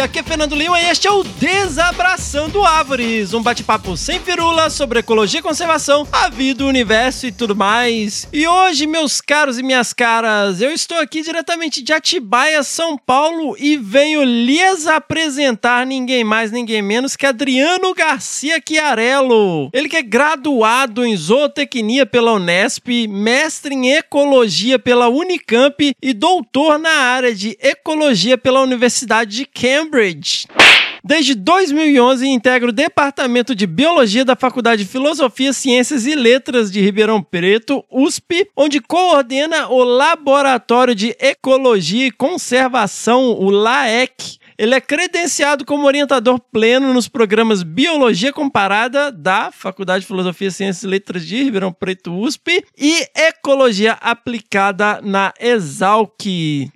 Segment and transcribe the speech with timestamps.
[0.00, 5.00] Aqui é Fernando Lima e este é o Desabraçando Árvores, um bate-papo sem firula sobre
[5.00, 8.28] ecologia e conservação, a vida, o universo e tudo mais.
[8.32, 13.56] E hoje, meus caros e minhas caras, eu estou aqui diretamente de Atibaia, São Paulo
[13.58, 19.68] e venho lhes apresentar ninguém mais, ninguém menos que Adriano Garcia Chiarello.
[19.72, 26.78] Ele que é graduado em zootecnia pela Unesp, mestre em ecologia pela Unicamp e doutor
[26.78, 29.87] na área de ecologia pela Universidade de Cambridge.
[31.04, 36.80] Desde 2011 integra o Departamento de Biologia da Faculdade de Filosofia, Ciências e Letras de
[36.80, 44.38] Ribeirão Preto, USP, onde coordena o Laboratório de Ecologia e Conservação, o LAEC.
[44.58, 50.82] Ele é credenciado como orientador pleno nos programas Biologia Comparada da Faculdade de Filosofia, Ciências
[50.82, 56.24] e Letras de Ribeirão Preto, USP, e Ecologia Aplicada na Exalc,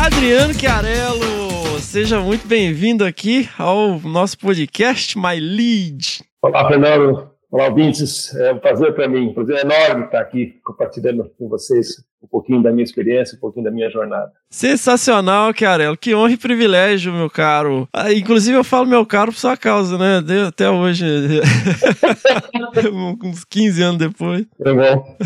[0.00, 6.22] Adriano Chiarello, seja muito bem-vindo aqui ao nosso podcast My Lead.
[6.40, 7.28] Olá, Fernando.
[7.50, 8.34] Olá, ouvintes.
[8.36, 12.62] É um prazer para mim, um prazer enorme estar aqui compartilhando com vocês um pouquinho
[12.62, 14.30] da minha experiência, um pouquinho da minha jornada.
[14.50, 15.96] Sensacional, Chiarello.
[15.96, 17.88] Que honra e privilégio, meu caro.
[17.90, 20.20] Ah, inclusive, eu falo meu caro por sua causa, né?
[20.20, 21.06] De- até hoje.
[23.24, 24.44] Uns 15 anos depois.
[24.62, 25.16] É bom.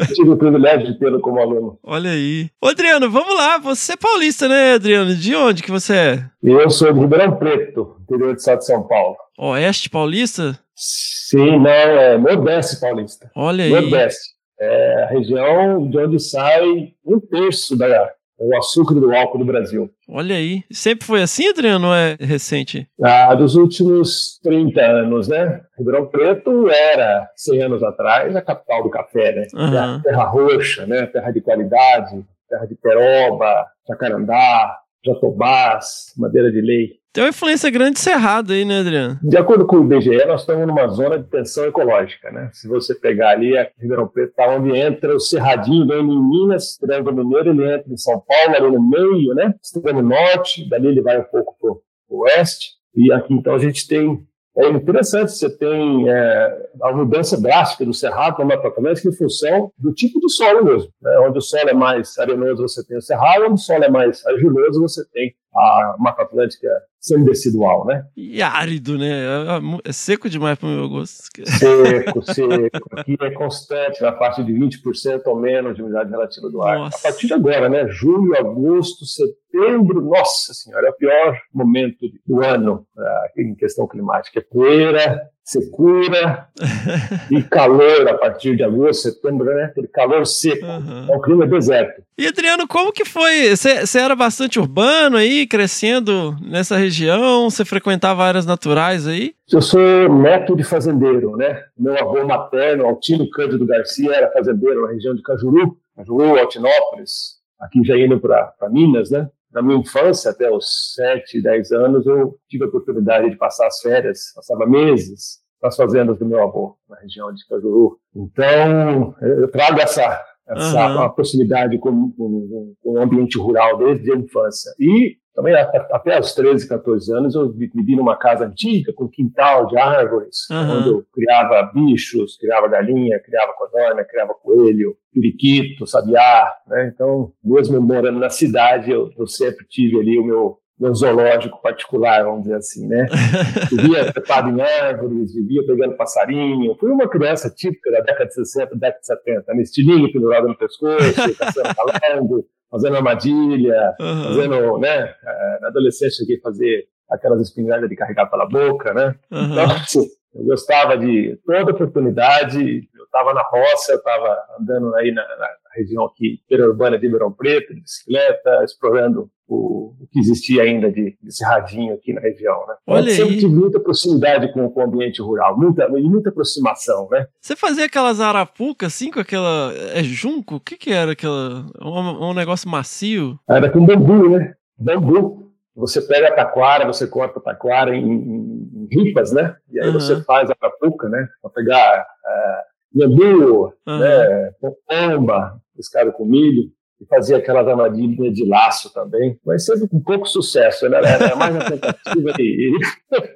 [0.00, 1.78] Eu tive o privilégio de tê-lo como aluno.
[1.82, 2.48] Olha aí.
[2.62, 3.58] Ô, Adriano, vamos lá.
[3.58, 5.14] Você é paulista, né, Adriano?
[5.14, 6.24] De onde que você é?
[6.42, 9.16] Eu sou de Ribeirão Preto, interior do estado de São Paulo.
[9.38, 10.58] Oeste paulista?
[10.74, 13.30] Sim, não, é Nordeste Paulista.
[13.34, 13.70] Olha aí.
[13.70, 14.36] Nordeste.
[14.58, 19.44] É a região de onde sai um terço da, do açúcar e do álcool do
[19.44, 19.90] Brasil.
[20.08, 20.62] Olha aí.
[20.70, 22.88] Sempre foi assim, Adriano, ou é recente?
[23.02, 25.60] Ah, dos últimos 30 anos, né?
[25.78, 29.46] Ribeirão Preto era, 100 anos atrás, a capital do café, né?
[29.54, 30.00] Aham.
[30.02, 31.06] Terra roxa, né?
[31.06, 36.90] Terra de qualidade, terra de peroba, jacarandá, jatobás, madeira de lei.
[37.16, 39.18] Tem uma influência grande de Cerrado aí, né, Adriano?
[39.22, 42.50] De acordo com o IBGE, nós estamos numa zona de tensão ecológica, né?
[42.52, 46.76] Se você pegar ali, a Ribeirão Preto está onde entra o Cerradinho, vem em Minas,
[46.76, 49.54] Triângulo Mineiro, ele entra em São Paulo, ali no meio, né?
[49.64, 53.88] Extremo norte, dali ele vai um pouco para o oeste, e aqui então a gente
[53.88, 54.22] tem
[54.58, 59.12] é interessante, você tem é, a mudança drástica do Cerrado para o Mata Atlântica em
[59.12, 60.90] função do tipo de solo mesmo.
[61.02, 61.18] Né?
[61.18, 64.24] Onde o solo é mais arenoso, você tem o Cerrado, onde o solo é mais
[64.24, 66.68] argiloso, você tem a Mata Atlântica
[67.00, 68.04] semidecidual, né?
[68.16, 69.08] E árido, né?
[69.24, 71.22] É- É seco demais pro meu gosto.
[71.46, 72.88] Seco, seco.
[72.92, 76.78] Aqui é constante, na faixa de 20% ou menos de umidade relativa do ar.
[76.78, 76.98] Nossa.
[76.98, 77.86] A partir de agora, né?
[77.88, 84.40] Julho, agosto, setembro, nossa senhora, é o pior momento do ano ah, em questão climática.
[84.40, 86.48] É poeira, secura
[87.30, 89.66] e calor a partir de agosto, setembro, né?
[89.66, 90.66] Aquele calor seco.
[90.66, 91.06] Uhum.
[91.08, 92.02] É um clima deserto.
[92.18, 93.54] E Adriano, como que foi?
[93.54, 97.48] Você era bastante urbano aí, crescendo nessa região?
[97.48, 99.34] Você frequentava áreas naturais aí?
[99.52, 101.62] Eu sou neto de fazendeiro, né?
[101.78, 107.84] Meu avô materno, Altino Cândido Garcia, era fazendeiro na região de Cajuru, Cajuru, Altinópolis, aqui
[107.84, 109.28] já indo para Minas, né?
[109.56, 113.80] Na minha infância, até os 7, 10 anos, eu tive a oportunidade de passar as
[113.80, 117.98] férias, passava meses nas fazendas do meu avô, na região de Cajuru.
[118.14, 121.10] Então, eu trago essa, essa Uhum.
[121.14, 124.70] proximidade com, com, com o ambiente rural desde a infância.
[124.78, 129.06] E também até, até os 13, 14 anos eu vi- vivi numa casa antiga, com
[129.06, 130.78] quintal de árvores, Uhum.
[130.78, 136.90] onde eu criava bichos, criava galinha, criava codorna, criava coelho, periquito, sabiá, né?
[136.92, 142.22] Então, mesmo morando na cidade, eu, eu sempre tive ali o meu meu zoológico particular,
[142.24, 143.06] vamos dizer assim, né?
[143.72, 146.76] Vivia trepado em árvores, vivia pegando passarinho.
[146.78, 149.62] Fui uma criança típica da década de 60, década de 70, né?
[149.62, 150.98] estilingue pendurado no pescoço,
[151.38, 152.44] caçando calango,
[152.76, 154.24] fazendo armadilha, Uhum.
[154.24, 155.14] fazendo, né?
[155.24, 159.14] eh, Na adolescência cheguei a fazer aquelas espingardas de carregar pela boca, né?
[159.30, 159.52] Uhum.
[159.52, 162.88] Então, assim, eu gostava de toda oportunidade.
[162.96, 167.32] Eu estava na roça, eu estava andando aí na, na região aqui periurbana de Ribeirão
[167.32, 172.66] Preto, de bicicleta, explorando o, o que existia ainda de, de cerradinho aqui na região,
[172.66, 172.74] né?
[172.86, 177.26] Olha eu sempre tive muita proximidade com, com o ambiente rural, muita, muita aproximação, né?
[177.40, 179.72] Você fazia aquelas arapucas assim com aquela.
[179.94, 180.56] É junco?
[180.56, 181.66] O que que era aquela.
[181.80, 183.38] Um, um negócio macio?
[183.48, 184.54] Era com bambu, né?
[184.78, 185.46] Bambu.
[185.76, 189.54] Você pega a taquara, você corta a taquara em, em, ripas, né?
[189.70, 189.92] E aí Uhum.
[189.92, 191.28] você faz a papuca, né?
[191.42, 192.60] Para pegar é,
[192.92, 193.98] bambu, Uhum.
[193.98, 194.50] né?
[194.88, 200.26] pomba, pescado com milho, e fazia aquelas armadilhas de laço também, mas sempre com pouco
[200.26, 200.96] sucesso, né?
[200.98, 202.72] Era mais na tentativa de...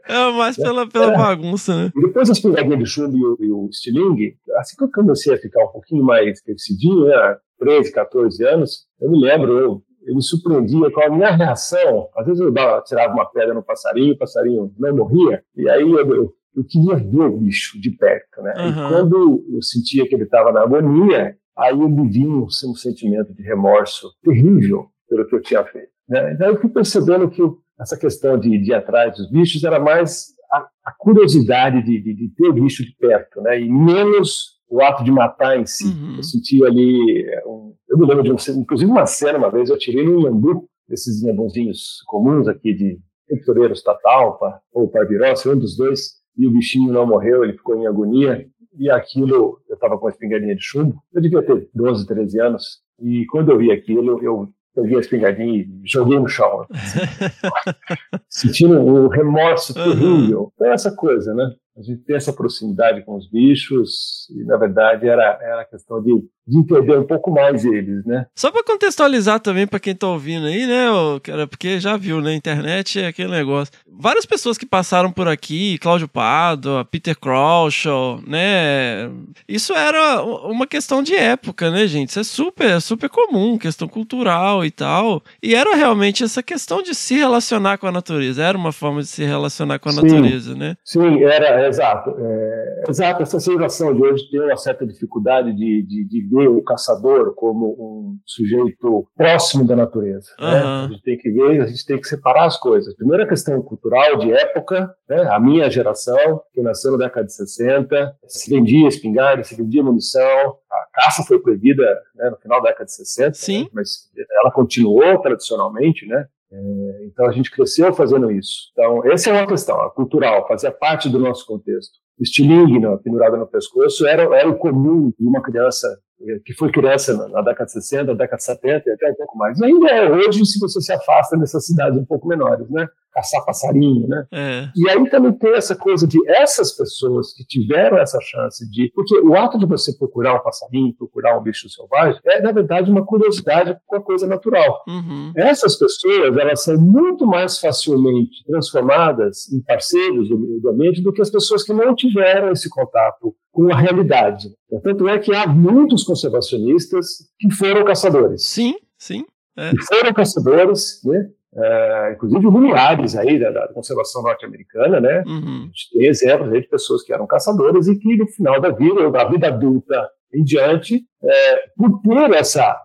[0.09, 1.92] É mais pela, pela bagunça, né?
[1.95, 5.35] E depois as pingadinhas de chumbo e o, e o estilingue, assim que eu comecei
[5.35, 10.14] a ficar um pouquinho mais crescidinho, né, 13, 14 anos, eu me lembro, eu, eu
[10.14, 12.09] me surpreendia com a minha reação.
[12.16, 12.52] Às vezes eu
[12.85, 16.97] tirava uma pedra no passarinho, o passarinho não morria, e aí eu, eu, eu queria
[16.97, 18.54] ver o bicho de perto, né?
[18.57, 18.69] Uhum.
[18.69, 22.75] E quando eu sentia que ele estava na agonia, aí eu me vi um, um
[22.75, 25.90] sentimento de remorso terrível pelo que eu tinha feito.
[26.09, 26.33] Né?
[26.33, 27.42] Então eu fui percebendo que
[27.80, 32.14] essa questão de, de ir atrás dos bichos era mais a, a curiosidade de, de,
[32.14, 33.61] de ter o bicho de perto, né?
[33.61, 35.87] E menos o ato de matar em si.
[35.87, 36.16] Uhum.
[36.16, 39.69] Eu sentia ali, é, um, eu me lembro de um, inclusive uma cena uma vez
[39.69, 45.76] eu tirei num iambu, desses iambunzinhos comuns aqui de Victoreiros Tatalpa ou Parvirossi, um dos
[45.76, 48.47] dois, e o bichinho não morreu, ele ficou em agonia.
[48.79, 52.81] E aquilo, eu estava com a espingardinha de chumbo, eu devia ter 12, 13 anos,
[53.01, 56.67] e quando eu vi aquilo, eu peguei a espingardinha e joguei no chão.
[58.29, 60.53] Sentindo um remorso terrível.
[60.55, 61.51] Então, essa coisa, né?
[61.77, 66.03] A gente tem essa proximidade com os bichos, e na verdade era, era a questão
[66.03, 66.12] de,
[66.47, 68.27] de entender um pouco mais eles, né?
[68.37, 70.89] Só pra contextualizar também pra quem tá ouvindo aí, né,
[71.23, 73.73] cara, porque já viu, né, internet é aquele negócio.
[73.87, 77.89] Várias pessoas que passaram por aqui, Cláudio Pado, Peter Crouch,
[78.27, 79.11] né,
[79.49, 82.11] isso era uma questão de época, né, gente?
[82.11, 85.23] Isso é super, super comum, questão cultural e tal.
[85.43, 89.09] E era realmente essa questão de se relacionar com a natureza, era uma forma de
[89.09, 90.03] se relacionar com a Sim.
[90.03, 90.77] natureza, né?
[90.85, 92.14] Sim, era exato.
[92.19, 96.62] É, exato, essa civilização de hoje tem uma certa dificuldade de, de, de ver o
[96.62, 100.31] caçador como um sujeito próximo da natureza.
[100.38, 100.47] né?
[100.47, 100.85] Aham.
[100.85, 102.95] A gente tem que ver, a gente tem que separar as coisas.
[102.95, 105.23] Primeiro, a questão cultural de época, né?
[105.31, 110.57] a minha geração, que nasceu na década de 60, se vendia espingarda, se vendia munição,
[110.71, 113.62] a caça foi proibida né, no final da década de 60, Sim.
[113.64, 113.69] né?
[113.73, 114.11] mas
[114.43, 116.26] ela continuou tradicionalmente, né?
[116.52, 118.71] É, Então a gente cresceu fazendo isso.
[118.73, 121.99] Então essa é uma questão, a cultural, fazia parte do nosso contexto.
[122.19, 125.88] Estilingue, né, pendurado no pescoço, era, era o comum de uma criança
[126.21, 129.14] eh, que foi criança na, na década de 60, década de 70 e até um
[129.14, 129.62] pouco mais.
[129.62, 132.87] Ainda é hoje, se você se afasta nessas cidades um pouco menores, né?
[133.12, 134.25] Caçar passarinho, né?
[134.33, 134.69] É.
[134.76, 138.90] E aí também tem essa coisa de essas pessoas que tiveram essa chance de.
[138.95, 142.90] Porque o ato de você procurar um passarinho, procurar um bicho selvagem, é, na verdade,
[142.90, 144.85] uma curiosidade com a coisa natural.
[144.87, 145.33] Uhum.
[145.37, 151.23] Essas pessoas, elas são muito mais facilmente transformadas em parceiros do meio ambiente do que
[151.23, 154.49] as pessoas que não tiveram esse contato com a realidade.
[154.83, 157.07] Tanto é que há muitos conservacionistas
[157.38, 158.47] que foram caçadores.
[158.47, 159.25] Sim, sim.
[159.57, 159.71] É.
[159.71, 161.29] Que foram caçadores, né?
[161.52, 165.25] É, inclusive luminares aí da, da conservação norte-americana, né?
[165.26, 165.62] Uhum.
[165.62, 168.71] A gente tem exemplos aí de pessoas que eram caçadores e que no final da
[168.71, 172.80] vida, ou da vida adulta em diante, é, por ter essa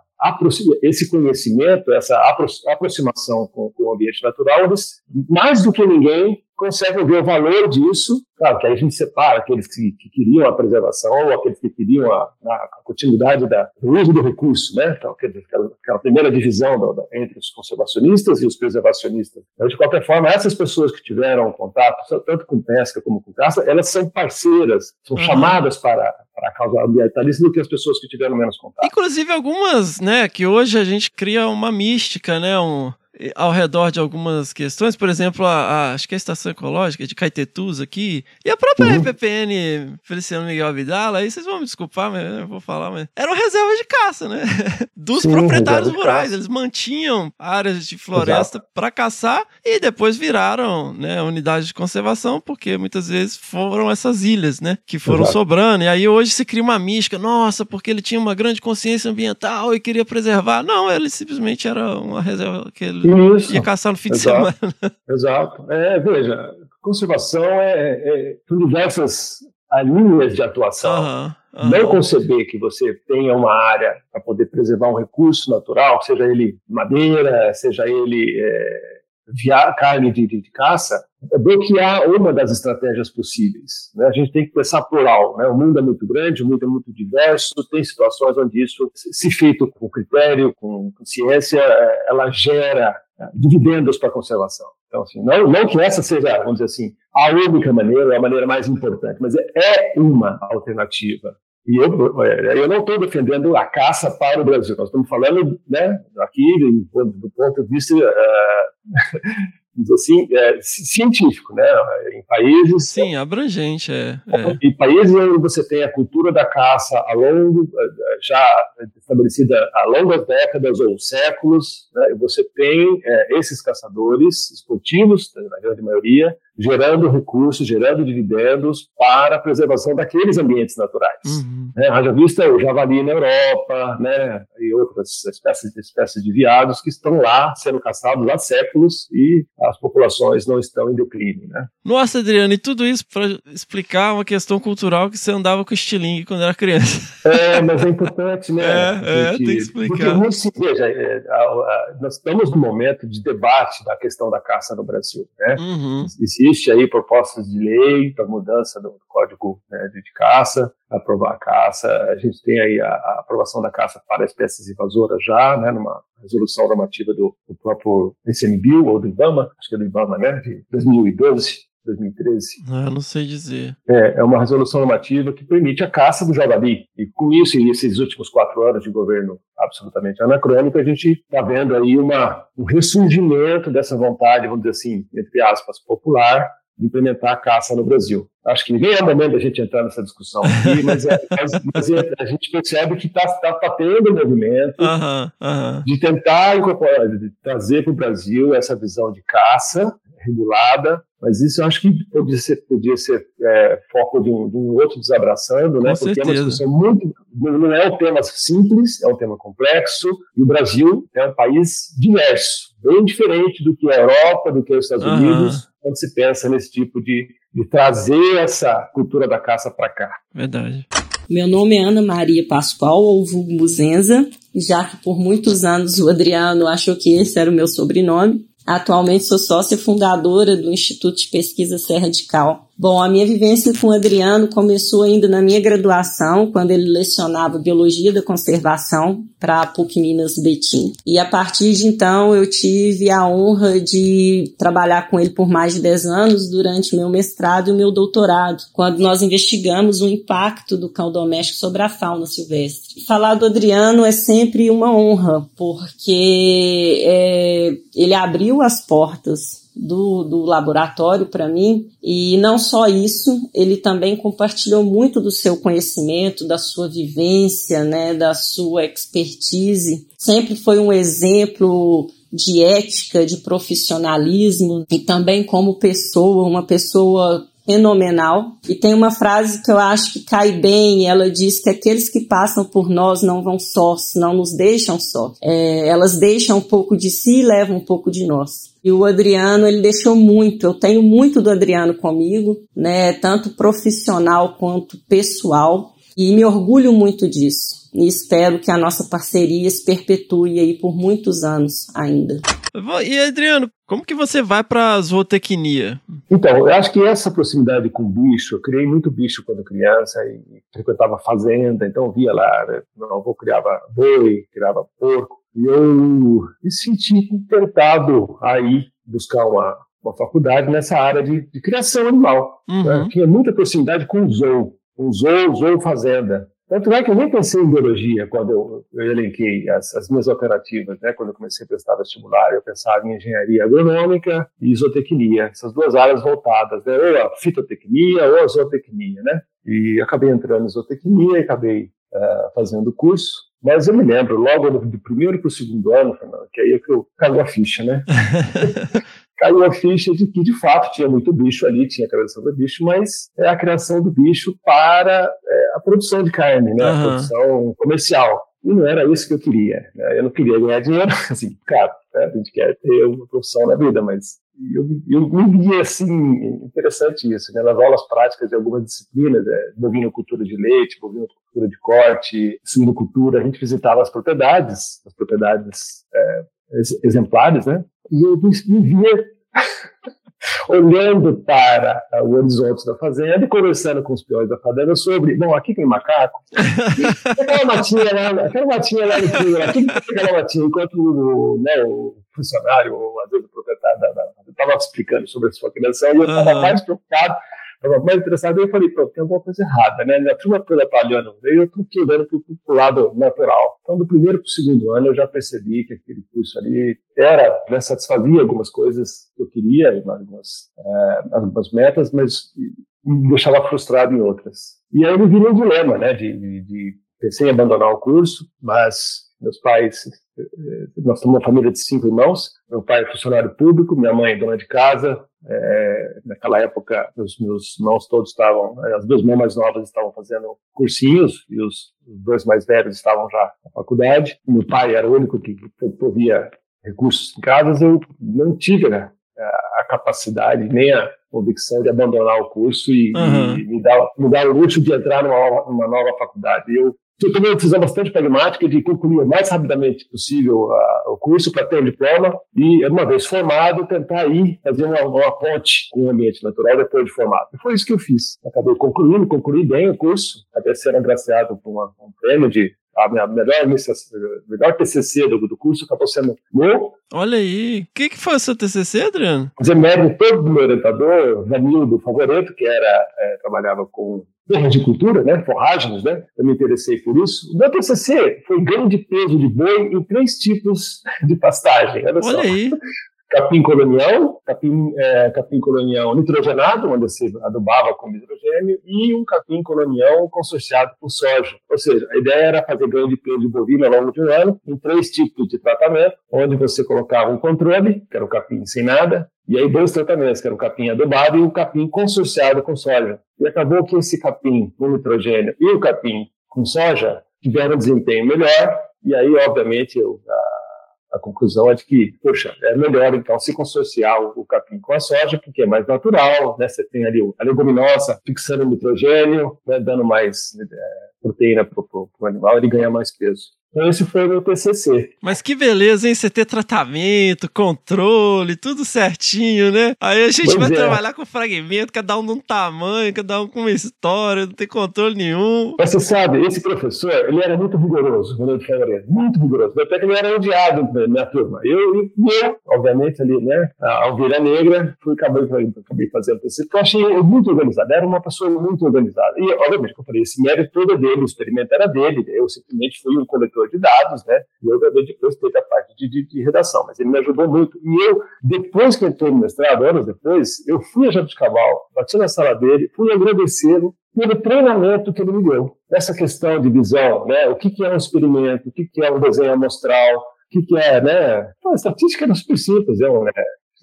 [0.82, 6.40] esse conhecimento, essa apro- aproximação com, com o ambiente natural, eles, mais do que ninguém,
[6.56, 8.22] conseguem ver o valor disso.
[8.38, 11.70] Claro que aí a gente separa aqueles que, que queriam a preservação ou aqueles que
[11.70, 14.96] queriam a, a continuidade da, do uso do recurso, né?
[14.98, 19.44] Então, aquela, aquela primeira divisão da, da, entre os conservacionistas e os preservacionistas.
[19.54, 23.64] Então, de qualquer forma, essas pessoas que tiveram contato, tanto com pesca como com caça,
[23.68, 25.24] elas são parceiras, são uhum.
[25.24, 28.86] chamadas para, para a causa ambientalista do que as pessoas que tiveram menos contato.
[28.86, 32.92] Inclusive algumas, né, que hoje a gente cria uma mística, né, um
[33.36, 37.16] ao redor de algumas questões, por exemplo, a, a, acho que a Estação Ecológica de
[37.16, 39.02] Caetetus aqui, e a própria uhum.
[39.02, 43.34] RPPN Feliciano Miguel Vidal, aí vocês vão me desculpar, mas eu vou falar, mas eram
[43.34, 44.44] reservas de caça, né?
[44.96, 46.32] Dos Sim, proprietários rurais.
[46.32, 52.78] Eles mantinham áreas de floresta para caçar e depois viraram né, unidades de conservação, porque
[52.78, 54.78] muitas vezes foram essas ilhas, né?
[54.86, 55.34] Que foram Exato.
[55.34, 55.84] sobrando.
[55.84, 59.74] E aí hoje se cria uma mística, nossa, porque ele tinha uma grande consciência ambiental
[59.74, 60.64] e queria preservar.
[60.64, 63.54] Não, ele simplesmente era uma reserva que ele isso.
[63.54, 64.52] Ia caçar no fim Exato.
[64.52, 64.96] de semana.
[65.10, 65.72] Exato.
[65.72, 69.40] É, veja, conservação é, é diversas
[69.84, 71.04] linhas de atuação.
[71.04, 71.70] Uhum, uhum.
[71.70, 76.58] Não conceber que você tenha uma área para poder preservar um recurso natural, seja ele
[76.68, 78.95] madeira, seja ele é,
[79.28, 83.92] via, carne de, de, de, caça, é bloquear uma das estratégias possíveis.
[83.96, 84.06] Né?
[84.08, 85.38] A gente tem que pensar plural.
[85.38, 85.48] Né?
[85.48, 89.32] O mundo é muito grande, o mundo é muito diverso, tem situações onde isso, se
[89.32, 94.68] feito com critério, com, ciência, é, ela gera é, dividendos para a conservação.
[94.88, 98.46] Então, assim, não, não que essa seja, vamos dizer assim, a única maneira, a maneira
[98.46, 101.36] mais importante, mas é uma alternativa.
[101.68, 104.76] E eu, é, eu não estou defendendo a caça para o Brasil.
[104.78, 106.60] Nós estamos falando, né, aqui
[106.94, 111.66] do ponto de vista uh, assim, é, científico, né?
[112.14, 112.90] Em países.
[112.90, 114.58] Sim, abrangente, é, é.
[114.62, 117.68] Em países onde você tem a cultura da caça a longo,
[118.22, 118.48] já
[118.96, 122.16] estabelecida há longas décadas ou séculos, né?
[122.20, 129.40] você tem é, esses caçadores esportivos, na grande maioria, gerando recursos, gerando dividendos para a
[129.40, 131.20] preservação daqueles ambientes naturais.
[131.26, 131.72] Uhum.
[131.76, 131.88] Né?
[131.90, 134.44] Haja vista o javali na Europa, né?
[134.60, 139.80] e outras espécies, espécies de viados que estão lá sendo caçados há séculos e as
[139.80, 141.48] populações não estão em declínio.
[141.50, 141.68] Né?
[141.84, 146.26] Nossa, Adriano, e tudo isso para explicar uma questão cultural que você andava com estilingue
[146.26, 147.16] quando era criança.
[147.26, 148.64] É, mas é importante, né?
[149.04, 150.16] É, é tem que explicar.
[150.16, 151.24] Porque, se, veja, é,
[152.00, 155.28] nós estamos no momento de debate da questão da caça no Brasil.
[155.40, 155.56] Né?
[155.60, 156.06] Uhum.
[156.46, 161.88] Existe aí propostas de lei para mudança do Código né, de Caça, aprovar a caça.
[161.88, 166.04] A gente tem aí a, a aprovação da caça para espécies invasoras já, né, numa
[166.22, 170.40] resolução normativa do, do próprio ICMBio ou do IBAMA, acho que é do IBAMA, né,
[170.42, 171.62] de 2012.
[171.86, 172.64] 2013.
[172.70, 173.76] Ah, não sei dizer.
[173.88, 176.86] É, é uma resolução normativa que permite a caça do javali.
[176.98, 181.42] E com isso, e esses últimos quatro anos de governo absolutamente anacrônico, a gente está
[181.42, 187.32] vendo aí uma, um ressurgimento dessa vontade, vamos dizer assim, entre aspas, popular, de implementar
[187.32, 188.28] a caça no Brasil.
[188.46, 191.20] Acho que nem é o momento da gente entrar nessa discussão aqui, mas, é,
[191.74, 194.76] mas, é, a gente percebe que está tá, tá tendo um movimento
[195.86, 201.60] de tentar incorporar, de trazer para o Brasil essa visão de caça regulada, mas isso
[201.60, 205.82] eu acho que podia ser, podia ser é, foco de um, de um, outro desabraçando,
[205.82, 205.94] né?
[205.98, 206.22] Porque certeza.
[206.22, 207.16] é uma discussão muito.
[207.34, 210.08] Não é um tema simples, é um tema complexo,
[210.38, 214.76] e o Brasil é um país diverso, bem diferente do que a Europa, do que
[214.76, 215.16] os Estados uhum.
[215.16, 220.12] Unidos, quando se pensa nesse tipo de, de trazer essa cultura da caça para cá.
[220.32, 220.86] Verdade.
[221.28, 226.08] Meu nome é Ana Maria Pascoal, ou vulgo Muzenza, já que por muitos anos o
[226.08, 228.46] Adriano achou que esse era o meu sobrenome.
[228.66, 233.74] Atualmente sou sócia fundadora do Instituto de Pesquisa Serra de Cal, Bom, a minha vivência
[233.80, 239.62] com o Adriano começou ainda na minha graduação, quando ele lecionava Biologia da Conservação para
[239.62, 240.92] a PUC Minas Betim.
[241.06, 245.76] E a partir de então eu tive a honra de trabalhar com ele por mais
[245.76, 250.90] de 10 anos durante meu mestrado e meu doutorado, quando nós investigamos o impacto do
[250.90, 253.06] cão doméstico sobre a fauna silvestre.
[253.06, 260.44] Falar do Adriano é sempre uma honra, porque é, ele abriu as portas do, do
[260.44, 261.88] laboratório para mim.
[262.02, 268.14] E não só isso, ele também compartilhou muito do seu conhecimento, da sua vivência, né,
[268.14, 270.08] da sua expertise.
[270.18, 278.58] Sempre foi um exemplo de ética, de profissionalismo e também como pessoa, uma pessoa fenomenal.
[278.68, 282.22] E tem uma frase que eu acho que cai bem, ela diz que aqueles que
[282.22, 285.34] passam por nós não vão sós, não nos deixam só.
[285.42, 288.76] É, elas deixam um pouco de si e levam um pouco de nós.
[288.84, 290.68] E o Adriano, ele deixou muito.
[290.68, 293.14] Eu tenho muito do Adriano comigo, né?
[293.14, 295.96] Tanto profissional quanto pessoal.
[296.16, 297.90] E me orgulho muito disso.
[297.94, 302.40] E espero que a nossa parceria se perpetue aí por muitos anos ainda.
[303.04, 306.00] E Adriano, como que você vai para zootecnia?
[306.30, 310.62] Então, eu acho que essa proximidade com bicho, eu criei muito bicho quando criança e
[310.74, 312.82] frequentava fazenda, então via lá, né?
[312.98, 317.14] meu avô criava boi, criava porco, e eu me senti
[317.48, 322.62] tentado aí buscar uma, uma faculdade nessa área de, de criação animal.
[322.68, 322.84] Uhum.
[322.84, 323.08] Né?
[323.10, 326.48] Tinha muita proximidade com o zoo, o zoo, zoo fazenda.
[326.68, 330.28] Tanto é que eu nem pensei em biologia quando eu, eu elenquei as, as, minhas
[330.28, 331.14] alternativas, né?
[331.14, 335.94] Quando eu comecei a prestar vestibular, eu pensava em engenharia agronômica e zootecnia, essas duas
[335.94, 336.98] áreas voltadas, né?
[336.98, 339.42] Ou a fitotecnia ou a zootecnia, né?
[339.64, 343.46] E acabei entrando em zootecnia e acabei uh, fazendo o curso.
[343.62, 346.80] Mas eu me lembro, logo do primeiro para o segundo ano, Fernando, que aí é
[346.80, 348.04] que eu cago a ficha, né?
[349.38, 352.54] caiu a ficha de que, de fato, tinha muito bicho ali, tinha a criação do
[352.54, 356.84] bicho, mas é a criação do bicho para é, a produção de carne, né?
[356.84, 356.98] Uhum.
[356.98, 358.42] A produção comercial.
[358.64, 359.86] E não era isso que eu queria.
[359.94, 360.20] Né?
[360.20, 362.26] Eu não queria ganhar dinheiro, assim, claro, né?
[362.26, 364.40] a gente quer ter uma profissão na vida, mas
[364.74, 366.08] eu, eu me via, assim,
[366.64, 367.62] interessante isso, né?
[367.62, 373.44] Nas aulas práticas de algumas disciplinas, é, bovinocultura de leite, bovinocultura de corte, suinocultura, a
[373.44, 376.44] gente visitava as propriedades, as propriedades é,
[377.04, 377.84] exemplares, né?
[378.12, 379.26] E eu me via
[380.70, 385.56] olhando para o horizonte da fazenda e conversando com os peões da fazenda sobre, bom,
[385.56, 386.42] aqui tem macaco,
[387.40, 391.84] aquela matinha lá, aquela matinha lá no fundo, aqui tem aquela matinha, enquanto o, né,
[391.84, 396.14] o funcionário, ou às vezes o proprietário da, da estava explicando sobre a sua criação,
[396.14, 396.62] e eu estava uhum.
[396.62, 397.36] mais preocupado
[397.86, 400.18] estava mais interessado, eu falei, pô, tem alguma coisa errada, né?
[400.30, 403.80] A turma toda trabalhando, eu estou querendo para o lado natural.
[403.82, 407.64] Então, do primeiro para o segundo ano, eu já percebi que aquele curso ali era,
[407.70, 412.52] né, satisfazia algumas coisas que eu queria, algumas, é, algumas metas, mas
[413.04, 414.76] me deixava frustrado em outras.
[414.92, 418.46] E aí eu vi num dilema, né, de, de, de pensei em abandonar o curso,
[418.62, 420.04] mas meus pais,
[420.98, 424.38] nós somos uma família de cinco irmãos, meu pai é funcionário público, minha mãe é
[424.38, 429.56] dona de casa, é, naquela época, os meus irmãos todos estavam, as duas irmãs mais
[429.56, 434.40] novas estavam fazendo cursinhos e os, dois mais velhos estavam já na faculdade.
[434.48, 435.56] Meu pai era o único que
[436.00, 436.50] provia
[436.84, 437.86] recursos em casa.
[437.86, 443.58] Eu não tive né, a capacidade nem a convicção de abandonar o curso e, uhum.
[443.58, 446.74] e me, dar, me dar o luxo de entrar numa, numa nova faculdade.
[446.76, 451.18] Eu eu tomei uma decisão bastante pragmática de concluir o mais rapidamente possível uh, o
[451.18, 455.88] curso para ter um diploma e, uma vez formado, tentar ir fazer uma, uma, ponte
[455.92, 457.48] com o ambiente natural depois de formado.
[457.54, 458.38] E foi isso que eu fiz.
[458.46, 463.10] Acabei concluindo, concluí bem o curso, até sendo agraciado por uma, um prêmio de a
[463.10, 463.68] minha melhor,
[464.48, 466.94] melhor TCC do, do curso acabou sendo meu.
[467.14, 469.52] Olha aí, o que, que foi o seu TCC, Adriano?
[469.58, 474.84] Fazer mérito todo do meu orientador, Vanildo Favoreto, que era, é, trabalhava com terras de
[474.84, 477.52] cultura, né, forragens, né, eu me interessei por isso.
[477.54, 482.06] O meu TCC foi ganho de peso de boi em três tipos de pastagem.
[482.06, 482.72] Olha, Olha aí
[483.30, 489.62] capim colonial, capim, é, capim colonial nitrogenado, onde se adubava com hidrogênio, e um capim
[489.64, 491.56] colonial consorciado por soja.
[491.70, 494.32] Ou seja, a ideia era fazer ganho de peso de bovino ao longo de um
[494.32, 498.66] ano, em três tipos de tratamento, onde você colocava um controle, que era o capim
[498.66, 502.64] sem nada, e aí dois tratamentos, que era o capim adubado e o capim consorciado
[502.64, 503.20] com soja.
[503.40, 508.26] E acabou que esse capim com nitrogênio e o capim com soja tiveram um desempenho
[508.26, 510.55] melhor, e aí, obviamente, eu, a
[511.20, 515.00] conclusão é de que, poxa, é melhor então se consorciar o, o capim com a
[515.00, 516.68] soja, porque é mais natural, né?
[516.68, 519.80] Você tem ali a leguminosa fixando o nitrogênio, né?
[519.80, 520.66] dando mais é,
[521.22, 523.50] proteína para o animal, ele ganha mais peso.
[523.76, 525.10] Então, esse foi o meu TCC.
[525.22, 526.16] Mas que beleza, hein?
[526.16, 529.96] Você ter tratamento, controle, tudo certinho, né?
[530.00, 530.76] Aí a gente pois vai é.
[530.76, 535.16] trabalhar com fragmento, cada um num tamanho, cada um com uma história, não tem controle
[535.16, 535.76] nenhum.
[535.78, 539.78] Mas você sabe, esse professor, ele era muito rigoroso quando ele muito rigoroso.
[539.78, 541.60] Até que ele era odiado na turma.
[541.66, 546.82] Eu, eu, obviamente, ali, né, a Alveira Negra, fui, acabei, acabei fazendo TCC, porque eu
[546.82, 547.92] achei muito organizado.
[547.92, 549.34] Era uma pessoa muito organizada.
[549.38, 552.24] E, obviamente, como eu falei, esse mérito todo é dele, o experimento era dele.
[552.30, 554.40] Eu simplesmente fui um coletor de dados, né?
[554.64, 557.48] E eu acabei depois ter a parte de, de, de, redação, mas ele me ajudou
[557.48, 557.78] muito.
[557.84, 562.28] E eu, depois que entrei no mestrado, anos depois, eu fui a Jabuticabal, bati na
[562.28, 565.78] sala dele, fui agradecê-lo pelo treinamento que ele me deu.
[565.92, 567.48] Essa questão de visão, né?
[567.48, 570.62] O que, que é um experimento, o que, que é um desenho amostral, o que,
[570.62, 571.52] que é, né?
[571.66, 573.32] a estatística é super simples, é um, né?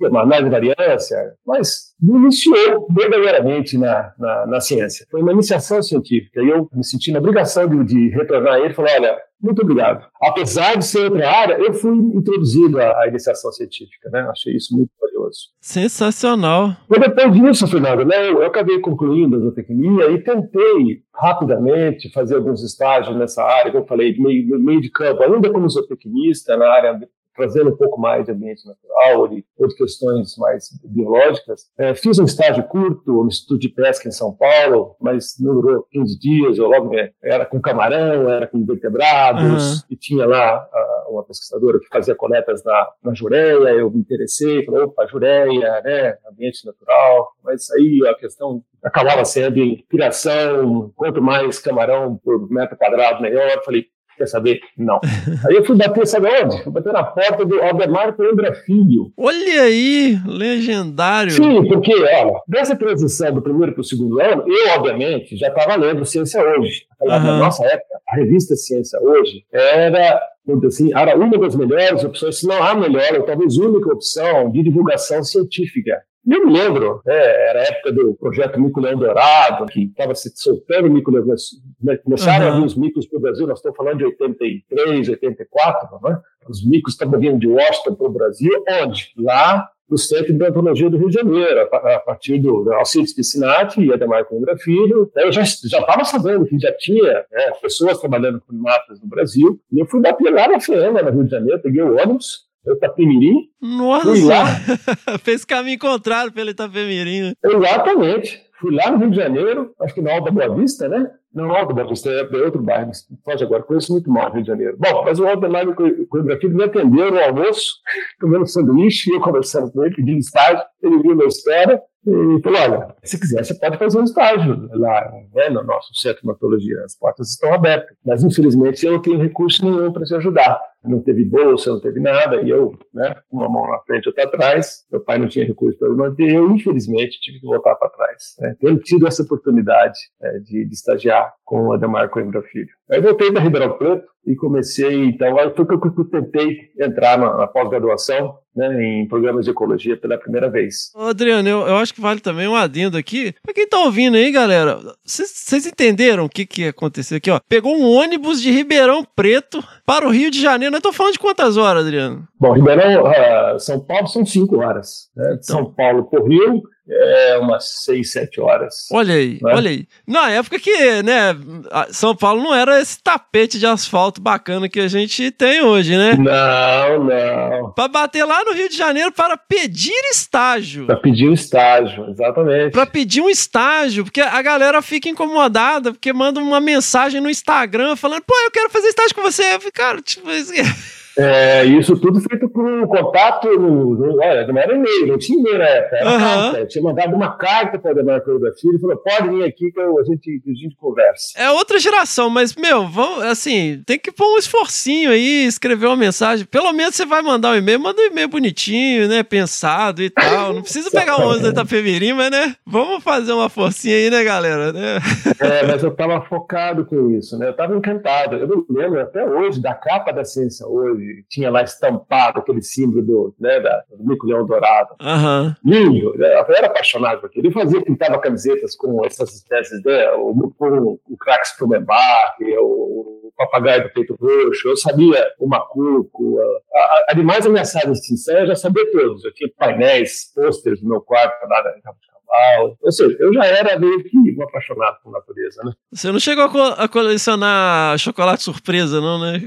[0.09, 5.07] Uma análise de variância, mas me iniciou verdadeiramente na, na, na, ciência.
[5.11, 8.71] Foi uma iniciação científica e eu me senti na obrigação de, de retornar a ele
[8.71, 10.07] e falar, olha, muito obrigado.
[10.21, 14.21] Apesar de ser outra área, eu fui introduzido à, à iniciação científica, né?
[14.31, 15.51] Achei isso muito valioso.
[15.61, 16.77] Sensacional.
[16.89, 22.63] Mas depois disso, Fernando, né, eu acabei concluindo a zootecnia e tentei rapidamente fazer alguns
[22.63, 27.01] estágios nessa área, como eu falei, meio, meio de campo, ainda como zootecnista, na área
[27.35, 31.63] trazendo um pouco mais de ambiente natural, de outras questões mais biológicas.
[31.79, 35.87] É, fiz um estágio curto no Instituto de Pesca em São Paulo, mas não durou
[35.91, 36.59] 15 dias.
[36.59, 39.81] Eu logo é, era com camarão, era com vertebrados, uhum.
[39.91, 43.71] e tinha lá uh, uma pesquisadora que fazia coletas na, na Jureia.
[43.71, 47.33] Eu me interessei, falei, opa, Jureia, né, ambiente natural.
[47.43, 53.63] Mas aí a questão acabava sendo em criação, quanto mais camarão por metro quadrado melhor.
[53.65, 54.61] Falei, Quer saber?
[54.77, 55.01] Não.
[55.49, 56.63] Aí eu fui bater, sabe onde?
[56.63, 59.13] Fui bater na porta do Aldemar Coimbra Filho.
[59.17, 61.33] Olha aí, legendário.
[61.33, 65.77] Sim, porque, olha, dessa transição do primeiro para o segundo ano, eu, obviamente, já estava
[65.77, 66.83] lendo Ciência Hoje.
[67.01, 67.39] Na uhum.
[67.39, 70.21] nossa época, a revista Ciência Hoje era
[70.67, 74.63] assim, era uma das melhores opções, se não a melhor, ou talvez única opção de
[74.63, 77.15] divulgação científica eu me lembro, né,
[77.49, 81.27] era a época do projeto Mico Leão Dourado, que estava se soltando o Mico Leão,
[81.83, 82.53] né, começaram uhum.
[82.53, 86.21] a vir os micos para o Brasil, nós estamos falando de 83, 84, né?
[86.49, 89.13] os micos estavam vindo de Washington para o Brasil, onde?
[89.17, 93.93] Lá no Centro de Antologia do Rio de Janeiro, a, partir do, Alcides Piscinati e
[93.93, 95.11] Ademar Coimbra Filho.
[95.15, 99.61] Né, eu já estava sabendo que já tinha né, pessoas trabalhando com matas no Brasil,
[99.71, 103.49] e eu fui bater lá na FEAMA, no Rio de Janeiro, peguei o ônibus, Itapemirim.
[103.61, 104.07] Nossa!
[104.07, 104.45] Fui lá.
[105.23, 107.35] Fez caminho contrário pelo Itapemirim.
[107.45, 108.41] Exatamente.
[108.61, 111.11] Fui lá no Rio de Janeiro, acho que na Alta Boa Vista, né?
[111.35, 112.93] Não, na Alta Boa Vista, é, é outro bairro,
[113.25, 114.77] pode agora, conheço muito mal o Rio de Janeiro.
[114.79, 117.73] Bom, mas o Aldemar e o Coimbra Filho me atenderam no almoço,
[118.21, 122.61] comendo sanduíche, e eu conversando com ele, pedindo estágio, ele viu minha história, e falou:
[122.61, 126.83] olha, se quiser, você pode fazer um estágio lá né, no nosso centro de hematologia.
[126.85, 127.97] As portas estão abertas.
[128.05, 130.61] Mas, infelizmente, eu não tenho recurso nenhum para te ajudar.
[130.85, 132.43] Não teve bolsa, não teve nada.
[132.43, 134.85] E eu, né, uma mão na frente outra atrás.
[134.91, 136.35] Meu pai não tinha recurso para me manter.
[136.35, 138.35] Eu, infelizmente, tive que voltar para trás.
[138.41, 142.71] Né, tendo tido essa oportunidade é, de, de, estagiar com o Ademar Coimbra Filho.
[142.91, 147.37] Aí voltei da Ribeirão Preto e comecei, então, aí foi que eu tentei entrar na,
[147.37, 150.93] na pós-graduação né, em programas de ecologia pela primeira vez.
[150.95, 153.35] Ô, Adriano, eu, eu acho que vale também um adendo aqui.
[153.43, 157.41] Pra quem tá ouvindo aí, galera, vocês entenderam o que, que aconteceu aqui, ó?
[157.49, 160.72] Pegou um ônibus de Ribeirão Preto para o Rio de Janeiro.
[160.77, 162.27] Eu tô falando de quantas horas, Adriano?
[162.39, 165.11] Bom, Ribeirão, uh, São Paulo são cinco horas.
[165.15, 165.25] Né?
[165.33, 168.89] Então, São Paulo por Rio, é, umas seis, sete horas.
[168.91, 169.55] Olha aí, né?
[169.55, 169.87] olha aí.
[170.07, 171.37] Na época que, né,
[171.91, 176.15] São Paulo não era esse tapete de asfalto bacana que a gente tem hoje, né?
[176.15, 177.73] Não, não.
[177.73, 180.87] Para bater lá no Rio de Janeiro para pedir estágio.
[180.87, 182.73] Para pedir um estágio, exatamente.
[182.73, 187.95] Para pedir um estágio, porque a galera fica incomodada, porque manda uma mensagem no Instagram
[187.95, 189.55] falando, pô, eu quero fazer estágio com você.
[189.55, 190.29] Eu fico, cara, tipo...
[191.17, 195.65] É, isso tudo feito por um contato, olha, não era e-mail, não tinha e-mail na
[195.65, 196.19] época, era uhum.
[196.19, 196.67] carta.
[196.67, 199.81] Tinha mandado uma carta para o Coelho da Filha e falou: pode vir aqui que
[199.81, 201.33] a, gente, a gente conversa.
[201.37, 205.97] É outra geração, mas, meu, vamos, assim, tem que pôr um esforcinho aí, escrever uma
[205.97, 206.47] mensagem.
[206.47, 209.23] Pelo menos você vai mandar um e-mail, manda um e-mail bonitinho, né?
[209.23, 210.55] Pensado e tal.
[210.55, 212.57] Não precisa pegar o 11 da Itapemirim, mas, né?
[212.67, 214.73] Vamos fazer uma forcinha aí, né, galera?
[214.73, 214.99] Né?
[215.39, 217.49] É, mas eu tava focado com isso, né?
[217.49, 218.37] Eu tava encantado.
[218.37, 223.03] Eu me lembro até hoje da capa da ciência hoje tinha lá estampado aquele símbolo
[223.03, 224.95] do, né, da, do Mico Leão Dourado.
[225.01, 225.55] Uhum.
[225.65, 226.35] Lindo, né?
[226.35, 227.47] eu era apaixonado por aquilo.
[227.47, 233.33] Ele fazia, pintava camisetas com essas espécies, né, o, o, o Crax Promembar, o, o
[233.37, 238.47] papagaio do peito roxo, eu sabia o macuco, a, a, animais ameaçados de extinção, eu
[238.47, 239.25] já sabia todos.
[239.25, 241.63] Eu tinha painéis, pôsteres no meu quarto, lá
[242.81, 245.73] ou seja, eu já era meio que um apaixonado por natureza, né?
[245.93, 249.41] Você não chegou a, co a colecionar chocolate surpresa, não, né?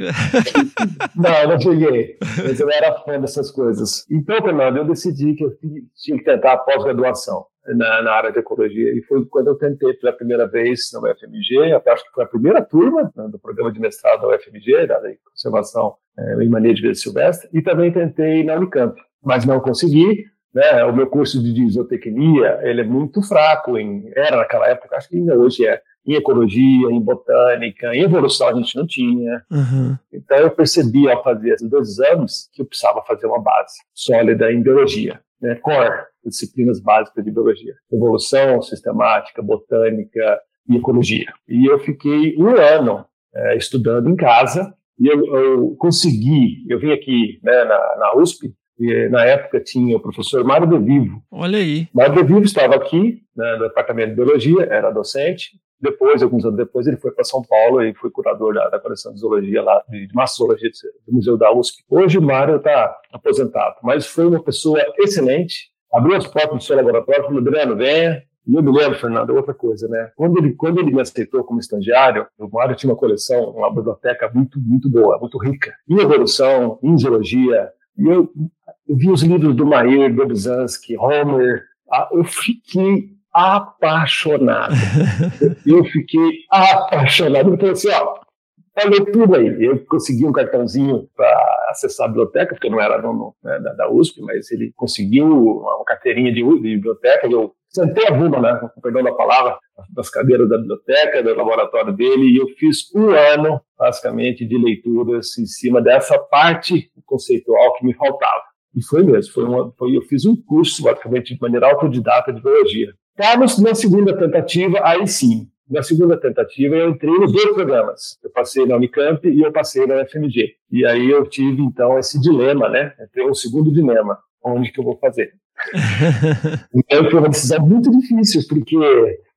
[1.15, 2.17] não, não cheguei.
[2.43, 4.05] Mas eu era fã dessas coisas.
[4.11, 5.51] Então, Fernando, eu decidi que eu
[5.95, 7.45] tinha que tentar a pós-graduação.
[7.67, 8.91] Na, na, área de ecologia.
[8.95, 12.63] E foi quando eu tentei pela primeira vez na UFMG, acho que foi a primeira
[12.63, 16.93] turma né, do programa de mestrado da UFMG, da conservação é, em mania de vida
[16.93, 20.25] silvestre, e também tentei na Unicamp, mas não consegui.
[20.55, 20.85] Né?
[20.85, 25.17] O meu curso de zootecnia ele é muito fraco, em, era naquela época, acho que
[25.17, 29.43] ainda hoje é, em ecologia, em botânica, em evolução a gente não tinha.
[29.51, 29.97] Uhum.
[30.13, 34.49] Então eu percebi ao fazer esses dois exames que eu precisava fazer uma base sólida
[34.49, 35.55] em biologia, né?
[35.55, 40.39] core, disciplinas básicas de biologia, evolução sistemática, botânica
[40.69, 41.33] e ecologia.
[41.49, 46.93] E eu fiquei um ano é, estudando em casa e eu, eu, consegui, eu vim
[46.93, 51.21] aqui né, na, na USP e, na época tinha o professor Mário De Vivo.
[51.31, 51.87] Olha aí.
[51.93, 55.51] Mário De Vivo estava aqui, né, no departamento de biologia, era docente.
[55.79, 59.13] Depois, alguns anos depois, ele foi para São Paulo e foi curador da, da coleção
[59.13, 60.69] de zoologia lá, de, zoologia
[61.05, 61.83] do Museu da USP.
[61.89, 65.69] Hoje o Mário está aposentado, mas foi uma pessoa excelente.
[65.93, 69.53] Abriu as portas do seu laboratório, falou: Adriano, venha, E eu me lembro, Fernando, outra
[69.53, 70.11] coisa, né?
[70.15, 74.31] Quando ele, quando ele me aceitou como estagiário, o Mário tinha uma coleção, uma biblioteca
[74.33, 77.69] muito, muito boa, muito rica, em evolução, em geologia.
[77.97, 78.29] E eu,
[78.87, 81.63] eu vi os livros do Mair, Dobzhansky, Homer.
[82.11, 84.73] Eu fiquei apaixonado.
[85.65, 87.51] eu fiquei apaixonado.
[87.51, 88.19] Eu falei assim, ó,
[88.79, 89.63] falei tudo aí.
[89.63, 93.73] Eu consegui um cartãozinho para acessar a biblioteca, porque eu não era aluno né, da,
[93.73, 97.27] da, USP, mas ele conseguiu uma carteirinha de, de biblioteca.
[97.27, 99.57] Eu sentei a bunda, né, com perdão da palavra,
[99.93, 105.37] das cadeiras da biblioteca, do laboratório dele, e eu fiz um ano, basicamente, de leituras
[105.37, 108.44] em cima dessa parte conceitual que me faltava.
[108.75, 112.41] E foi mesmo, foi uma, foi, eu fiz um curso, basicamente, de maneira autodidata de
[112.41, 112.93] biologia.
[113.15, 118.19] Carlos, na segunda tentativa, aí sim, na segunda tentativa eu entrei nos dois programas.
[118.23, 120.53] Eu passei na Unicamp e eu passei na FMG.
[120.71, 122.93] E aí eu tive, então, esse dilema, né?
[123.01, 124.17] Entrei um segundo dilema.
[124.43, 125.31] Onde que eu vou fazer?
[126.75, 128.77] então foi uma decisão muito difícil, porque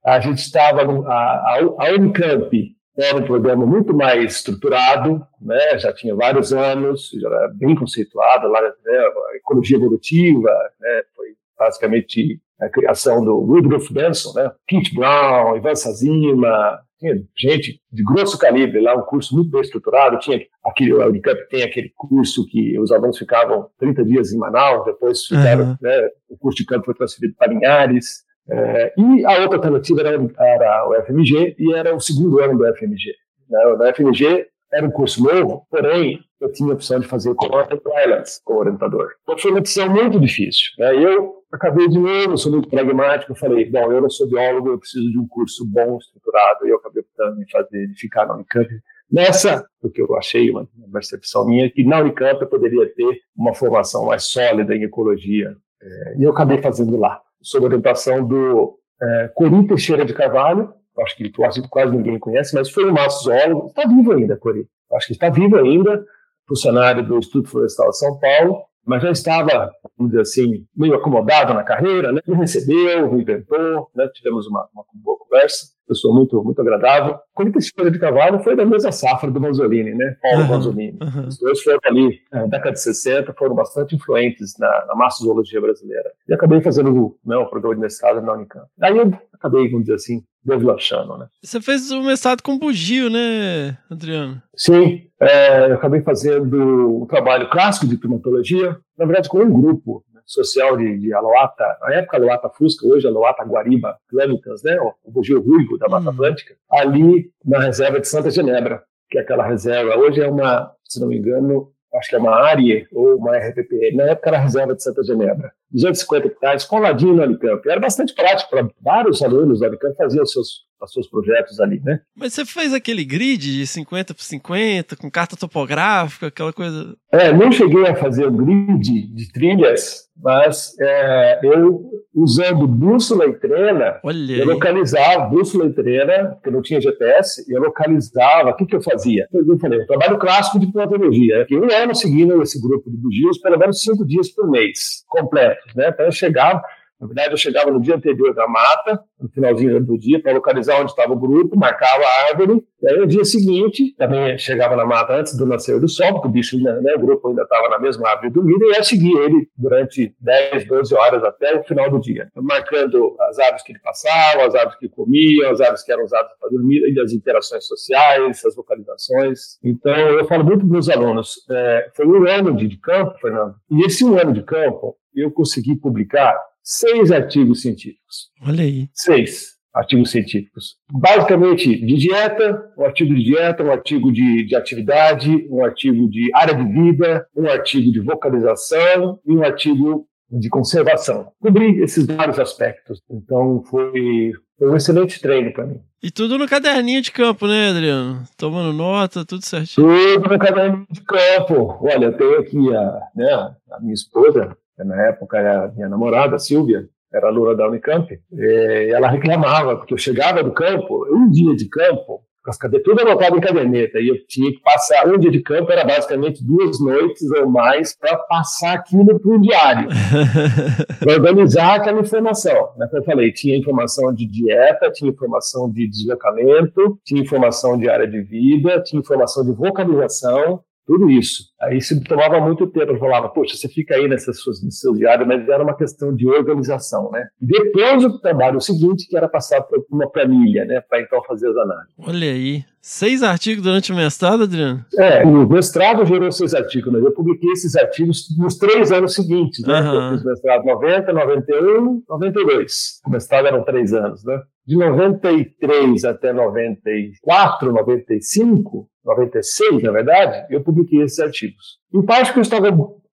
[0.04, 2.50] a gente estava, a, a Unicamp
[2.98, 5.78] era um programa muito mais estruturado, né?
[5.78, 8.98] já tinha vários anos, já era bem conceituado, lá, né?
[9.32, 11.02] a ecologia evolutiva, né?
[11.14, 14.50] foi basicamente a criação do Rudolf Benson, né?
[14.66, 20.18] Kit Brown, Ivan Sazima, tinha gente de grosso calibre lá, um curso muito bem estruturado,
[20.18, 24.84] tinha aquele, a Unicamp tem aquele curso que os alunos ficavam 30 dias em Manaus,
[24.84, 25.76] depois ficaram, uhum.
[25.80, 30.10] né, o curso de campo foi transferido para Linhares, é, e a outra alternativa era,
[30.38, 33.14] era, o FMG, e era o segundo ano do FMG.
[33.48, 33.66] Né?
[33.66, 38.40] O FMG era um curso novo, porém eu tinha a opção de fazer o Islands
[38.44, 39.10] como orientador.
[39.22, 40.70] Então foi uma decisão muito difícil.
[40.78, 41.04] Né?
[41.04, 45.10] Eu acabei de novo, sou muito pragmático, falei, bom, eu não sou biólogo, eu preciso
[45.10, 48.68] de um curso bom, estruturado, e eu acabei optando em fazer, de ficar na Unicamp.
[49.10, 53.54] Nessa, porque eu achei uma, uma percepção minha, que na Unicamp eu poderia ter uma
[53.54, 59.30] formação mais sólida em ecologia, é, e eu acabei fazendo lá, sob orientação do é,
[59.34, 63.88] Cori Teixeira de Carvalho, acho que quase, quase ninguém conhece, mas foi um zoólogo, está
[63.88, 66.04] vivo ainda, Cori, acho que está vivo ainda,
[66.46, 71.54] funcionário do Instituto Florestal de São Paulo, mas já estava, vamos dizer assim, meio acomodado
[71.54, 72.20] na carreira, né?
[72.26, 74.08] me recebeu, me inventou, né?
[74.12, 77.18] tivemos uma, uma boa conversa, pessoa muito, muito agradável.
[77.34, 80.16] Quando Escolha de Cavalo foi da mesma safra do Manzolini, né?
[80.22, 80.98] Paulo uhum, Manzolini.
[81.02, 81.26] Uhum.
[81.26, 86.10] Os dois foram ali, na década de 60, foram bastante influentes na, na massozoologia brasileira.
[86.28, 88.66] E acabei fazendo né, o programa de mestrado na Unicamp.
[88.80, 91.26] Aí eu acabei, vamos dizer assim, deslanchando, né?
[91.42, 94.40] Você fez o mestrado com bugio, né, Adriano?
[94.56, 100.04] Sim, é, eu acabei fazendo um trabalho clássico de primatologia, na verdade com um grupo
[100.28, 105.40] social de, de Aloata, na época Aloata Fusca, hoje Aloata Guariba Clâmicas, né, o bugio
[105.40, 106.12] ruivo da Mata uhum.
[106.12, 111.00] Atlântica, ali na reserva de Santa Genebra, que é aquela reserva, hoje é uma, se
[111.00, 114.42] não me engano, acho que é uma ARIE ou uma RPP, na época era a
[114.42, 117.64] reserva de Santa Genebra, 250 hectares, coladinho no Alicamp.
[117.66, 121.80] Era bastante prático para vários alunos do Alicamp fazer os seus os seus projetos ali,
[121.84, 122.00] né?
[122.16, 126.96] Mas você fez aquele grid de 50 por 50, com carta topográfica, aquela coisa.
[127.12, 133.34] É, não cheguei a fazer o grid de trilhas, mas é, eu, usando bússola e
[133.34, 138.66] trena, Olha eu localizava bússola e trena, porque não tinha GPS, eu localizava, o que,
[138.66, 139.28] que eu fazia?
[139.32, 143.58] Eu falei, trabalho clássico de plantologia, que um ano seguindo esse grupo de bugios, pelo
[143.58, 145.88] menos cinco dias por mês, completos, né?
[145.88, 146.62] Então eu chegava,
[147.00, 150.80] na verdade, eu chegava no dia anterior da mata, no finalzinho do dia, para localizar
[150.80, 154.84] onde estava o grupo, marcava a árvore, e aí no dia seguinte, também chegava na
[154.84, 157.78] mata antes do nascer do sol, porque o bicho, né, o grupo ainda estava na
[157.78, 162.00] mesma árvore dormindo, e ia seguir ele durante 10, 12 horas até o final do
[162.00, 166.02] dia, marcando as árvores que ele passava, as árvores que comia, as árvores que eram
[166.02, 169.58] usadas para dormir, e as interações sociais, as localizações.
[169.62, 173.84] Então, eu falo muito para os alunos, é, foi um ano de campo, Fernando, e
[173.84, 176.36] esse um ano de campo, eu consegui publicar
[176.68, 178.30] seis artigos científicos.
[178.46, 178.90] Olha aí.
[178.92, 180.76] Seis artigos científicos.
[180.92, 186.28] Basicamente de dieta, um artigo de dieta, um artigo de, de atividade, um artigo de
[186.34, 191.32] área de vida, um artigo de vocalização e um artigo de conservação.
[191.40, 193.00] Cobri esses vários aspectos.
[193.10, 195.80] Então foi, foi um excelente treino para mim.
[196.02, 198.22] E tudo no caderninho de campo, né, Adriano?
[198.36, 199.86] Tomando nota, tudo certinho.
[199.86, 201.78] Tudo no caderninho de campo.
[201.80, 206.88] Olha, eu tenho aqui a, né, a minha esposa, na época a minha namorada, Silvia,
[207.12, 211.68] era aluna da Unicamp, e ela reclamava, porque eu chegava do campo, um dia de
[211.68, 215.30] campo, com as cadeiras tudo anotado em caderneta, e eu tinha que passar, um dia
[215.30, 219.88] de campo era basicamente duas noites ou mais para passar aquilo para o diário,
[221.00, 222.70] para organizar aquela informação.
[222.76, 222.86] Né?
[222.86, 228.06] Como eu falei, tinha informação de dieta, tinha informação de deslocamento, tinha informação de área
[228.06, 231.44] de vida, tinha informação de vocalização, tudo isso.
[231.60, 235.46] Aí se tomava muito tempo, eu falava, poxa, você fica aí nessas seus diários, mas
[235.46, 237.28] era uma questão de organização, né?
[237.38, 241.56] Depois o trabalho seguinte, que era passar por uma planilha, né, para então fazer as
[241.56, 241.94] análises.
[241.98, 242.64] Olha aí.
[242.80, 244.82] Seis artigos durante o mestrado, Adriano?
[244.96, 249.66] É, o mestrado gerou seis artigos, mas eu publiquei esses artigos nos três anos seguintes,
[249.66, 249.74] né?
[249.74, 250.12] Aham.
[250.12, 253.00] Eu fiz mestrado 90, 91, 92.
[253.06, 254.40] O mestrado eram três anos, né?
[254.68, 261.78] De 93 até 94, 95, 96, na verdade, eu publiquei esses artigos.
[261.90, 262.68] Em parte porque eu estava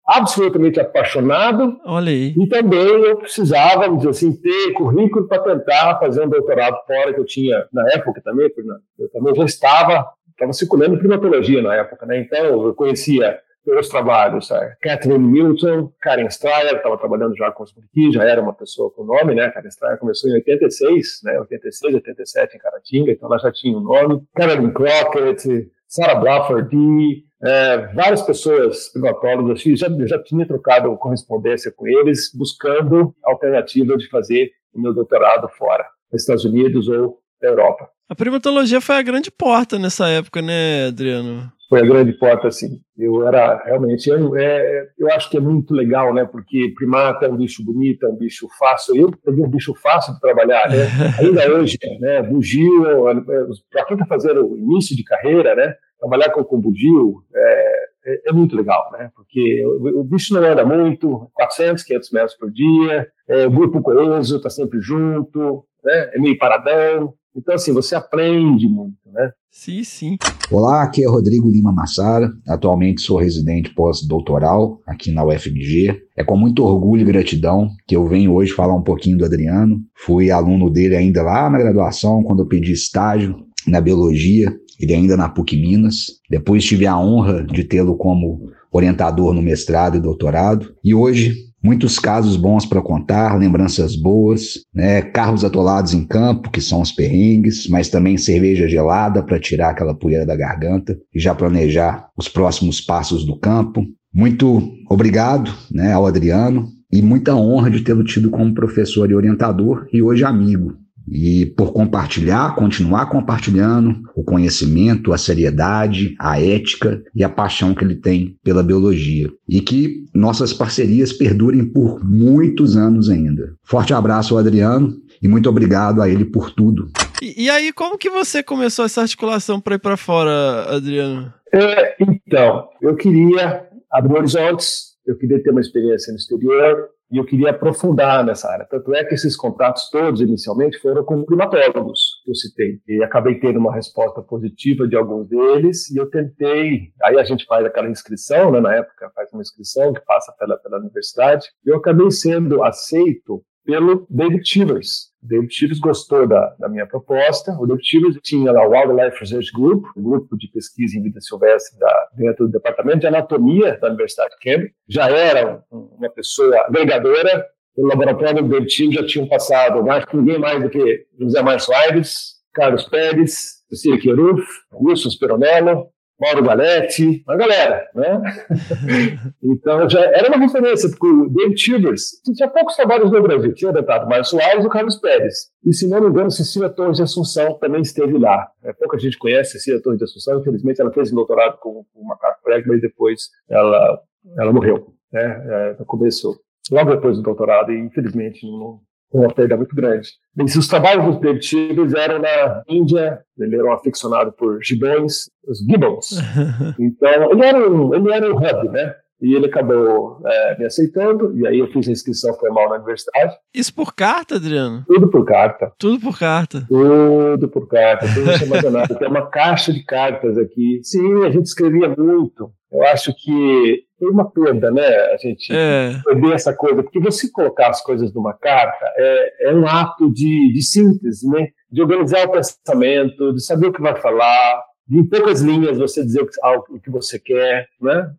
[0.06, 2.36] absolutamente apaixonado Olha aí.
[2.38, 7.14] e também eu precisava, vamos dizer assim, ter currículo para tentar fazer um doutorado fora
[7.14, 11.74] que eu tinha na época também, porque eu também já estava, estava circulando primatologia na
[11.74, 12.20] época, né?
[12.20, 17.74] Então eu conhecia pelos trabalhos, a Catherine Milton, Karen Stryer, estava trabalhando já com os
[17.78, 19.50] aqui, já era uma pessoa com nome, né?
[19.50, 21.40] Karen Stryer começou em 86, né?
[21.40, 24.22] 86, 87 em Caratinga, então ela já tinha um nome.
[24.36, 26.68] Carolyn Crockett, Sarah Blaffer,
[27.44, 34.10] é, várias pessoas primatólogas, assim, já, já tinha trocado correspondência com eles, buscando alternativa de
[34.10, 37.90] fazer o meu doutorado fora, nos Estados Unidos ou na Europa.
[38.08, 41.52] A primatologia foi a grande porta nessa época, né, Adriano?
[41.68, 42.80] Foi a grande porta, assim.
[42.98, 46.24] Eu era realmente, eu, é, eu acho que é muito legal, né?
[46.24, 48.96] Porque primata é um bicho bonito, é um bicho fácil.
[48.96, 50.86] Eu peguei um bicho fácil de trabalhar, né?
[51.20, 52.22] Ainda hoje, né?
[52.22, 53.04] Bugio,
[53.72, 55.74] para quem está fazendo o início de carreira, né?
[56.00, 59.10] Trabalhar com, com bugio é, é, é muito legal, né?
[59.16, 63.82] Porque o, o, bicho não anda muito, 400, 500 metros por dia, é, o grupo
[63.82, 66.12] coeso está sempre junto, né?
[66.14, 67.14] É meio paradão.
[67.38, 69.30] Então, assim, você aprende muito, né?
[69.52, 70.18] Sim, sim.
[70.50, 72.32] Olá, aqui é Rodrigo Lima Massara.
[72.48, 76.00] Atualmente sou residente pós-doutoral aqui na UFMG.
[76.16, 79.82] É com muito orgulho e gratidão que eu venho hoje falar um pouquinho do Adriano.
[79.98, 83.36] Fui aluno dele ainda lá na graduação, quando eu pedi estágio
[83.68, 86.06] na biologia, ele ainda na PUC Minas.
[86.30, 90.74] Depois tive a honra de tê-lo como orientador no mestrado e doutorado.
[90.82, 95.02] E hoje Muitos casos bons para contar, lembranças boas, né?
[95.02, 99.96] carros atolados em campo, que são os perrengues, mas também cerveja gelada para tirar aquela
[99.96, 103.84] poeira da garganta e já planejar os próximos passos do campo.
[104.14, 109.88] Muito obrigado né, ao Adriano e muita honra de tê-lo tido como professor e orientador
[109.92, 117.24] e hoje amigo e por compartilhar, continuar compartilhando o conhecimento, a seriedade, a ética e
[117.24, 119.32] a paixão que ele tem pela biologia.
[119.48, 123.54] E que nossas parcerias perdurem por muitos anos ainda.
[123.64, 126.90] Forte abraço ao Adriano e muito obrigado a ele por tudo.
[127.22, 131.34] E, e aí, como que você começou essa articulação para ir para fora, Adriano?
[131.54, 137.26] É, então, eu queria abrir horizontes, eu queria ter uma experiência no exterior, e eu
[137.26, 138.66] queria aprofundar nessa área.
[138.70, 142.80] Tanto é que esses contatos todos, inicialmente, foram com primatólogos que eu citei.
[142.88, 146.92] E acabei tendo uma resposta positiva de alguns deles, e eu tentei.
[147.04, 150.58] Aí a gente faz aquela inscrição, né, na época, faz uma inscrição que passa pela,
[150.58, 151.48] pela universidade.
[151.66, 155.10] E eu acabei sendo aceito pelo David Chivers.
[155.24, 157.52] O David Chivers gostou da, da, minha proposta.
[157.60, 161.20] O David Chivers tinha lá o Wildlife Research Group, um grupo de pesquisa em vida
[161.20, 164.74] silvestre da, dentro do departamento de anatomia da Universidade de Cambridge.
[164.88, 167.46] Já era um, uma pessoa agregadora.
[167.76, 171.42] No laboratório do David Chivers já tinham passado mais que ninguém mais do que José
[171.42, 175.90] Márcio Aires, Carlos Pérez, Cecília Queruf, Wilson Speronello,
[176.20, 178.22] Mauro Galetti, uma galera, né?
[179.44, 183.70] então já era uma referência, porque o David Chivers tinha poucos trabalhos no Brasil, tinha
[183.70, 185.50] adaptado Mário Soares e o Carlos Pérez.
[185.66, 188.48] E se não me engano, Cecília Torres de Assunção também esteve lá.
[188.64, 192.02] É, pouca gente conhece Cecília Torres de Assunção, infelizmente ela fez um doutorado com, com
[192.02, 194.00] o Macaco Prego, mas depois ela,
[194.38, 195.46] ela morreu, né?
[195.50, 196.40] É, no começo,
[196.72, 198.80] logo depois do doutorado, e infelizmente não,
[199.20, 200.10] uma perda muito grande.
[200.38, 206.20] os trabalhos do David eram na Índia, ele era um aficionado por gibões, os gibbons.
[206.80, 208.94] Então, ele era um, ele era um hub, né?
[209.22, 213.34] E ele acabou é, me aceitando, e aí eu fiz a inscrição formal na universidade.
[213.54, 214.84] Isso por carta, Adriano?
[214.86, 215.72] Tudo por carta.
[215.80, 216.66] Tudo por carta.
[216.68, 218.96] Tudo por carta, tudo armazenado.
[218.96, 220.82] Tem uma caixa de cartas aqui.
[220.84, 222.52] Sim, a gente escrevia muito.
[222.72, 224.88] Eu acho que foi uma perda, né?
[225.14, 225.94] A gente é.
[226.04, 230.54] perder essa coisa, porque você colocar as coisas numa carta é, é um ato de,
[230.54, 231.50] de síntese, né?
[231.72, 236.04] De organizar o pensamento, de saber o que vai falar, de em poucas linhas você
[236.04, 238.10] dizer o que, o que você quer, né?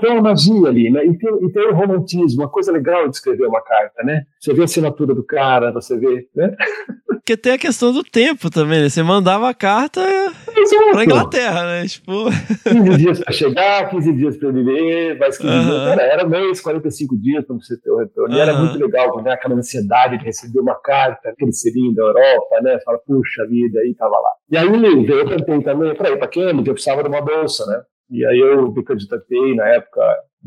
[0.00, 1.04] Tem uma magia ali, né?
[1.06, 4.24] E tem, e tem um romantismo, uma coisa legal de escrever uma carta, né?
[4.38, 6.54] Você vê a assinatura do cara, você vê, né?
[7.26, 8.88] Porque tem a questão do tempo também, né?
[8.88, 10.00] Você mandava a carta
[10.56, 10.90] Exato.
[10.92, 11.86] pra Inglaterra, né?
[11.88, 12.26] Tipo...
[12.62, 15.84] 15 dias pra chegar, 15 dias pra ele ler, mais 15 dias.
[15.88, 18.32] Cara, era mês, 45 dias pra você ter o retorno.
[18.32, 19.32] E era muito legal, né?
[19.32, 22.78] Aquela ansiedade de receber uma carta, aquele selinho da Europa, né?
[22.84, 24.30] Fala, puxa vida, aí tava lá.
[24.48, 27.80] E aí eu tentei também, ir para Cambridge, eu precisava de uma bolsa, né?
[28.10, 30.00] E aí eu me candidatei, na época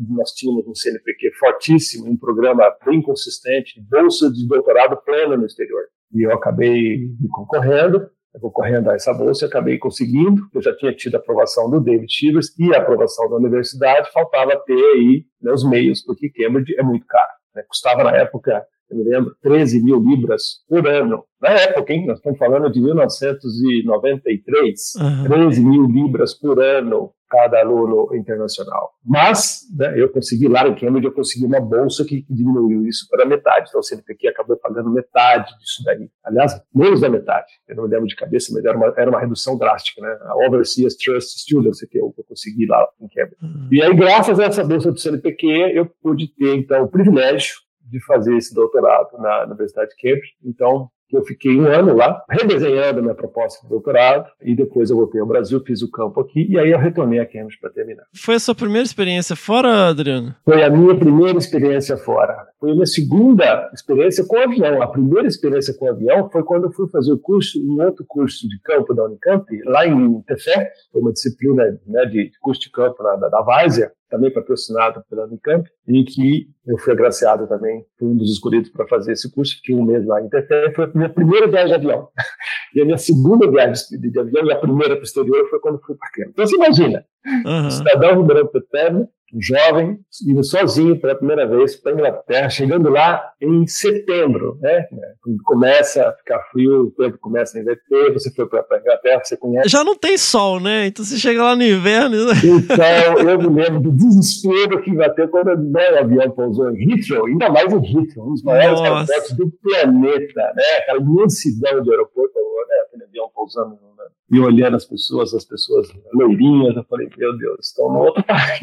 [0.08, 5.82] nós tínhamos um CNPq fortíssimo, um programa bem consistente, bolsa de doutorado plena no exterior.
[6.12, 8.08] E eu acabei concorrendo,
[8.40, 10.42] concorrendo a essa bolsa, acabei conseguindo.
[10.54, 14.56] Eu já tinha tido a aprovação do David Chivers e a aprovação da universidade, faltava
[14.64, 17.32] ter aí né, os meios, porque Cambridge é muito caro.
[17.54, 17.62] Né?
[17.68, 21.22] Custava na época eu me lembro, 13 mil libras por ano.
[21.40, 22.06] Na época, hein?
[22.06, 25.24] Nós estamos falando de 1993, uhum.
[25.24, 28.90] 13 mil libras por ano cada aluno internacional.
[29.04, 33.24] Mas, né, eu consegui lá em Cambridge, eu consegui uma bolsa que, diminuiu isso para
[33.24, 33.68] metade.
[33.68, 36.10] Então, o CNPq acabou pagando metade disso daí.
[36.24, 37.52] Aliás, menos da metade.
[37.68, 40.18] Eu não me lembro de cabeça, mas era uma, era uma redução drástica, né?
[40.22, 43.36] A Overseas Trust Students, que eu, que eu consegui lá em Cambridge.
[43.42, 43.68] Uhum.
[43.70, 47.54] E aí, graças a essa bolsa do CNPq, eu pude ter, então, o privilégio
[47.90, 50.34] de fazer esse doutorado na Universidade de Cambridge.
[50.44, 54.96] Então, eu fiquei um ano lá, redesenhando a minha proposta de doutorado, e depois eu
[54.96, 58.04] voltei ao Brasil, fiz o campo aqui, e aí eu retornei a Cambridge para terminar.
[58.14, 60.34] Foi a sua primeira experiência fora, Adriano?
[60.44, 62.46] Foi a minha primeira experiência fora.
[62.58, 64.82] Foi a minha segunda experiência com avião.
[64.82, 68.48] A primeira experiência com avião foi quando eu fui fazer o curso, um outro curso
[68.48, 73.02] de campo da Unicamp, lá em Tefé, foi uma disciplina né, de curso de campo
[73.02, 78.16] da, da Várzea, também patrocinado pela Unicamp, em que eu fui agraciado também, fui um
[78.16, 81.08] dos escolhidos para fazer esse curso, fiquei um mês lá em Tefé, foi a minha
[81.08, 82.08] primeira viagem de avião.
[82.72, 85.80] E a minha segunda viagem de, avião, e a primeira para o exterior, foi quando
[85.84, 86.30] fui para Quênia.
[86.30, 87.04] Então você imagina,
[87.44, 87.68] uhum.
[87.68, 89.06] cidadão eterno, um
[89.38, 94.86] jovem, indo sozinho pela primeira vez para a Inglaterra, chegando lá em setembro, né?
[95.22, 99.20] Quando começa a ficar frio, o tempo começa a inverter, você foi para a Inglaterra,
[99.24, 99.68] você conhece.
[99.68, 100.86] Já não tem sol, né?
[100.86, 102.26] Então você chega lá no inverno.
[102.26, 102.32] Né?
[102.44, 107.26] Então, eu me lembro do desespero que vai ter quando o avião pousou em Heathrow,
[107.26, 110.78] ainda mais em Heathrow, um dos maiores aeroportos do planeta, né?
[110.78, 112.34] Aquela imensidão de aeroporto,
[112.68, 112.74] né?
[112.86, 113.99] Aquele avião pousando no
[114.30, 118.60] e olhando as pessoas, as pessoas loirinhas, eu falei, meu Deus, estão no outro país.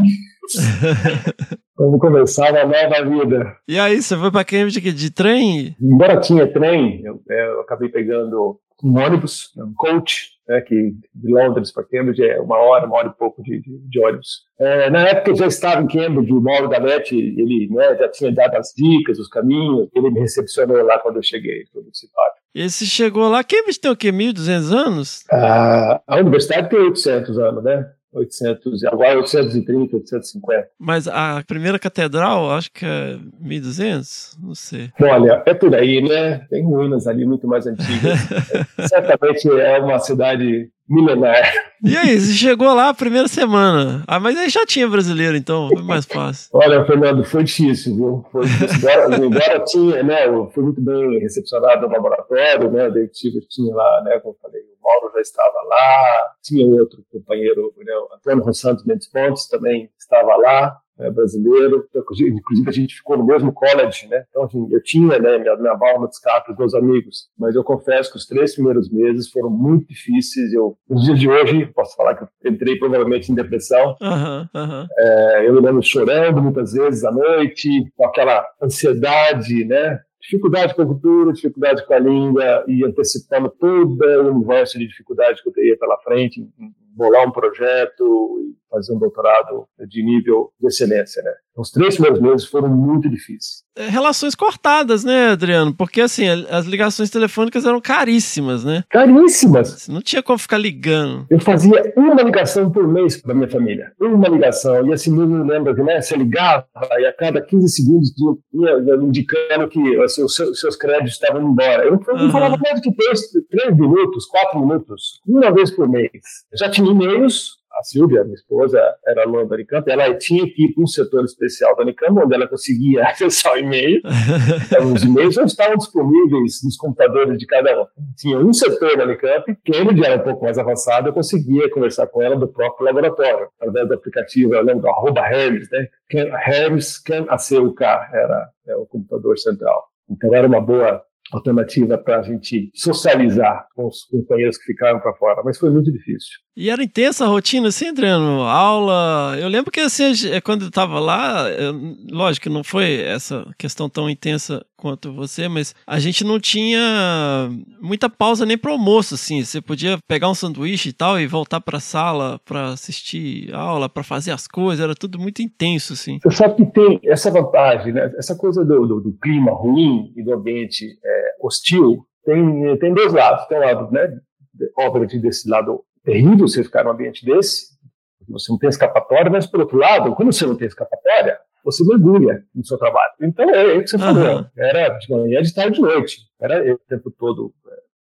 [1.78, 3.58] Vamos começar uma nova vida.
[3.68, 5.76] E aí, você foi para Cambridge de, de trem?
[5.80, 11.72] Embora tinha trem, eu, eu acabei pegando um ônibus, um coach, né, que de Londres
[11.72, 14.46] para Cambridge é uma hora, uma hora e pouco de, de, de ônibus.
[14.60, 18.32] É, na época eu já estava em Cambridge, o Mauro Galete, ele né, já tinha
[18.32, 22.38] dado as dicas, os caminhos, ele me recepcionou lá quando eu cheguei, foi muito simpático.
[22.56, 25.24] E você chegou lá, Cambridge tem o quê, 1.200 anos?
[25.32, 27.88] Ah, a universidade tem 800 anos, né?
[28.18, 30.68] 800, agora 830, 850.
[30.80, 34.90] Mas a primeira catedral, acho que é 1200, não sei.
[35.02, 36.40] Olha, é por aí, né?
[36.50, 38.20] Tem ruínas ali muito mais antigas.
[38.88, 41.44] Certamente é uma cidade milenar.
[41.84, 44.04] E aí, você chegou lá a primeira semana.
[44.08, 46.50] Ah, mas aí já tinha brasileiro, então foi mais fácil.
[46.54, 48.26] Olha, Fernando, foi difícil, viu?
[48.32, 48.78] Foi difícil.
[48.78, 50.28] Embora, embora tinha, né?
[50.28, 52.88] Eu fui muito bem recepcionado no laboratório, né?
[52.88, 53.12] O David
[53.50, 54.20] tinha lá, né?
[54.20, 59.10] Como eu falei, Mauro já estava lá, tinha outro companheiro, né, o Antônio Santos Mendes
[59.10, 64.26] Pontes também estava lá, né, brasileiro, inclusive a gente ficou no mesmo college, né?
[64.30, 67.64] Então, assim, eu tinha né, minha, minha válvula de escape, os meus amigos, mas eu
[67.64, 70.52] confesso que os três primeiros meses foram muito difíceis.
[70.54, 73.96] Eu, nos dias de hoje, posso falar que eu entrei provavelmente em depressão.
[74.02, 74.88] Uhum, uhum.
[74.98, 80.00] É, eu me lembro chorando muitas vezes à noite, com aquela ansiedade, né?
[80.20, 85.42] dificuldade com a cultura, dificuldade com a língua e antecipando todo o universo de dificuldade
[85.42, 90.68] que eu teria pela frente em bolar um projeto fazer um doutorado de nível de
[90.68, 91.32] excelência, né?
[91.58, 93.64] Os três primeiros meses foram muito difíceis.
[93.76, 95.74] É, relações cortadas, né, Adriano?
[95.74, 98.84] Porque, assim, as ligações telefônicas eram caríssimas, né?
[98.90, 99.70] Caríssimas!
[99.70, 101.26] Você não tinha como ficar ligando.
[101.30, 103.92] Eu fazia uma ligação por mês para minha família.
[104.00, 104.88] Uma ligação.
[104.88, 106.68] E assim, não lembra que, né, você ligava
[107.00, 111.86] e a cada 15 segundos tinha indicando que assim, os seus, seus créditos estavam embora.
[111.86, 112.32] Eu não uhum.
[112.32, 116.12] falava mais do que três, três minutos, quatro minutos, uma vez por mês.
[116.52, 120.66] Eu já tinha e-mails a Silvia, minha esposa, era aluna da Unicamp, ela tinha que
[120.66, 124.02] ir para um setor especial da Unicamp, onde ela conseguia acessar o e-mail.
[124.66, 127.86] Então, os e-mails já estavam disponíveis nos computadores de cada um.
[128.18, 132.22] Tinha um setor da Unicamp, já era um pouco mais avançado, eu conseguia conversar com
[132.22, 135.88] ela do próprio laboratório, através do aplicativo, eu lembro arroba Hermes, né?
[136.48, 139.84] Hermes Can ACUK era é, o computador central.
[140.10, 145.14] Então era uma boa alternativa para a gente socializar com os companheiros que ficaram para
[145.14, 146.47] fora, mas foi muito difícil.
[146.60, 148.42] E era intensa a rotina, assim, Adriano?
[148.42, 149.38] Aula.
[149.40, 150.06] Eu lembro que, assim,
[150.44, 151.72] quando eu estava lá, eu,
[152.10, 157.48] lógico não foi essa questão tão intensa quanto você, mas a gente não tinha
[157.80, 159.44] muita pausa nem para almoço, assim.
[159.44, 163.88] Você podia pegar um sanduíche e tal e voltar para a sala para assistir aula,
[163.88, 166.18] para fazer as coisas, era tudo muito intenso, assim.
[166.24, 168.12] Você sabe que tem essa vantagem, né?
[168.18, 173.14] Essa coisa do, do, do clima ruim e do ambiente é, hostil tem, tem dois
[173.14, 173.46] lados.
[173.46, 174.10] Tem um lado, né?
[174.76, 177.78] Obviamente, desse lado terrível você ficar num ambiente desse,
[178.30, 182.44] você não tem escapatória, mas por outro lado, quando você não tem escapatória, você mergulha
[182.56, 183.14] no seu trabalho.
[183.22, 184.46] Então é o que você falou.
[184.58, 186.22] Era de manhã, de tarde, de noite.
[186.40, 187.54] Era o tempo todo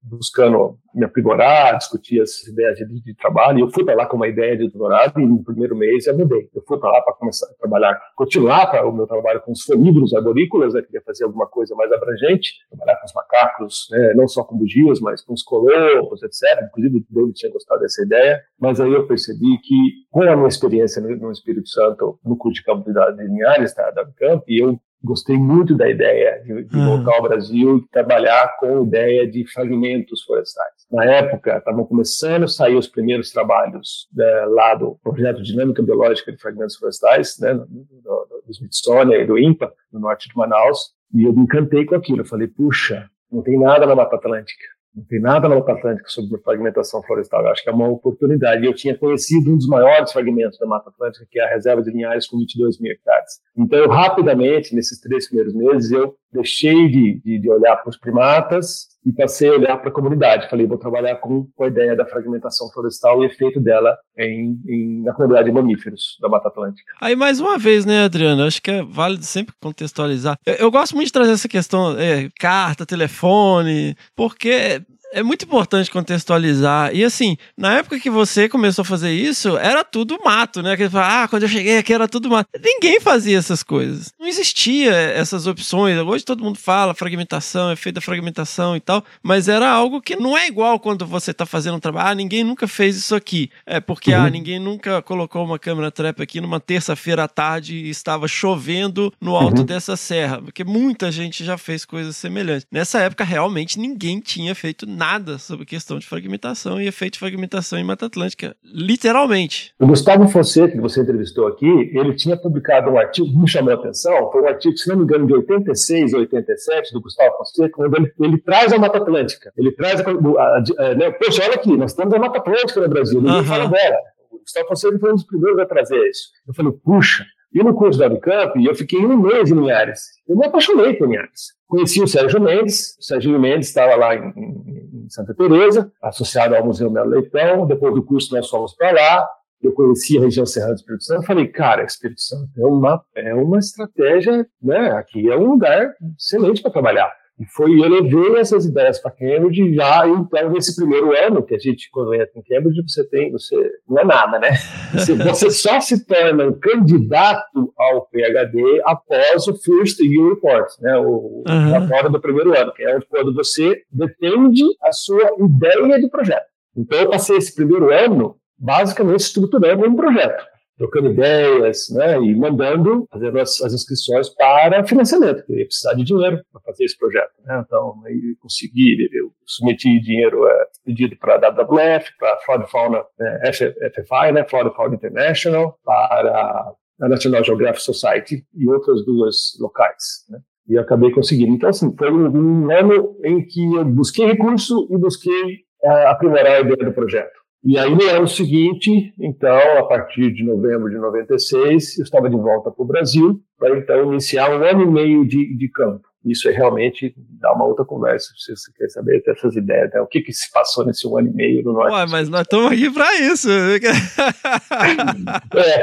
[0.04, 3.60] buscando me aprimorar, discutir as ideias de, de trabalho.
[3.60, 6.49] Eu fui para lá com uma ideia de doutorado e no primeiro mês eu mudei.
[6.54, 9.64] Eu fui para lá para começar a trabalhar, continuar para o meu trabalho com os
[9.64, 14.28] folívoros arborícolas, né, queria fazer alguma coisa mais abrangente, trabalhar com os macacos, né, não
[14.28, 16.64] só com bugios, mas com os colobos, etc.
[16.68, 20.47] Inclusive o David tinha gostado dessa ideia, mas aí eu percebi que com a minha
[20.47, 24.80] experiência no, no Espírito Santo, no curso de campo de Linhares, tá, da Unicamp, eu
[25.04, 26.86] gostei muito da ideia de, de uhum.
[26.86, 30.88] voltar ao Brasil e trabalhar com a ideia de fragmentos florestais.
[30.91, 36.32] Na época, estavam começando a sair os primeiros trabalhos né, lá do projeto Dinâmica Biológica
[36.32, 40.93] de Fragmentos Florestais, né, do, do, do Smithsonian e do INPA, no norte de Manaus,
[41.14, 42.22] e eu me encantei com aquilo.
[42.22, 44.66] Eu falei, puxa, não tem nada na Mata Atlântica.
[44.96, 47.41] Não tem nada na Mata sobre fragmentação florestal.
[47.41, 48.64] Eu acho que é uma oportunidade.
[48.64, 51.89] Eu tinha conhecido um dos maiores fragmentos da Mata Atlântica, que é a reserva de
[51.89, 53.39] Linhares, com 22 mil hectares.
[53.58, 57.98] Então, eu rapidamente, nesses três primeiros meses, eu deixei de, de, de olhar para os
[57.98, 60.50] primatas e passei a olhar para a comunidade.
[60.50, 64.60] Falei, vou trabalhar com, com, a ideia da fragmentação florestal e o efeito dela em,
[64.68, 66.94] em, na comunidade de mamíferos da Mata Atlântica.
[67.02, 68.44] Aí, mais uma vez, né, Adriano?
[68.44, 70.38] Acho que é válido sempre contextualizar.
[70.46, 74.82] Eu, eu gosto muito de trazer essa questão, é, carta, telefone, porque
[75.14, 76.93] é muito importante contextualizar.
[76.93, 80.76] E assim, na época que você começou a fazer isso, era tudo mato, né?
[80.76, 82.49] Que ah, quando eu cheguei aqui era tudo mato.
[82.61, 84.11] Ninguém fazia essas coisas.
[84.20, 85.97] Não existia essas opções.
[85.99, 90.36] Hoje todo mundo fala fragmentação, efeito da fragmentação e tal, mas era algo que não
[90.36, 92.09] é igual quando você está fazendo um trabalho.
[92.09, 93.51] Ah, ninguém nunca fez isso aqui.
[93.66, 94.26] É porque ah, uhum.
[94.26, 99.14] ah, ninguém nunca colocou uma câmera trap aqui numa terça-feira à tarde e estava chovendo
[99.22, 99.66] no alto uhum.
[99.66, 100.41] dessa serra.
[100.41, 102.66] Porque muita gente já fez coisas semelhantes.
[102.72, 107.20] Nessa época, realmente, ninguém tinha feito nada nada sobre questão de fragmentação e efeito de
[107.20, 109.74] fragmentação em Mata Atlântica, literalmente.
[109.78, 113.72] O Gustavo Fonseca, que você entrevistou aqui, ele tinha publicado um artigo que me chamou
[113.72, 117.36] a atenção, foi um artigo, se não me engano, de 86 ou 87, do Gustavo
[117.38, 119.51] Fonseca, onde ele, ele traz a Mata Atlântica.
[119.58, 122.88] Ele traz a, a, a, né, Poxa, olha aqui, nós temos a Mata Atlântica no
[122.88, 123.43] Brasil, ninguém uhum.
[123.43, 123.97] fala dela.
[124.32, 126.30] O Gustavo Fonseca foi um dos primeiros a trazer isso.
[126.47, 130.01] Eu falei, puxa, e no curso da Unicamp, eu fiquei um mês em Linhares.
[130.28, 131.54] Eu me apaixonei por Linhares.
[131.68, 136.56] Conheci o Sérgio Mendes, o Sérgio Mendes estava lá em, em, em Santa Teresa, associado
[136.56, 137.68] ao Museu Melo Leitão.
[137.68, 139.28] Depois do curso nós fomos para lá.
[139.62, 141.26] Eu conheci a região Serrana do Espírito Santo.
[141.26, 144.91] Falei, cara, Espírito Santo é uma, é uma estratégia, né?
[144.91, 147.23] Aqui é um lugar excelente para trabalhar.
[147.40, 151.58] E foi, eu levei essas ideias para Cambridge já, então, nesse primeiro ano, que a
[151.58, 153.56] gente, quando entra em Cambridge, você tem, você
[153.90, 154.52] não é nada, né?
[154.94, 160.96] Você, você só se torna um candidato ao PhD após o First Year Report, né?
[160.98, 161.70] O uhum.
[161.70, 166.46] relatório do primeiro ano, que é quando você defende a sua ideia de projeto.
[166.78, 173.06] Então, eu passei esse primeiro ano basicamente estruturando um projeto trocando ideias, né, e mandando,
[173.12, 177.32] fazendo as, as, inscrições para financiamento, que ia precisar de dinheiro para fazer esse projeto.
[177.46, 177.64] Né?
[177.66, 183.04] Então, aí consegui, eu submeti dinheiro é, pedido para a WWF, para a Flora Fauna
[183.20, 190.26] né, FFI, né, Flora Fauna International, para a National Geographic Society e outras duas locais.
[190.30, 190.40] Né?
[190.70, 191.52] E acabei conseguindo.
[191.54, 196.54] Então, assim, foi um, um ano em que eu busquei recurso e busquei é, aprimorar
[196.54, 197.43] a ideia do projeto.
[197.66, 202.36] E aí, no ano seguinte, então, a partir de novembro de 96, eu estava de
[202.36, 206.05] volta para o Brasil, para então iniciar um ano e meio de, de campo.
[206.26, 210.00] Isso é realmente dá uma outra conversa, se você quer saber essas ideias, né?
[210.00, 211.94] o que, que se passou nesse um ano e meio no Norte.
[211.94, 213.50] Ué, mas nós estamos aqui para isso.
[213.52, 213.76] é,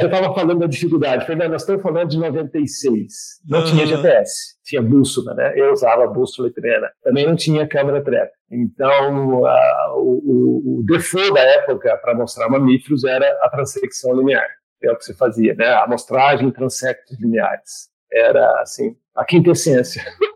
[0.02, 1.26] eu estava falando da dificuldade.
[1.26, 3.12] Fernando, nós estamos falando de 96.
[3.46, 3.66] Não uhum.
[3.66, 5.52] tinha GPS, tinha bússola, né?
[5.54, 6.90] Eu usava bússola e trena.
[7.02, 8.30] Também não tinha câmera trap.
[8.50, 14.48] Então, a, o, o default da época para mostrar mamíferos era a transecção linear.
[14.82, 15.66] É o que se fazia, né?
[15.66, 17.90] A amostragem transectos lineares.
[18.10, 20.02] Era, assim, a quintessência.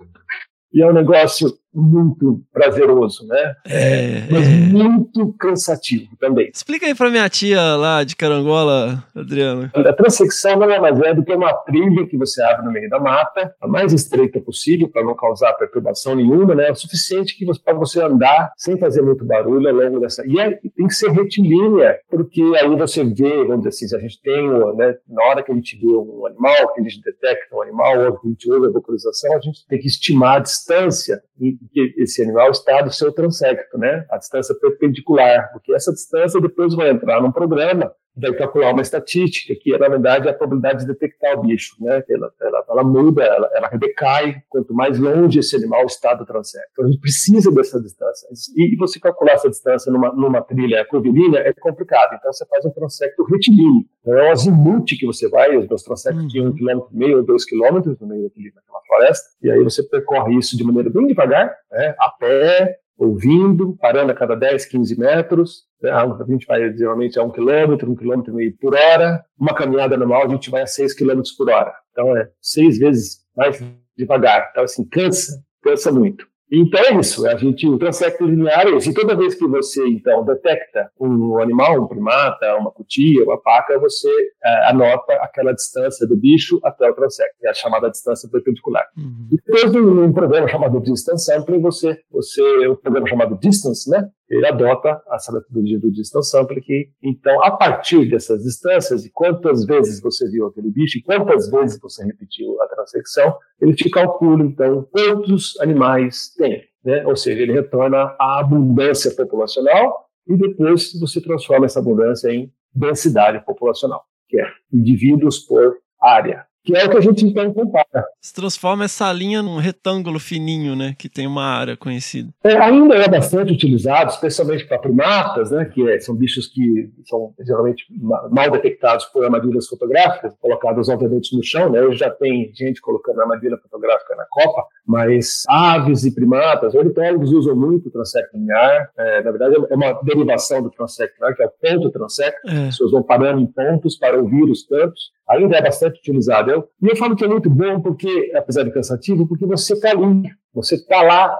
[0.75, 3.55] e é um negócio muito prazeroso, né?
[3.66, 4.51] É, mas é.
[4.51, 6.51] muito cansativo também.
[6.53, 9.70] Explica aí para minha tia lá de Carangola, Adriano.
[9.75, 12.89] A transecção não é mais é do que uma trilha que você abre no meio
[12.89, 16.68] da mata, a mais estreita possível para não causar perturbação nenhuma, né?
[16.68, 20.27] É o suficiente que para você andar sem fazer muito barulho ao longo dessa.
[20.27, 23.99] E é, tem que ser retilínea, porque aí você vê, vamos dizer assim, se a
[23.99, 27.55] gente tem, né, na hora que a gente vê um animal, que a gente detecta
[27.55, 30.41] um animal, ou que a gente ouve a vocalização, a gente tem que estimar a
[30.41, 34.07] distância que esse animal está do seu transecto, né?
[34.11, 39.55] A distância perpendicular, porque essa distância depois vai entrar num programa vai calcular uma estatística,
[39.61, 41.77] que é, na verdade, a probabilidade de detectar o bicho.
[41.81, 42.03] Né?
[42.09, 46.69] Ela, ela, ela muda, ela, ela decai quanto mais longe esse animal está do transecto.
[46.73, 48.29] Então, a gente precisa dessa distância.
[48.57, 52.15] E você calcular essa distância numa, numa trilha curvilínea é complicado.
[52.15, 53.85] Então, você faz um transecto retilíneo.
[54.01, 56.29] Então, é um azimuth que você vai, os meus transectos uhum.
[56.29, 59.62] de um quilômetro e meio ou dois quilômetros no meio daquele, daquela floresta, e aí
[59.62, 61.95] você percorre isso de maneira bem devagar, né?
[61.99, 65.64] a pé, ouvindo, parando a cada 10, 15 metros.
[65.82, 65.90] Né?
[65.90, 69.24] A gente vai geralmente a um quilômetro, um quilômetro e meio por hora.
[69.38, 71.72] Uma caminhada normal a gente vai a 6 quilômetros por hora.
[71.92, 73.62] Então é seis vezes mais
[73.97, 74.49] devagar.
[74.51, 76.26] Então assim, cansa, cansa muito.
[76.55, 78.91] Então é isso, a gente, o transecto linear é isso.
[78.91, 83.79] E toda vez que você, então, detecta um animal, um primata, uma cutia, uma paca,
[83.79, 84.09] você
[84.45, 88.87] é, anota aquela distância do bicho até o transecto, é a chamada distância perpendicular.
[88.97, 89.29] Uhum.
[89.33, 94.47] E depois, num programa chamado Distance Sampling, você, você, o programa chamado Distance, né, ele
[94.47, 100.28] adota essa metodologia do distance sampling, então, a partir dessas distâncias e quantas vezes você
[100.28, 105.59] viu aquele bicho e quantas vezes você repetiu a transecção, ele te calcula, então, quantos
[105.61, 106.64] animais tem.
[106.85, 107.07] Né?
[107.07, 113.45] Ou seja, ele retorna a abundância populacional e depois você transforma essa abundância em densidade
[113.45, 118.07] populacional, que é indivíduos por área que é o que a gente então compara.
[118.21, 122.31] Se transforma essa linha num retângulo fininho, né, que tem uma área conhecida.
[122.43, 127.35] É, ainda é bastante utilizado, especialmente para primatas, né, que é, são bichos que são
[127.41, 127.85] geralmente
[128.31, 133.21] mal detectados por armadilhas fotográficas, colocadas obviamente no chão, né, hoje já tem gente colocando
[133.21, 139.23] armadilha fotográfica na copa, mas aves e primatas, ornitólogos usam muito o transecto linear, é,
[139.23, 142.53] na verdade é uma derivação do transecto linear, que é o ponto transecto, é.
[142.53, 146.51] as pessoas vão parando em pontos para ouvir os cantos, ainda é bastante utilizado.
[146.51, 149.91] Eu, e eu falo que é muito bom, porque, apesar de cansativo, porque você está
[149.91, 150.22] ali,
[150.53, 151.37] você está lá.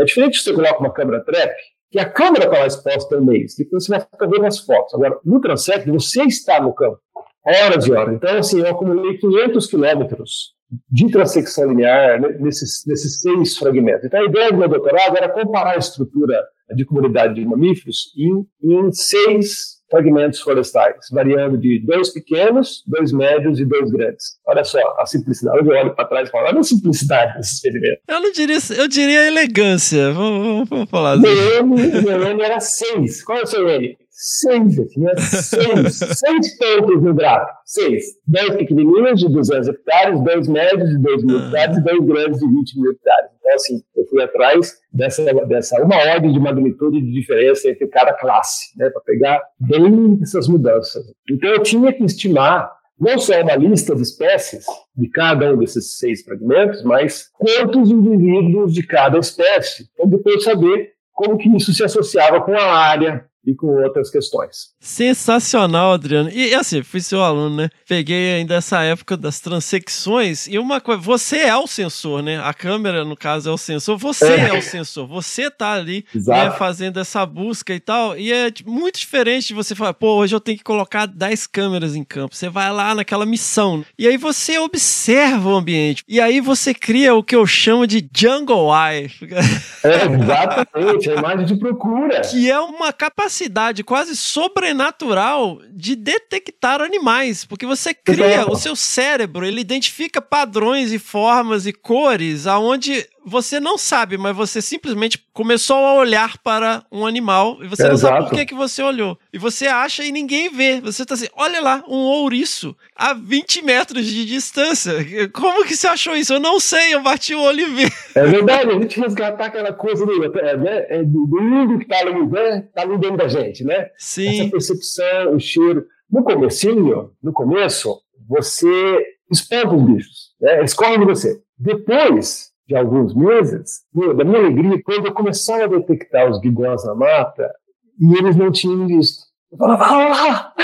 [0.00, 1.54] É diferente se você coloca uma câmera trap,
[1.90, 4.94] que a câmera está lá exposta mês, depois você vai ficar vendo as fotos.
[4.94, 6.98] Agora, no Transect, você está no campo,
[7.44, 8.14] horas e horas.
[8.14, 10.56] Então, assim, eu acumulei 500 quilômetros
[10.90, 14.04] de transecção linear nesses, nesses seis fragmentos.
[14.04, 16.42] Então, a ideia do meu doutorado era comparar a estrutura
[16.74, 23.60] de comunidade de mamíferos em, em seis fragmentos florestais, variando de dois pequenos, dois médios
[23.60, 24.38] e dois grandes.
[24.46, 25.58] Olha só a simplicidade.
[25.58, 28.00] Eu olho para trás e falo, olha a simplicidade desse experimento.
[28.08, 30.12] Eu não diria, eu diria elegância.
[30.12, 31.22] Vamos, vamos, vamos falar assim.
[32.02, 33.22] Meu N era seis.
[33.22, 33.96] Qual é o seu N?
[34.18, 38.02] Seis, eu tinha seis, seis pontos no gráfico, seis.
[38.26, 42.46] Dois pequenininhos de 200 hectares, dois médios de 2 mil hectares e dois grandes de
[42.46, 43.30] 20 mil hectares.
[43.38, 48.14] Então, assim, eu fui atrás dessa, dessa uma ordem de magnitude de diferença entre cada
[48.14, 51.04] classe, né, para pegar bem essas mudanças.
[51.30, 54.64] Então, eu tinha que estimar não só uma lista de espécies
[54.96, 60.92] de cada um desses seis fragmentos, mas quantos indivíduos de cada espécie, para depois saber
[61.12, 64.74] como que isso se associava com a área, e com outras questões.
[64.80, 66.28] Sensacional, Adriano.
[66.30, 67.68] E assim, fui seu aluno, né?
[67.88, 72.40] Peguei ainda essa época das transecções e uma coisa, você é o sensor, né?
[72.42, 76.04] A câmera, no caso, é o sensor, você é, é o sensor, você tá ali
[76.12, 78.18] né, fazendo essa busca e tal.
[78.18, 81.94] E é muito diferente de você falar, pô, hoje eu tenho que colocar 10 câmeras
[81.94, 82.34] em campo.
[82.34, 86.02] Você vai lá naquela missão e aí você observa o ambiente.
[86.08, 89.10] E aí você cria o que eu chamo de Jungle Eye.
[89.84, 92.22] É, exatamente, a imagem de procura.
[92.26, 98.74] Que é uma capacidade capacidade quase sobrenatural de detectar animais, porque você cria o seu
[98.74, 105.18] cérebro, ele identifica padrões e formas e cores aonde você não sabe, mas você simplesmente
[105.32, 108.14] começou a olhar para um animal e você é não exato.
[108.14, 109.18] sabe por que, que você olhou.
[109.32, 110.80] E você acha e ninguém vê.
[110.80, 114.92] Você está assim, olha lá, um ouriço a 20 metros de distância.
[115.34, 116.34] Como que você achou isso?
[116.34, 117.92] Eu não sei, eu bati o olho e vi.
[118.14, 121.98] É verdade, a gente resgatar aquela coisa do, é, né, é do, mundo que está
[121.98, 123.88] ali, né, tá ali dentro da gente, né?
[123.98, 124.40] Sim.
[124.40, 125.84] Essa percepção, o cheiro.
[126.08, 130.58] No comecinho, no começo, você espanta os bichos, né?
[130.58, 131.40] eles correm de você.
[131.58, 133.82] Depois, de alguns meses,
[134.16, 137.50] da minha alegria, quando eu começava a detectar os bigós na mata
[138.00, 139.24] e eles não tinham visto.
[139.52, 140.54] Eu falava, ah lá!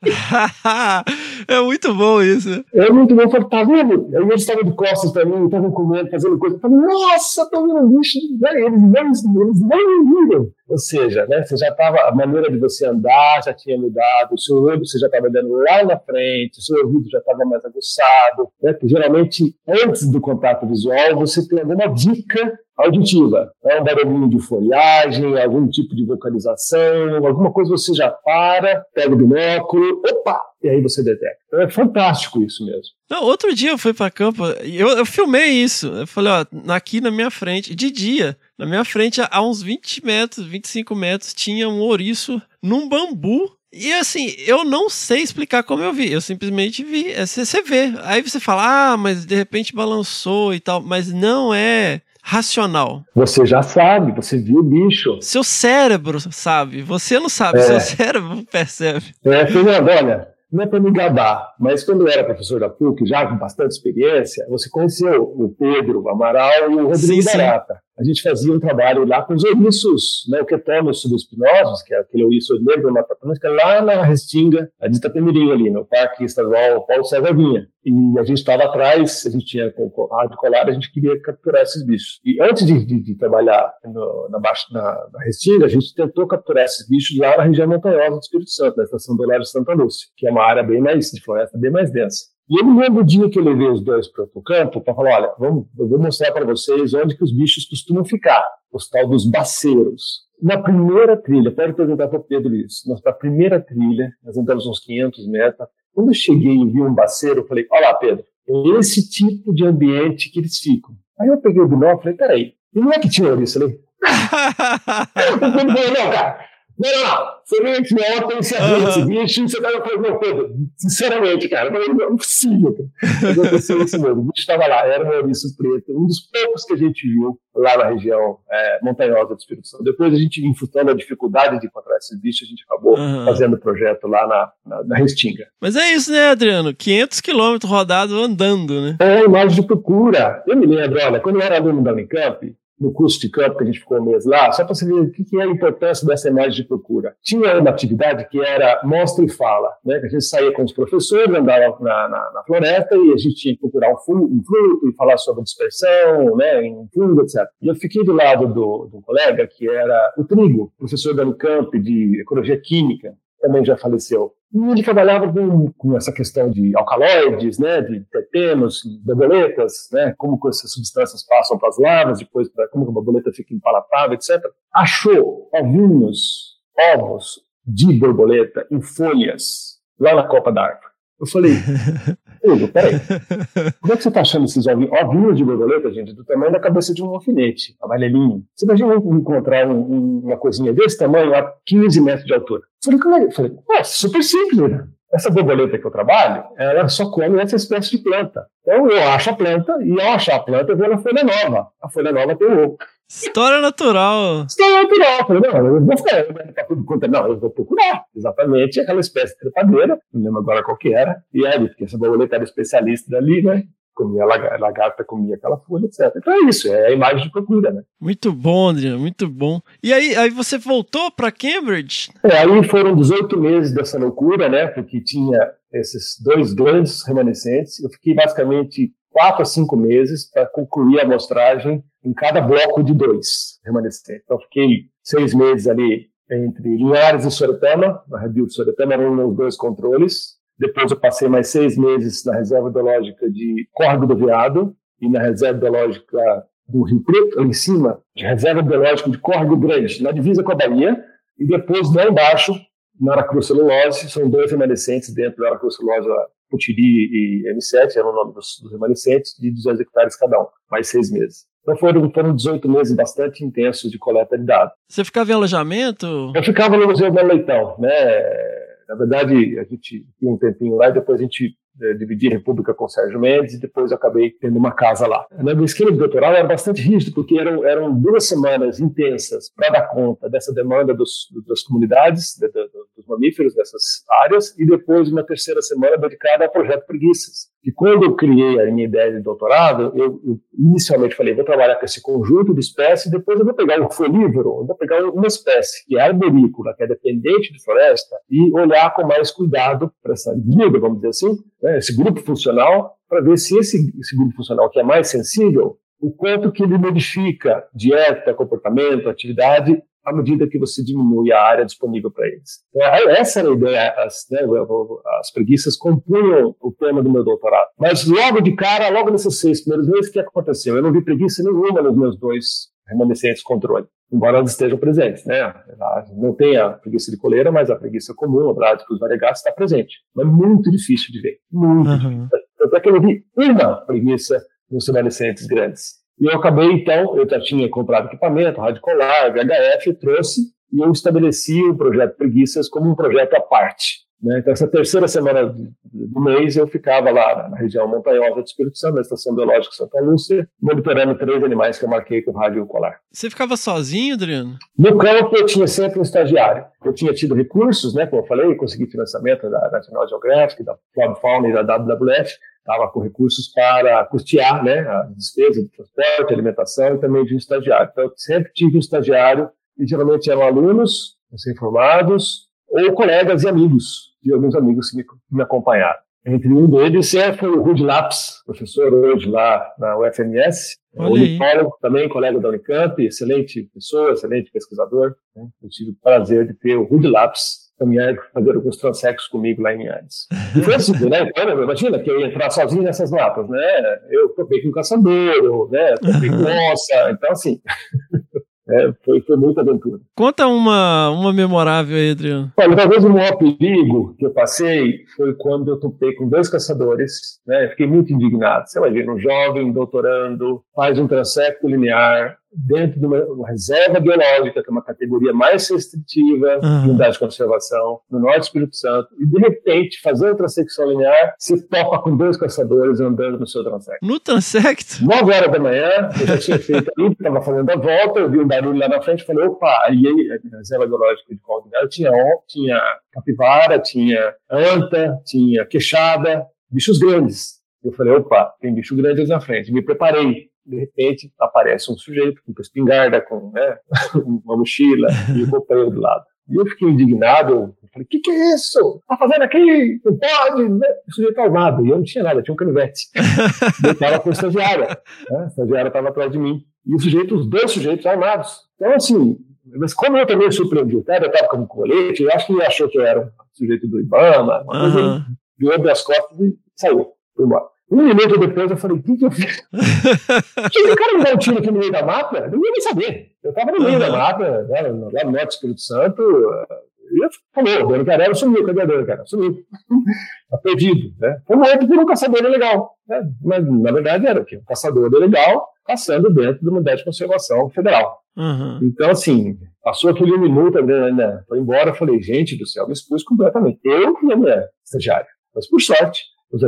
[1.48, 2.64] é muito bom isso.
[2.72, 3.22] É muito bom.
[3.22, 4.08] Eu falei, tá vendo?
[4.16, 6.56] Aí eles estavam de costas pra mim, estavam comendo, fazendo coisa.
[6.56, 8.18] Eu falei, nossa, tô vendo um bicho.
[8.18, 10.48] Eles não, eles não viram.
[10.68, 14.38] Ou seja, né, você já estava, a maneira de você andar já tinha mudado, o
[14.38, 17.64] seu olho você já estava andando lá na frente, o seu ouvido já estava mais
[17.64, 18.48] aguçado.
[18.62, 23.50] Né, geralmente, antes do contato visual, você tem alguma dica auditiva.
[23.64, 29.12] Né, um barulhinho de folhagem, algum tipo de vocalização, alguma coisa você já para, pega
[29.12, 31.38] o binóculo, opa, e aí você detecta.
[31.46, 32.82] Então é fantástico isso mesmo.
[33.10, 35.86] Não, outro dia eu fui para campo, eu, eu filmei isso.
[35.88, 40.04] Eu falei, ó, aqui na minha frente, de dia, na minha frente, a uns 20
[40.04, 45.82] metros, 25 metros, tinha um ouriço num bambu E assim, eu não sei explicar como
[45.82, 46.10] eu vi.
[46.12, 47.12] Eu simplesmente vi.
[47.12, 47.92] É, Você você vê.
[48.02, 50.80] Aí você fala, ah, mas de repente balançou e tal.
[50.82, 53.04] Mas não é racional.
[53.14, 55.18] Você já sabe, você viu o bicho.
[55.22, 56.82] Seu cérebro sabe.
[56.82, 57.62] Você não sabe, É.
[57.62, 59.14] seu cérebro percebe.
[59.24, 63.06] É, Fernando, olha, não é para me gabar, mas quando eu era professor da PUC,
[63.06, 67.38] já com bastante experiência, você conheceu o Pedro Amaral e o Rodrigo Sim, sim.
[67.98, 71.98] A gente fazia um trabalho lá com os ouriços, né, o Ketônus subespinosos, que é
[71.98, 77.04] aquele ouriço negro matapanústica, lá na Restinga, a de Itapemirim, ali no Parque Estadual Paulo
[77.04, 77.66] César Vinha.
[77.84, 79.64] E a gente estava atrás, a gente tinha
[80.12, 82.20] rádio colar, a gente queria capturar esses bichos.
[82.24, 84.82] E antes de, de- de trabalhar no- na, baixa, na,
[85.12, 88.76] na Restinga, a gente tentou capturar esses bichos lá na região montanhosa do Espírito Santo,
[88.76, 91.70] na estação do Lério Santa Lúcia, que é uma área bem mais de floresta, bem
[91.72, 92.26] mais densa.
[92.48, 95.16] E eu me o dia que eu levei os dois para o campo para falar:
[95.16, 98.42] olha, vamos, eu vou mostrar para vocês onde que os bichos costumam ficar,
[98.72, 100.26] os tal dos baceiros.
[100.40, 104.80] Na primeira trilha, pode perguntar para o Pedro isso, na primeira trilha, nós andamos uns
[104.80, 105.68] 500 metros.
[105.92, 109.52] Quando eu cheguei e vi um baceiro, eu falei: olha lá, Pedro, é esse tipo
[109.52, 110.94] de ambiente que eles ficam.
[111.20, 113.78] Aí eu peguei o binóculo e falei: peraí, e não é que tinha isso ali?
[115.16, 116.38] Eu falei, não, cara.
[116.78, 117.38] Não, não, não.
[117.44, 121.48] Você veio aqui ontem, você abriu esse bicho e você tava falando, não, Pedro, sinceramente,
[121.48, 122.76] cara, não, não é possível.
[123.02, 124.20] Mas aconteceu isso mesmo.
[124.20, 127.38] O bicho estava lá, era um ouriço preto, um dos poucos que a gente viu
[127.56, 129.82] lá na região é, montanhosa do Espírito Santo.
[129.82, 133.24] Depois a gente, enfrentando a dificuldade de encontrar esses bichos, a gente acabou Aham.
[133.24, 135.46] fazendo o projeto lá na, na, na Restinga.
[135.60, 136.74] Mas é isso, né, Adriano?
[136.74, 138.96] 500 quilômetros rodado andando, né?
[139.00, 140.42] É, imagem de procura.
[140.46, 143.62] Eu me lembro, olha, quando eu era aluno da Unicamp, no curso de campo que
[143.64, 146.06] a gente ficou um mês lá, só para você ver o que é a importância
[146.06, 147.14] dessa imagem de procura.
[147.22, 149.98] Tinha uma atividade que era mostra e fala, né?
[150.00, 153.34] Que a gente saía com os professores, andava na, na, na floresta e a gente
[153.34, 156.64] tinha que procurar um, fu- um fruto e falar sobre dispersão, né?
[156.64, 157.46] Em fungo, etc.
[157.60, 161.78] E eu fiquei do lado do, do colega que era o Trigo, professor da Unicamp
[161.80, 164.32] de Ecologia Química, também já faleceu.
[164.52, 170.38] E ele trabalhava com, com essa questão de alcaloides, né, de terpenos, borboletas, né, como
[170.48, 174.42] essas substâncias passam para as larvas, depois pra, como a borboleta fica impalatável, etc.
[174.72, 176.56] Achou ovinhos,
[176.94, 180.88] ovos de borboleta em folhas lá na copa da árvore.
[181.20, 181.52] Eu falei,
[182.52, 182.92] Hugo, peraí,
[183.80, 185.36] como é que você está achando esses ovinhos?
[185.36, 188.42] De borboleta, gente, do tamanho da cabeça de um alfinete, amarelinho.
[188.54, 192.62] Você imagina encontrar um- um- uma coisinha desse tamanho a 15 metros de altura.
[192.62, 193.24] Eu falei, como é?
[193.24, 194.84] Eu falei, nossa, super simples, né?
[195.12, 198.46] Essa borboleta que eu trabalho, ela só come essa espécie de planta.
[198.60, 201.68] Então eu acho a planta, e ao achar a planta, eu vou na folha nova.
[201.82, 202.76] A folha nova tem o ovo.
[203.08, 204.44] História natural.
[204.44, 205.26] História natural.
[205.26, 209.00] Falei, não, eu vou ficar, eu vou tudo quanto Não, eu vou procurar exatamente aquela
[209.00, 212.44] espécie de trepadeira, não lembro agora qual que era, e aí, porque essa borboleta era
[212.44, 213.64] especialista dali, né?
[213.94, 216.12] Comia lagarta, lagarta comia aquela folha, etc.
[216.16, 217.82] Então é isso, é a imagem de procura, né?
[217.98, 219.60] Muito bom, Adriano, muito bom.
[219.82, 222.10] E aí, aí você voltou para Cambridge?
[222.22, 224.68] É, aí foram 18 meses dessa loucura, né?
[224.68, 225.38] Porque tinha
[225.72, 227.82] esses dois grandes remanescentes.
[227.82, 232.94] Eu fiquei basicamente quatro a cinco meses para concluir a amostragem em cada bloco de
[232.94, 234.22] dois remanescentes.
[234.24, 239.36] Então, fiquei seis meses ali entre Linhares e Soretama, na Rebio de Soretama eram os
[239.36, 240.38] dois controles.
[240.56, 245.20] Depois eu passei mais seis meses na reserva biológica de Córrego do Veado e na
[245.20, 250.12] reserva biológica do Rio Preto, ali em cima, de reserva biológica de Córrego Grande, na
[250.12, 251.02] divisa com a Bahia,
[251.36, 252.54] e depois lá embaixo,
[253.00, 258.34] na Aracruz-Celulose, são dois remanescentes dentro da Aracruz-Celulose, a Putiri e M7, era o nome
[258.34, 261.46] dos, dos remanescentes, de 200 hectares cada um, mais seis meses.
[261.62, 264.72] Então foram, foram 18 meses bastante intensos de coleta de dados.
[264.88, 266.32] Você ficava em alojamento?
[266.34, 267.90] Eu ficava no Museu do Leitão, né?
[268.88, 271.54] Na verdade, a gente tinha um tempinho lá e depois a gente
[271.98, 275.26] dividi a República com o Sérgio Mendes e depois acabei tendo uma casa lá.
[275.32, 279.70] Na minha esquema de doutorado era bastante rígido, porque eram, eram duas semanas intensas para
[279.70, 285.10] dar conta dessa demanda dos, das comunidades, de, de, dos mamíferos dessas áreas, e depois
[285.10, 287.48] uma terceira semana dedicada ao projeto Preguiças.
[287.68, 291.76] E quando eu criei a minha ideia de doutorado, eu, eu inicialmente falei, vou trabalhar
[291.76, 295.84] com esse conjunto de espécies, depois eu vou pegar um folívoro, vou pegar uma espécie
[295.86, 300.34] que é arborícola, que é dependente de floresta, e olhar com mais cuidado para essa
[300.34, 304.70] guia, vamos dizer assim, né, esse grupo funcional, para ver se esse, esse grupo funcional
[304.70, 310.58] que é mais sensível, o quanto que ele modifica dieta, comportamento, atividade, à medida que
[310.58, 312.62] você diminui a área disponível para eles.
[312.74, 314.40] Então, essa era a ideia, as, né,
[315.20, 317.68] as preguiças compunham o tema do meu doutorado.
[317.78, 320.76] Mas logo de cara, logo nesses seis primeiros meses, o que aconteceu?
[320.76, 325.54] Eu não vi preguiça nenhuma nos meus dois remanescentes controle, embora elas estejam presentes, né?
[326.16, 329.96] Não tem a preguiça de coleira, mas a preguiça comum, a Bradicus variegatus, está presente.
[330.14, 331.98] Mas muito difícil de ver, muito uhum.
[331.98, 332.28] difícil.
[332.62, 335.98] Até que eu não vi uma preguiça nos remanescentes grandes.
[336.20, 340.40] E eu acabei, então, eu já tinha comprado equipamento, rádio colar, VHF, trouxe,
[340.72, 344.08] e eu estabeleci o projeto Preguiças como um projeto à parte.
[344.20, 344.40] Né?
[344.40, 345.54] Então, essa terceira semana
[345.84, 350.00] do mês, eu ficava lá na região montanhosa do Espírito Santo, na Estação Biológica Santa
[350.00, 352.98] Lúcia, monitorando três animais que eu marquei com rádio colar.
[353.12, 354.56] Você ficava sozinho, Adriano?
[354.76, 356.64] No campo, eu tinha sempre um estagiário.
[356.84, 361.16] Eu tinha tido recursos, né, como eu falei, consegui financiamento da National Geographic, da Club
[361.20, 362.32] Fauna e da WWF,
[362.68, 367.38] estava com recursos para custear né, a despesa de transporte, alimentação e também de um
[367.38, 367.88] estagiário.
[367.90, 369.48] Então, eu sempre tive um estagiário,
[369.78, 375.42] e geralmente eram alunos, recém-formados, ou colegas e amigos, de alguns amigos que me, me
[375.42, 375.98] acompanharam.
[376.26, 382.08] Entre um deles é, foi o Rudy Laps, professor hoje lá na UFMS, unicólogo, também
[382.08, 385.14] colega da Unicamp, excelente pessoa, excelente pesquisador.
[385.34, 385.48] Né?
[385.62, 389.72] Eu tive o prazer de ter o Rudy Laps caminhar fazer alguns transecos comigo lá
[389.72, 390.26] em Linhares.
[390.56, 391.30] E foi assim, né?
[391.62, 393.98] Imagina que eu ia entrar sozinho nessas mapas, né?
[394.10, 395.94] Eu topei com um caçador, né?
[395.94, 396.36] Topei com
[396.72, 397.60] onça, então assim...
[398.70, 399.98] É, foi, foi muita aventura.
[400.14, 402.52] Conta uma, uma memorável aí, Adriano.
[402.54, 407.40] Olha, talvez o maior perigo que eu passei foi quando eu topei com dois caçadores,
[407.46, 407.68] né?
[407.68, 408.68] Fiquei muito indignado.
[408.68, 414.62] Você vai ver, um jovem doutorando, faz um transecto linear, dentro de uma, reserva biológica,
[414.62, 416.82] que é uma categoria mais restritiva uhum.
[416.82, 421.34] de unidade de conservação, no norte do Espírito Santo, e de repente, fazendo transecção linear,
[421.38, 424.04] se topa com dois caçadores andando no seu transecto.
[424.04, 425.04] No transecto?
[425.04, 428.38] 9 horas da manhã, eu já tinha feito ali, estava fazendo a volta, eu vi
[428.38, 430.04] um barulho lá na frente, falei, opa, aí
[430.52, 432.10] a reserva biológica de Caldinal tinha,
[432.46, 432.80] tinha
[433.12, 437.58] capivara, tinha anta, tinha queixada, bichos grandes.
[437.82, 439.72] Eu falei, opa, tem bicho grande ali na frente.
[439.72, 443.78] Me preparei de repente aparece um sujeito com uma espingarda, com né,
[444.44, 446.24] uma mochila e o companheiro do lado.
[446.48, 449.02] E eu fiquei indignado, eu falei, o que, que é isso?
[449.06, 450.00] Tá fazendo aqui?
[450.04, 450.68] Não pode!
[450.68, 450.86] Né?
[451.06, 453.08] O sujeito armado, e eu não tinha nada, tinha um canivete.
[453.84, 454.88] eu estava com a estagiária,
[455.30, 455.44] né?
[455.44, 456.64] a estagiária estava atrás de mim.
[456.86, 458.62] E o sujeito, os dois sujeitos armados.
[458.76, 459.36] Então, assim,
[459.76, 462.52] mas como eu também surpreendi o cara, eu estava com um colete, eu acho que
[462.54, 465.24] ele achou que eu era um sujeito do Ibama, uma coisa, uhum.
[465.58, 467.66] virou as costas e saiu, foi embora.
[467.90, 469.66] Um minuto depois eu falei, o que, que eu fiz?
[470.72, 472.38] que o cara me dá um tiro aqui no meio da mata?
[472.38, 473.32] Eu não ia nem saber.
[473.42, 473.98] Eu estava no meio uhum.
[473.98, 476.22] da mata, né, lá no Norte do Espírito Santo,
[477.10, 479.26] e eu falei, o Dano Carela sumiu, cadê o Dano Carela?
[479.26, 479.52] Sumiu.
[479.52, 481.40] Está perdido, né?
[481.46, 482.94] Foi morto por um caçador ilegal.
[483.08, 483.22] Né?
[483.42, 488.20] Mas, na verdade, era um caçador ilegal caçando dentro de uma unidade de conservação federal.
[488.36, 488.80] Uhum.
[488.82, 492.92] Então, assim, passou aquele minuto, né, né, foi embora, eu falei, gente do céu, me
[492.92, 493.80] expus completamente.
[493.84, 495.26] Eu e a minha estagiária.
[495.54, 496.62] Mas, por sorte, os,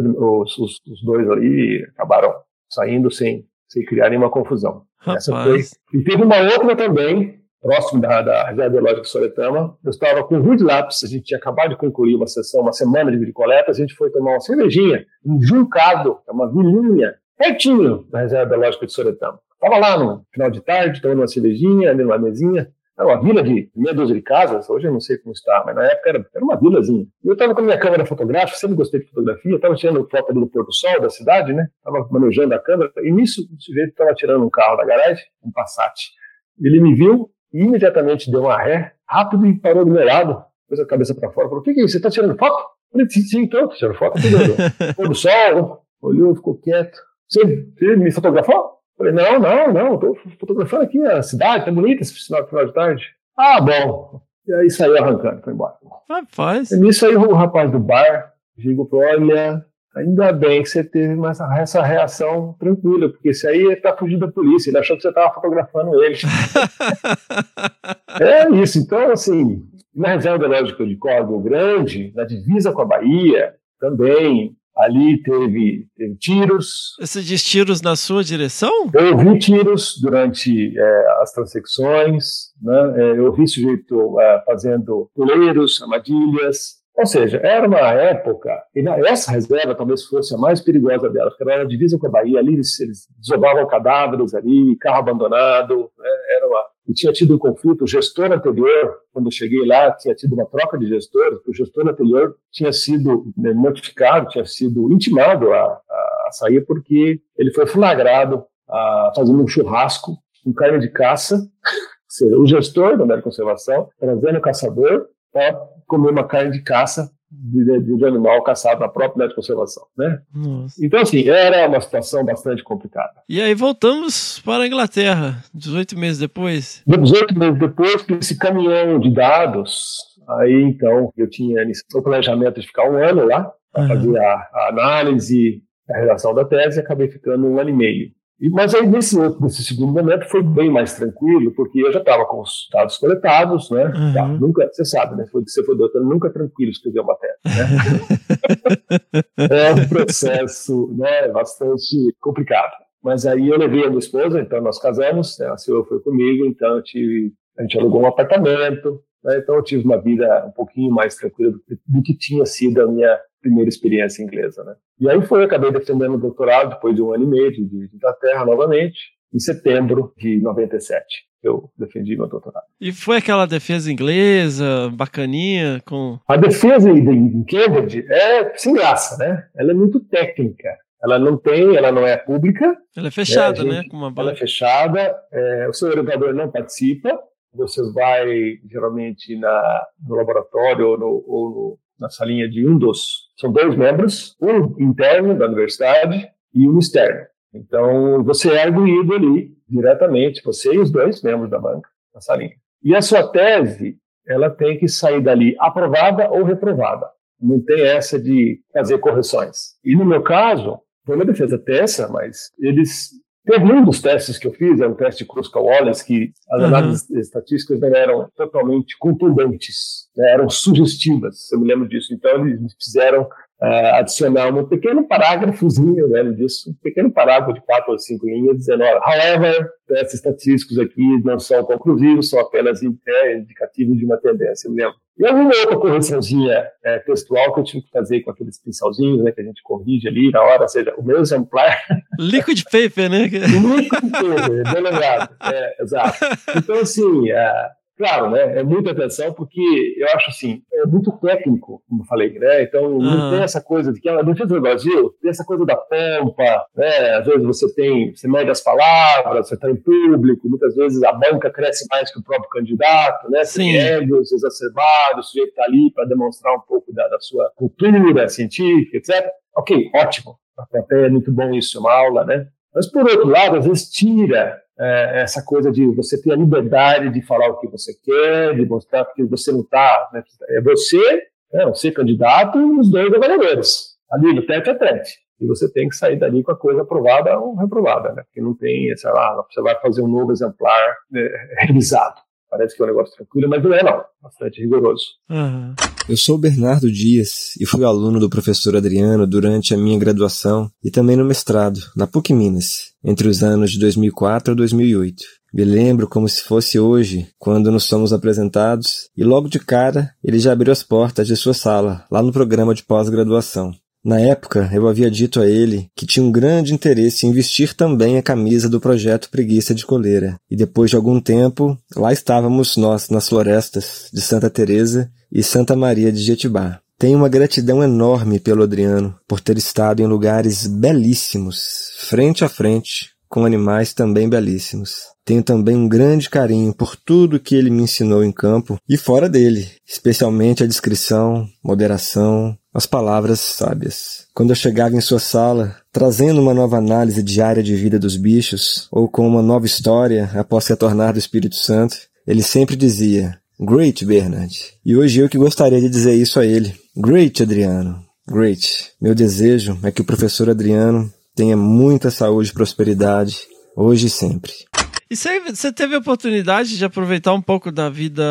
[0.58, 2.34] os, os dois ali acabaram
[2.68, 4.84] saindo sem, sem criar nenhuma confusão.
[4.98, 5.28] Rapaz.
[5.28, 5.60] Essa foi.
[5.94, 9.78] E teve uma outra também, próximo da, da Reserva Biológica de Soretama.
[9.84, 12.72] Eu estava com o Rude Lápis, a gente tinha acabado de concluir uma sessão, uma
[12.72, 18.06] semana de coleta, a gente foi tomar uma cervejinha em Juncado, é uma vilinha, pertinho
[18.10, 19.38] da Reserva Biológica de Soretama.
[19.54, 22.70] Estava lá no final de tarde, tomando uma cervejinha, ali numa mesinha,
[23.00, 25.74] era uma vila de meia dúzia de casas, hoje eu não sei como está, mas
[25.74, 27.06] na época era, era uma vilazinha.
[27.24, 30.34] E eu estava com a minha câmera fotográfica, sempre gostei de fotografia, estava tirando foto
[30.34, 31.66] do pôr do sol da cidade, né?
[31.78, 35.50] Estava manejando a câmera, e nisso o sujeito estava tirando um carro da garagem, um
[35.50, 35.94] Passat.
[36.60, 40.78] Ele me viu e imediatamente deu uma ré, rápido e parou do meu lado, pôs
[40.78, 41.92] a cabeça para fora, falou: O que, que é isso?
[41.92, 42.60] Você está tirando foto?
[42.60, 44.36] Eu falei: Sim, sim, estou tirando foto, tudo.
[44.94, 46.98] pôr do sol, olhou, ficou quieto.
[47.26, 48.79] Você, você me fotografou?
[49.00, 52.74] Falei, não, não, não, estou fotografando aqui a cidade, tá bonita esse final, final de
[52.74, 53.06] tarde.
[53.34, 54.20] Ah, bom.
[54.46, 55.72] E aí saiu arrancando, foi embora.
[56.06, 56.70] Rapaz.
[56.70, 59.64] E nisso aí o rapaz do bar digo olha,
[59.96, 64.30] ainda bem que você teve essa, essa reação tranquila, porque esse aí está fugindo da
[64.30, 66.16] polícia, ele achou que você estava fotografando ele.
[68.20, 73.54] é isso, então assim, na reserva biológica de Córdoba Grande, na divisa com a Bahia,
[73.80, 76.96] também Ali teve, teve, tiros.
[76.98, 78.90] Você diz tiros na sua direção?
[78.94, 82.94] Eu vi tiros durante é, as transecções, né?
[82.96, 86.79] É, eu vi sujeito é, fazendo puleiros, armadilhas.
[87.00, 91.42] Ou seja, era uma época, e essa reserva talvez fosse a mais perigosa dela, porque
[91.42, 96.10] ela era divisa com a Bahia, ali eles, eles desobavam cadáveres ali, carro abandonado, né?
[96.36, 97.84] era uma, e tinha tido um conflito.
[97.84, 101.88] O gestor anterior, quando eu cheguei lá, tinha tido uma troca de gestores, o gestor
[101.88, 108.44] anterior tinha sido né, notificado, tinha sido intimado a, a, sair porque ele foi flagrado
[108.68, 111.48] a, fazendo um churrasco com carne de caça.
[112.36, 118.04] o gestor da conservação trazendo o caçador para comer uma carne de caça de, de,
[118.04, 120.20] animal caçado na própria área de conservação, né?
[120.34, 120.84] Nossa.
[120.84, 123.12] Então, assim, era uma situação bastante complicada.
[123.28, 126.82] E aí voltamos para a Inglaterra, 18 meses depois?
[126.86, 131.62] 18 meses depois, com esse caminhão de dados, aí então eu tinha
[131.94, 133.88] o planejamento de ficar um ano lá, para uhum.
[133.88, 138.10] fazer a, a, análise, a redação da tese, e acabei ficando um ano e meio.
[138.48, 142.24] Mas aí nesse outro, nesse segundo momento foi bem mais tranquilo, porque eu já estava
[142.24, 143.84] com os dados coletados, né?
[143.84, 144.14] Uhum.
[144.14, 145.26] Tá, nunca, você sabe, né?
[145.32, 149.18] Você foi doutor, nunca é tranquilo escrever uma tese, né?
[149.50, 151.28] é um processo, né?
[151.28, 152.72] Bastante complicado.
[153.02, 155.48] Mas aí eu levei a minha esposa, então nós casamos, né?
[155.48, 159.38] a senhora foi comigo, então tive, a gente alugou um apartamento, né?
[159.38, 162.82] então eu tive uma vida um pouquinho mais tranquila do que, do que tinha sido
[162.82, 164.74] a minha primeira experiência inglesa, né?
[164.98, 167.64] E aí foi, eu acabei defendendo o doutorado depois de um ano e meio de,
[167.64, 168.98] de Inglaterra novamente,
[169.32, 171.04] em setembro de 97.
[171.42, 172.64] Eu defendi meu doutorado.
[172.78, 176.18] E foi aquela defesa inglesa, bacaninha, com...
[176.28, 179.46] A defesa em Cambridge é sem graça, né?
[179.56, 180.68] Ela é muito técnica.
[181.02, 182.76] Ela não tem, ela não é pública.
[182.94, 183.84] Ela é fechada, gente, né?
[183.90, 185.16] Com uma ela é fechada.
[185.32, 187.18] É, o seu orientador não participa.
[187.54, 193.28] Você vai geralmente na, no laboratório ou, no, ou no, na salinha de um dos.
[193.38, 197.26] São dois membros, um interno da universidade e um externo.
[197.52, 202.54] Então você é arguído ali diretamente, você e os dois membros da banca na salinha.
[202.82, 207.06] E a sua tese, ela tem que sair dali aprovada ou reprovada.
[207.40, 209.76] Não tem essa de fazer correções.
[209.84, 213.10] E no meu caso, foi uma defesa terça, mas eles.
[213.44, 217.18] Teve um dos testes que eu fiz, é um teste Kruskal-Wallis, que as análises uhum.
[217.18, 222.12] estatísticas não eram totalmente contundentes, né, eram sugestivas, eu me lembro disso.
[222.12, 223.26] Então, eles fizeram
[223.62, 228.56] uh, adicionar um pequeno parágrafozinho né, disso, um pequeno parágrafo de quatro ou cinco linhas,
[228.56, 234.72] dizendo, however, testes estatísticos aqui não são conclusivos, são apenas indicativos de uma tendência, eu
[234.72, 234.94] lembro.
[235.18, 239.32] E alguma outra correçãozinha é, textual que eu tive que fazer com aqueles pincelzinhos, né,
[239.32, 241.76] que a gente corrige ali na hora, ou seja, o meu exemplar...
[242.18, 243.24] Liquid paper, né?
[243.24, 245.36] Liquid paper, bem lembrado.
[245.52, 246.18] É, exato.
[246.56, 248.60] Então, assim, uh, Claro, né?
[248.60, 249.60] É muita atenção, porque
[249.98, 252.62] eu acho assim, é muito técnico, como eu falei, né?
[252.62, 255.76] Então não tem essa coisa de que a defesa do Brasil tem essa coisa da
[255.76, 257.16] pompa, né?
[257.16, 261.12] Às vezes você tem, você mede as palavras, você está em público, muitas vezes a
[261.12, 263.44] banca cresce mais que o próprio candidato, né?
[263.44, 267.52] Você tem egos exacerbados, o sujeito está ali para demonstrar um pouco da, da sua
[267.54, 269.28] cultura científica, etc.
[269.54, 270.38] Ok, ótimo.
[270.56, 272.46] Até é muito bom isso, é uma aula, né?
[272.74, 277.10] Mas, por outro lado, às vezes tira é, essa coisa de você ter a liberdade
[277.10, 280.08] de falar o que você quer, de mostrar que você não está.
[280.12, 281.22] Né, é você,
[281.52, 283.96] né, você candidato e os dois avaliadores.
[284.10, 285.18] Ali no tete a tete.
[285.38, 288.22] E você tem que sair dali com a coisa aprovada ou reprovada, né?
[288.24, 291.28] Porque não tem, sei lá, você vai fazer um novo exemplar né,
[291.60, 292.20] revisado.
[292.50, 294.02] Parece que é um negócio tranquilo, mas não é não.
[294.20, 295.04] Bastante rigoroso.
[295.30, 295.74] Uhum.
[296.08, 300.90] Eu sou Bernardo Dias e fui aluno do professor Adriano durante a minha graduação e
[300.90, 305.22] também no mestrado, na PUC Minas, entre os anos de 2004 a 2008.
[305.54, 310.38] Me lembro como se fosse hoje, quando nos somos apresentados, e logo de cara ele
[310.38, 313.72] já abriu as portas de sua sala, lá no programa de pós-graduação.
[314.02, 318.16] Na época, eu havia dito a ele que tinha um grande interesse em vestir também
[318.16, 320.36] a camisa do projeto Preguiça de Coleira.
[320.50, 325.76] E depois de algum tempo, lá estávamos nós nas florestas de Santa Teresa e Santa
[325.76, 326.80] Maria de Jetibá.
[326.98, 333.10] Tenho uma gratidão enorme pelo Adriano por ter estado em lugares belíssimos, frente a frente,
[333.28, 335.10] com animais também belíssimos.
[335.24, 339.28] Tenho também um grande carinho por tudo que ele me ensinou em campo e fora
[339.28, 344.26] dele, especialmente a discrição, moderação, as palavras sábias.
[344.34, 348.88] Quando eu chegava em sua sala, trazendo uma nova análise diária de vida dos bichos,
[348.90, 351.96] ou com uma nova história após retornar do Espírito Santo,
[352.26, 354.56] ele sempre dizia: Great, Bernard.
[354.84, 356.74] E hoje eu que gostaria de dizer isso a ele.
[356.96, 358.02] Great, Adriano.
[358.26, 358.92] Great.
[359.00, 363.38] Meu desejo é que o professor Adriano tenha muita saúde e prosperidade,
[363.76, 364.52] hoje e sempre.
[365.10, 368.22] E você teve a oportunidade de aproveitar um pouco da vida,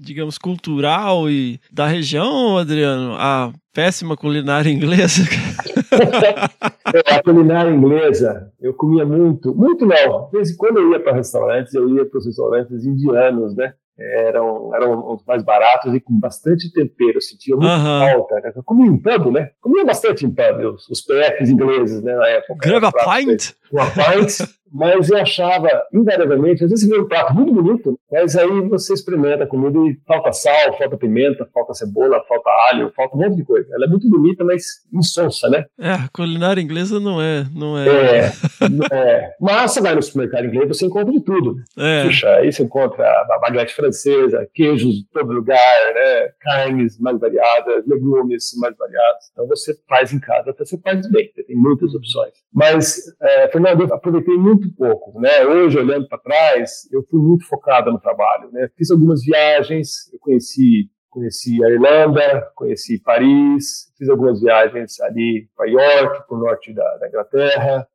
[0.00, 3.14] digamos, cultural e da região, Adriano?
[3.18, 5.20] A péssima culinária inglesa?
[7.04, 10.30] é, a culinária inglesa, eu comia muito, muito não.
[10.30, 13.74] De vez em quando eu ia para restaurantes, eu ia para os restaurantes indianos, né?
[13.98, 17.98] eram, eram os mais baratos e com bastante tempero, eu sentia muito uhum.
[17.98, 18.34] falta.
[18.36, 18.52] Né?
[18.54, 19.50] Eu comia em pub, né?
[19.60, 22.68] Comia bastante em pub, os, os PFs ingleses, né, na época.
[22.68, 23.52] Grava pint?
[23.72, 28.36] Uma pint, mas eu achava, invariavelmente, às vezes você vê um prato muito bonito, mas
[28.36, 33.16] aí você experimenta a comida e falta sal, falta pimenta, falta cebola, falta alho, falta
[33.16, 33.68] um monte de coisa.
[33.74, 35.64] Ela é muito bonita, mas insonsa, né?
[35.78, 37.46] É, a culinária inglesa não é.
[37.54, 37.88] Não é...
[37.88, 38.32] é,
[38.92, 39.30] é.
[39.40, 41.56] Mas você vai no supermercado inglês, você encontra de tudo.
[41.78, 42.04] É.
[42.04, 46.28] Puxa, aí você encontra a baguete francesa, queijos de todo lugar, né?
[46.40, 49.30] carnes mais variadas, legumes mais variados.
[49.32, 52.32] Então você faz em casa, até você faz bem, você tem muitas opções.
[52.52, 55.46] Mas, é, Fernando, eu aproveitei muito muito pouco, né?
[55.46, 58.68] Hoje, olhando para trás, eu fui muito focado no trabalho, né?
[58.76, 65.66] Fiz algumas viagens, eu conheci conheci a Irlanda, conheci Paris, fiz algumas viagens ali para
[65.66, 67.88] York, para o norte da, da Inglaterra,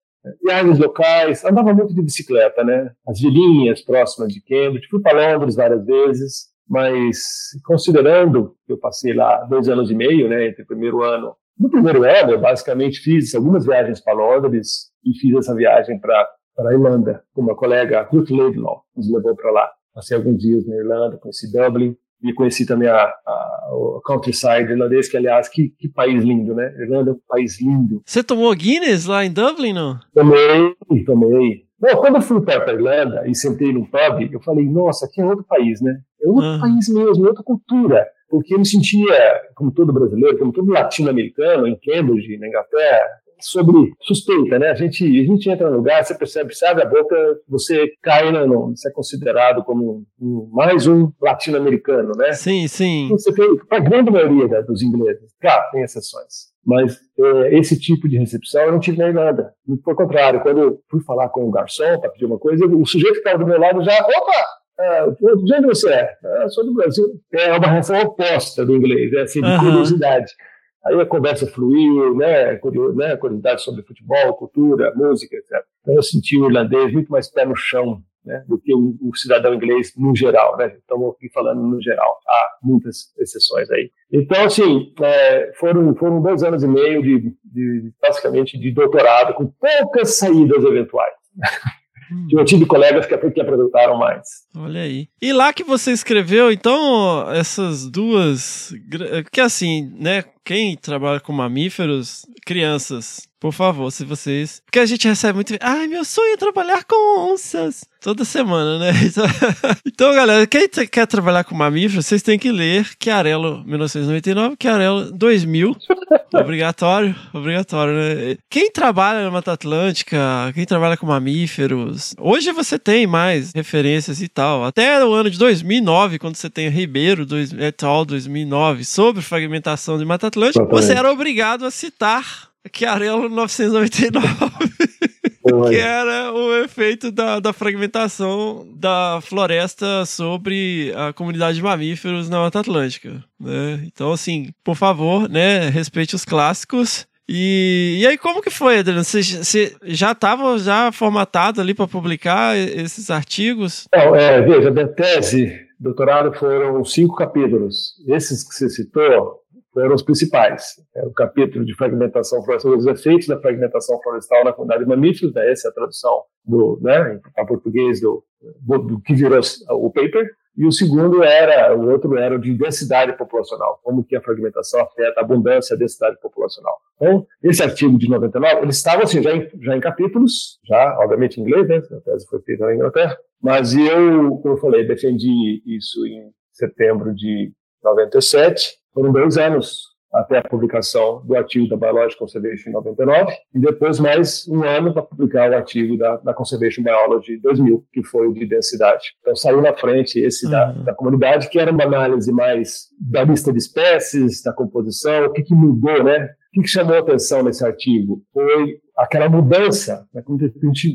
[0.44, 2.92] viagens locais, andava muito de bicicleta, né?
[3.08, 9.14] As vilinhas próximas de Cambridge, fui para Londres várias vezes, mas considerando que eu passei
[9.14, 13.00] lá dois anos e meio, né, entre o primeiro ano no primeiro ano, eu basicamente
[13.00, 16.28] fiz algumas viagens para Londres e fiz essa viagem para
[16.58, 19.70] a Irlanda, com uma colega, Ruth Laidlaw, nos levou para lá.
[19.94, 25.10] Passei alguns dias na Irlanda, conheci Dublin, e conheci também a, a, o countryside irlandês,
[25.10, 26.74] que aliás, que, que país lindo, né?
[26.80, 28.02] Irlanda é um país lindo.
[28.06, 30.00] Você tomou Guinness lá em Dublin, não?
[30.14, 30.74] Tomei,
[31.06, 31.66] tomei.
[31.82, 35.20] Não, quando eu fui para a Irlanda e sentei num pub, eu falei, nossa, aqui
[35.20, 36.00] é outro país, né?
[36.22, 36.60] É outro uhum.
[36.62, 38.08] país mesmo, é outra cultura.
[38.30, 43.06] Porque eu me sentia, como todo brasileiro, como todo latino-americano, em Cambridge, na Inglaterra,
[43.44, 44.72] sobre suspeita, né?
[44.72, 47.16] A gente, a gente entra no lugar, você percebe, sabe a boca,
[47.48, 52.34] você cai, no, no, você é considerado como um, mais um latino-americano, né?
[52.34, 53.08] Sim, sim.
[53.10, 56.54] Você tem, a grande maioria da, dos ingleses, claro, tem exceções.
[56.66, 59.54] Mas é, esse tipo de recepção eu não tive na Irlanda.
[59.84, 63.14] Pelo contrário, quando eu fui falar com o garçom para pedir uma coisa, o sujeito
[63.14, 64.46] que estava do meu lado já, opa,
[64.80, 66.10] ah, de onde você é?
[66.24, 67.06] Ah, sou do Brasil.
[67.34, 69.62] É uma reação oposta do inglês, é assim, de uhum.
[70.86, 72.60] Aí a conversa fluiu, né,
[72.96, 75.64] né, curiosidade sobre futebol, cultura, música, etc.
[75.82, 79.16] Então eu senti o irlandês muito mais pé no chão né, do que o, o,
[79.16, 80.74] cidadão inglês no geral, né?
[80.78, 83.92] Estamos aqui falando no geral, há muitas exceções aí.
[84.12, 89.48] Então, assim, é, foram, foram dois anos e meio de, de, basicamente, de doutorado, com
[89.48, 91.14] poucas saídas eventuais.
[92.12, 92.28] Hum.
[92.32, 94.28] Eu tive colegas que, que apresentaram mais.
[94.56, 95.08] Olha aí.
[95.22, 98.74] E lá que você escreveu, então, essas duas.
[99.32, 100.24] Que assim, né?
[100.46, 104.62] Quem trabalha com mamíferos, crianças, por favor, se vocês.
[104.66, 105.54] Porque a gente recebe muito.
[105.60, 107.84] Ai, meu sonho é trabalhar com onças.
[108.02, 108.92] Toda semana, né?
[109.86, 115.76] Então, galera, quem quer trabalhar com mamíferos, vocês têm que ler Chiarello 1999, Chiarello 2000.
[116.34, 118.38] obrigatório, obrigatório, né?
[118.50, 124.28] Quem trabalha na Mata Atlântica, quem trabalha com mamíferos, hoje você tem mais referências e
[124.28, 124.66] tal.
[124.66, 127.26] Até o ano de 2009, quando você tem Ribeiro
[127.60, 128.04] et al.
[128.04, 130.86] 2009 sobre fragmentação de Mata Atlântica, Exatamente.
[130.86, 134.44] você era obrigado a citar Chiarello 1999.
[135.70, 142.40] que era o efeito da, da fragmentação da floresta sobre a comunidade de mamíferos na
[142.40, 143.24] Mata Atlântica.
[143.40, 143.82] Né?
[143.86, 147.06] Então, assim, por favor, né, respeite os clássicos.
[147.28, 149.04] E, e aí, como que foi, Adriano?
[149.04, 153.88] Você, você já estava já formatado ali para publicar esses artigos?
[153.94, 157.94] Não, é, veja, minha tese, doutorado, foram cinco capítulos.
[158.08, 159.43] Esses que você citou,
[159.74, 160.76] foram os principais.
[160.96, 165.34] É o capítulo de fragmentação florestal, os efeitos da fragmentação florestal na comunidade de mamíferos,
[165.34, 165.52] né?
[165.52, 168.24] essa é a tradução do, né, para português do,
[168.62, 169.40] do, que virou
[169.72, 170.30] o paper.
[170.56, 175.20] E o segundo era, o outro era de densidade populacional, como que a fragmentação afeta
[175.20, 176.78] a abundância e a densidade populacional.
[176.96, 181.40] Então, esse artigo de 99, ele estava assim, já em, já em capítulos, já, obviamente,
[181.40, 181.78] em inglês, né?
[181.78, 187.16] A tese foi feita na Inglaterra, mas eu, como eu falei, defendi isso em setembro
[187.16, 187.52] de
[187.84, 193.60] 97, foram dois anos até a publicação do artigo da Biological Conservation em 99, e
[193.60, 198.28] depois mais um ano para publicar o artigo da, da Conservation Biology 2000, que foi
[198.28, 199.06] o de densidade.
[199.22, 200.52] Então saiu na frente esse uhum.
[200.52, 205.34] da, da, comunidade, que era uma análise mais da lista de espécies, da composição, o
[205.34, 206.26] que, que mudou, né?
[206.26, 208.22] O que, que chamou a atenção nesse artigo?
[208.32, 210.24] Foi aquela mudança, né?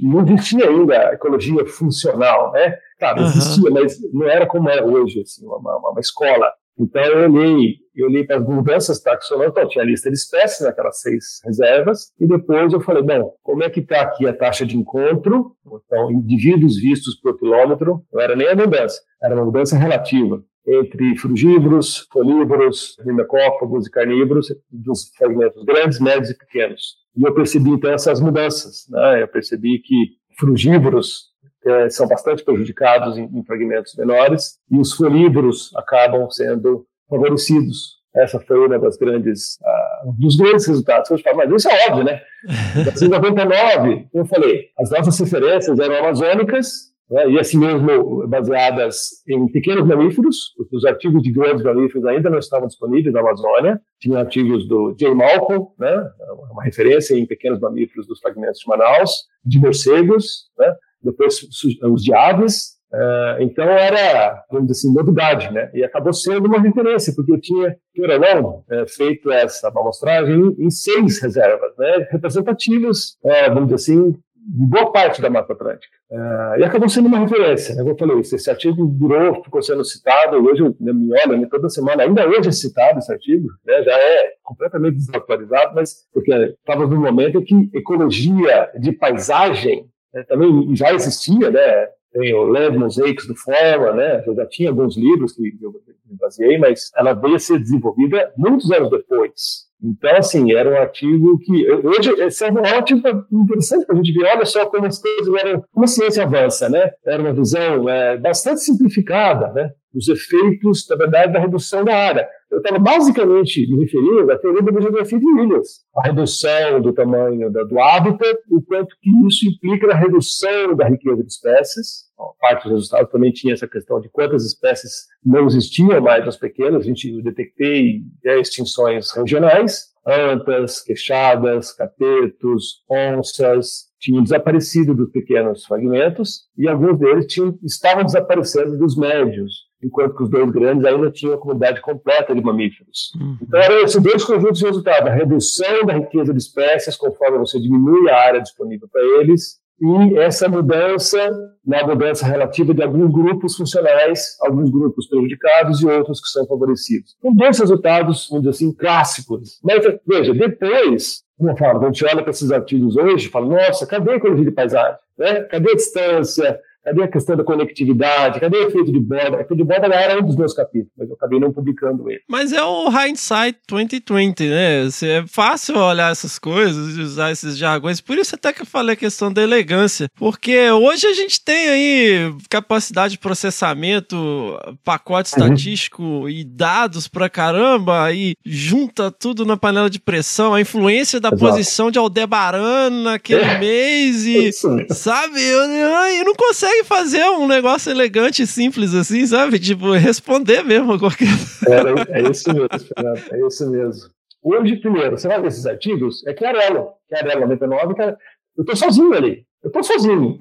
[0.03, 2.77] não existia ainda a ecologia funcional, né?
[3.01, 3.75] Claro, existia, uhum.
[3.75, 8.07] mas não era como é hoje, assim, uma, uma, uma escola então eu olhei, eu
[8.07, 12.27] olhei para as mudanças taxonômicas, então tinha a lista de espécies, aquelas seis reservas, e
[12.27, 15.57] depois eu falei, bom, como é que está aqui a taxa de encontro?
[15.67, 21.17] Então, indivíduos vistos por quilômetro, não era nem a mudança, era uma mudança relativa entre
[21.17, 26.97] frugívoros, folívoros, rinocófagos e carnívoros, dos fragmentos grandes, médios e pequenos.
[27.17, 29.23] E eu percebi então essas mudanças, né?
[29.23, 31.29] Eu percebi que frugívoros
[31.69, 37.99] é, são bastante prejudicados em, em, fragmentos menores e os folívoros acabam sendo favorecidos.
[38.17, 41.11] Essa foi uma das grandes, uh, dos grandes resultados.
[41.11, 42.21] Eu falo, mas isso é óbvio, né?
[43.03, 49.47] Em 99, eu falei, as nossas referências eram amazônicas né, e assim mesmo baseadas em
[49.49, 50.55] pequenos mamíferos.
[50.71, 53.81] Os artigos de grandes mamíferos ainda não estavam disponíveis na Amazônia.
[54.01, 55.15] Tinha artigos do J.
[55.15, 56.11] Malcolm, né,
[56.51, 59.11] uma referência em pequenos mamíferos dos fragmentos de Manaus,
[59.45, 61.41] de morcegos, né, depois
[61.83, 62.79] os de aves.
[62.93, 65.71] Uh, então era, vamos dizer assim, novidade, né?
[65.75, 70.67] E acabou sendo uma referência, porque eu tinha, ou não, é, feito essa amostragem em,
[70.67, 72.09] em seis reservas, né?
[72.11, 74.19] Representativas, é, vamos dizer assim,
[74.49, 75.95] de boa parte da Mata Atlântica.
[76.11, 77.83] Uh, e acabou sendo uma referência, né?
[77.83, 81.47] Como eu falei, esse artigo durou, ficou sendo citado, hoje eu né, me olho né,
[81.51, 83.83] toda semana, ainda hoje é citado esse artigo, né?
[83.83, 89.87] já é completamente desatualizado, mas porque estava no momento que ecologia de paisagem
[90.19, 91.89] né, também já existia, né?
[92.13, 94.23] tem o Lev Mosaics do Forma, né?
[94.27, 95.73] Eu já tinha alguns livros que eu
[96.07, 99.69] me baseei, mas ela veio a ser desenvolvida muitos anos depois.
[99.83, 101.71] Então, assim, era um artigo que.
[101.71, 105.63] Hoje, é um artigo interessante para a gente ver, olha só como as coisas eram.
[105.71, 106.91] Como a ciência avança, né?
[107.07, 109.71] Era uma visão é, bastante simplificada, né?
[109.95, 112.29] Os efeitos, na verdade, da redução da área.
[112.51, 117.51] Eu estava basicamente me referindo à teoria da biografia de Williams, a redução do tamanho
[117.51, 122.09] do hábitat, o quanto que isso implica na redução da riqueza de espécies.
[122.41, 124.93] parte dos resultados também tinha essa questão de quantas espécies
[125.25, 126.83] não existiam mais nas pequenas.
[126.83, 136.67] A gente detectei extinções regionais, antas, queixadas, catetos, onças, tinham desaparecido dos pequenos fragmentos e
[136.67, 141.39] alguns deles tinham, estavam desaparecendo dos médios enquanto que os dois grandes ainda tinham a
[141.39, 143.13] comunidade completa de mamíferos.
[143.21, 143.37] Uhum.
[143.43, 147.61] Então, eram esses dois conjuntos de resultados: a redução da riqueza de espécies conforme você
[147.61, 151.19] diminui a área disponível para eles, e essa mudança
[151.65, 157.15] na mudança relativa de alguns grupos funcionais, alguns grupos prejudicados e outros que são favorecidos.
[157.19, 159.61] Então, dois resultados, vamos dizer assim, clássicos.
[159.63, 163.47] Mas, veja, depois, como eu falo, quando a gente olha para esses artigos hoje, fala,
[163.47, 164.99] nossa, cadê a ecologia de paisagem?
[165.17, 165.43] Né?
[165.43, 166.59] Cadê a distância?
[166.89, 168.41] Cadê a questão da conectividade?
[168.41, 169.33] Cadê o efeito de borda?
[169.33, 172.23] O efeito de borda era um dos meus capítulos, mas eu acabei não publicando ele.
[172.27, 174.87] Mas é o hindsight 2020, né?
[175.03, 178.01] É fácil olhar essas coisas e usar esses jargões.
[178.01, 180.09] Por isso até que eu falei a questão da elegância.
[180.17, 185.45] Porque hoje a gente tem aí capacidade de processamento, pacote uhum.
[185.45, 191.29] estatístico e dados pra caramba, e junta tudo na panela de pressão, a influência da
[191.29, 191.45] Exato.
[191.45, 193.59] posição de Aldebaran naquele é.
[193.59, 194.51] mês e,
[194.95, 199.59] sabe, eu, eu não consegue consegue fazer um negócio elegante e simples assim, sabe?
[199.59, 201.27] Tipo, responder mesmo a qualquer.
[201.67, 204.11] É, é isso mesmo, Fernando, é isso mesmo.
[204.43, 208.17] Hoje, primeiro, você vai ver esses artigos, é Chiarello, Chiarello 99, cara,
[208.57, 210.39] eu tô sozinho ali, eu tô sozinho.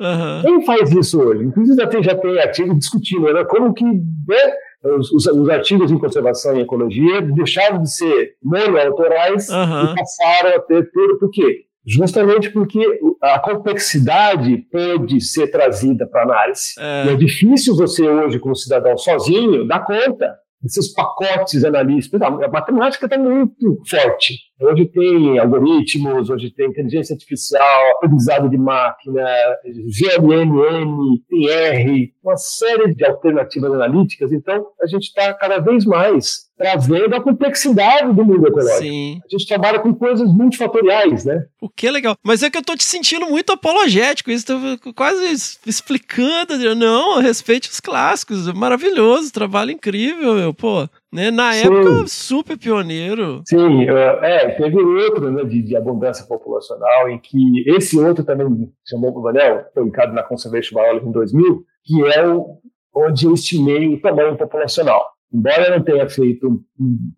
[0.00, 0.42] Uhum.
[0.42, 1.44] Quem faz isso hoje?
[1.44, 5.98] Inclusive já tem, já tem artigo discutindo né, como que né, os, os, artigos em
[5.98, 9.92] conservação e ecologia deixaram de ser monoautorais uhum.
[9.92, 11.66] e passaram a ter tudo, por quê?
[11.86, 12.78] Justamente porque
[13.22, 16.74] a complexidade pode ser trazida para análise.
[16.78, 17.12] É.
[17.12, 22.20] É difícil você hoje, como cidadão sozinho, dar conta desses pacotes analíticos.
[22.20, 24.34] A matemática está muito forte.
[24.60, 29.24] Hoje tem algoritmos, hoje tem inteligência artificial, aprendizado de máquina,
[29.64, 34.30] GMNN, tem R, uma série de alternativas analíticas.
[34.32, 38.82] Então, a gente está cada vez mais trazendo a complexidade do mundo ecológico.
[38.82, 39.18] Sim.
[39.24, 41.46] A gente trabalha com coisas multifatoriais, né?
[41.58, 42.14] O que é legal.
[42.22, 45.24] Mas é que eu tô te sentindo muito apologético, isso tô quase
[45.64, 50.86] explicando, não, respeite os clássicos, maravilhoso, trabalho incrível, meu, pô.
[51.12, 51.30] Né?
[51.30, 51.66] Na Sim.
[51.66, 53.42] época, super pioneiro.
[53.44, 58.46] Sim, é, teve outro né, de, de, abundância populacional, em que esse outro também
[58.86, 62.58] chamou o Vanel, publicado na Conservation Biology em 2000, que é o,
[62.94, 65.04] onde eu estimei o tamanho populacional.
[65.32, 66.62] Embora eu não tenha feito,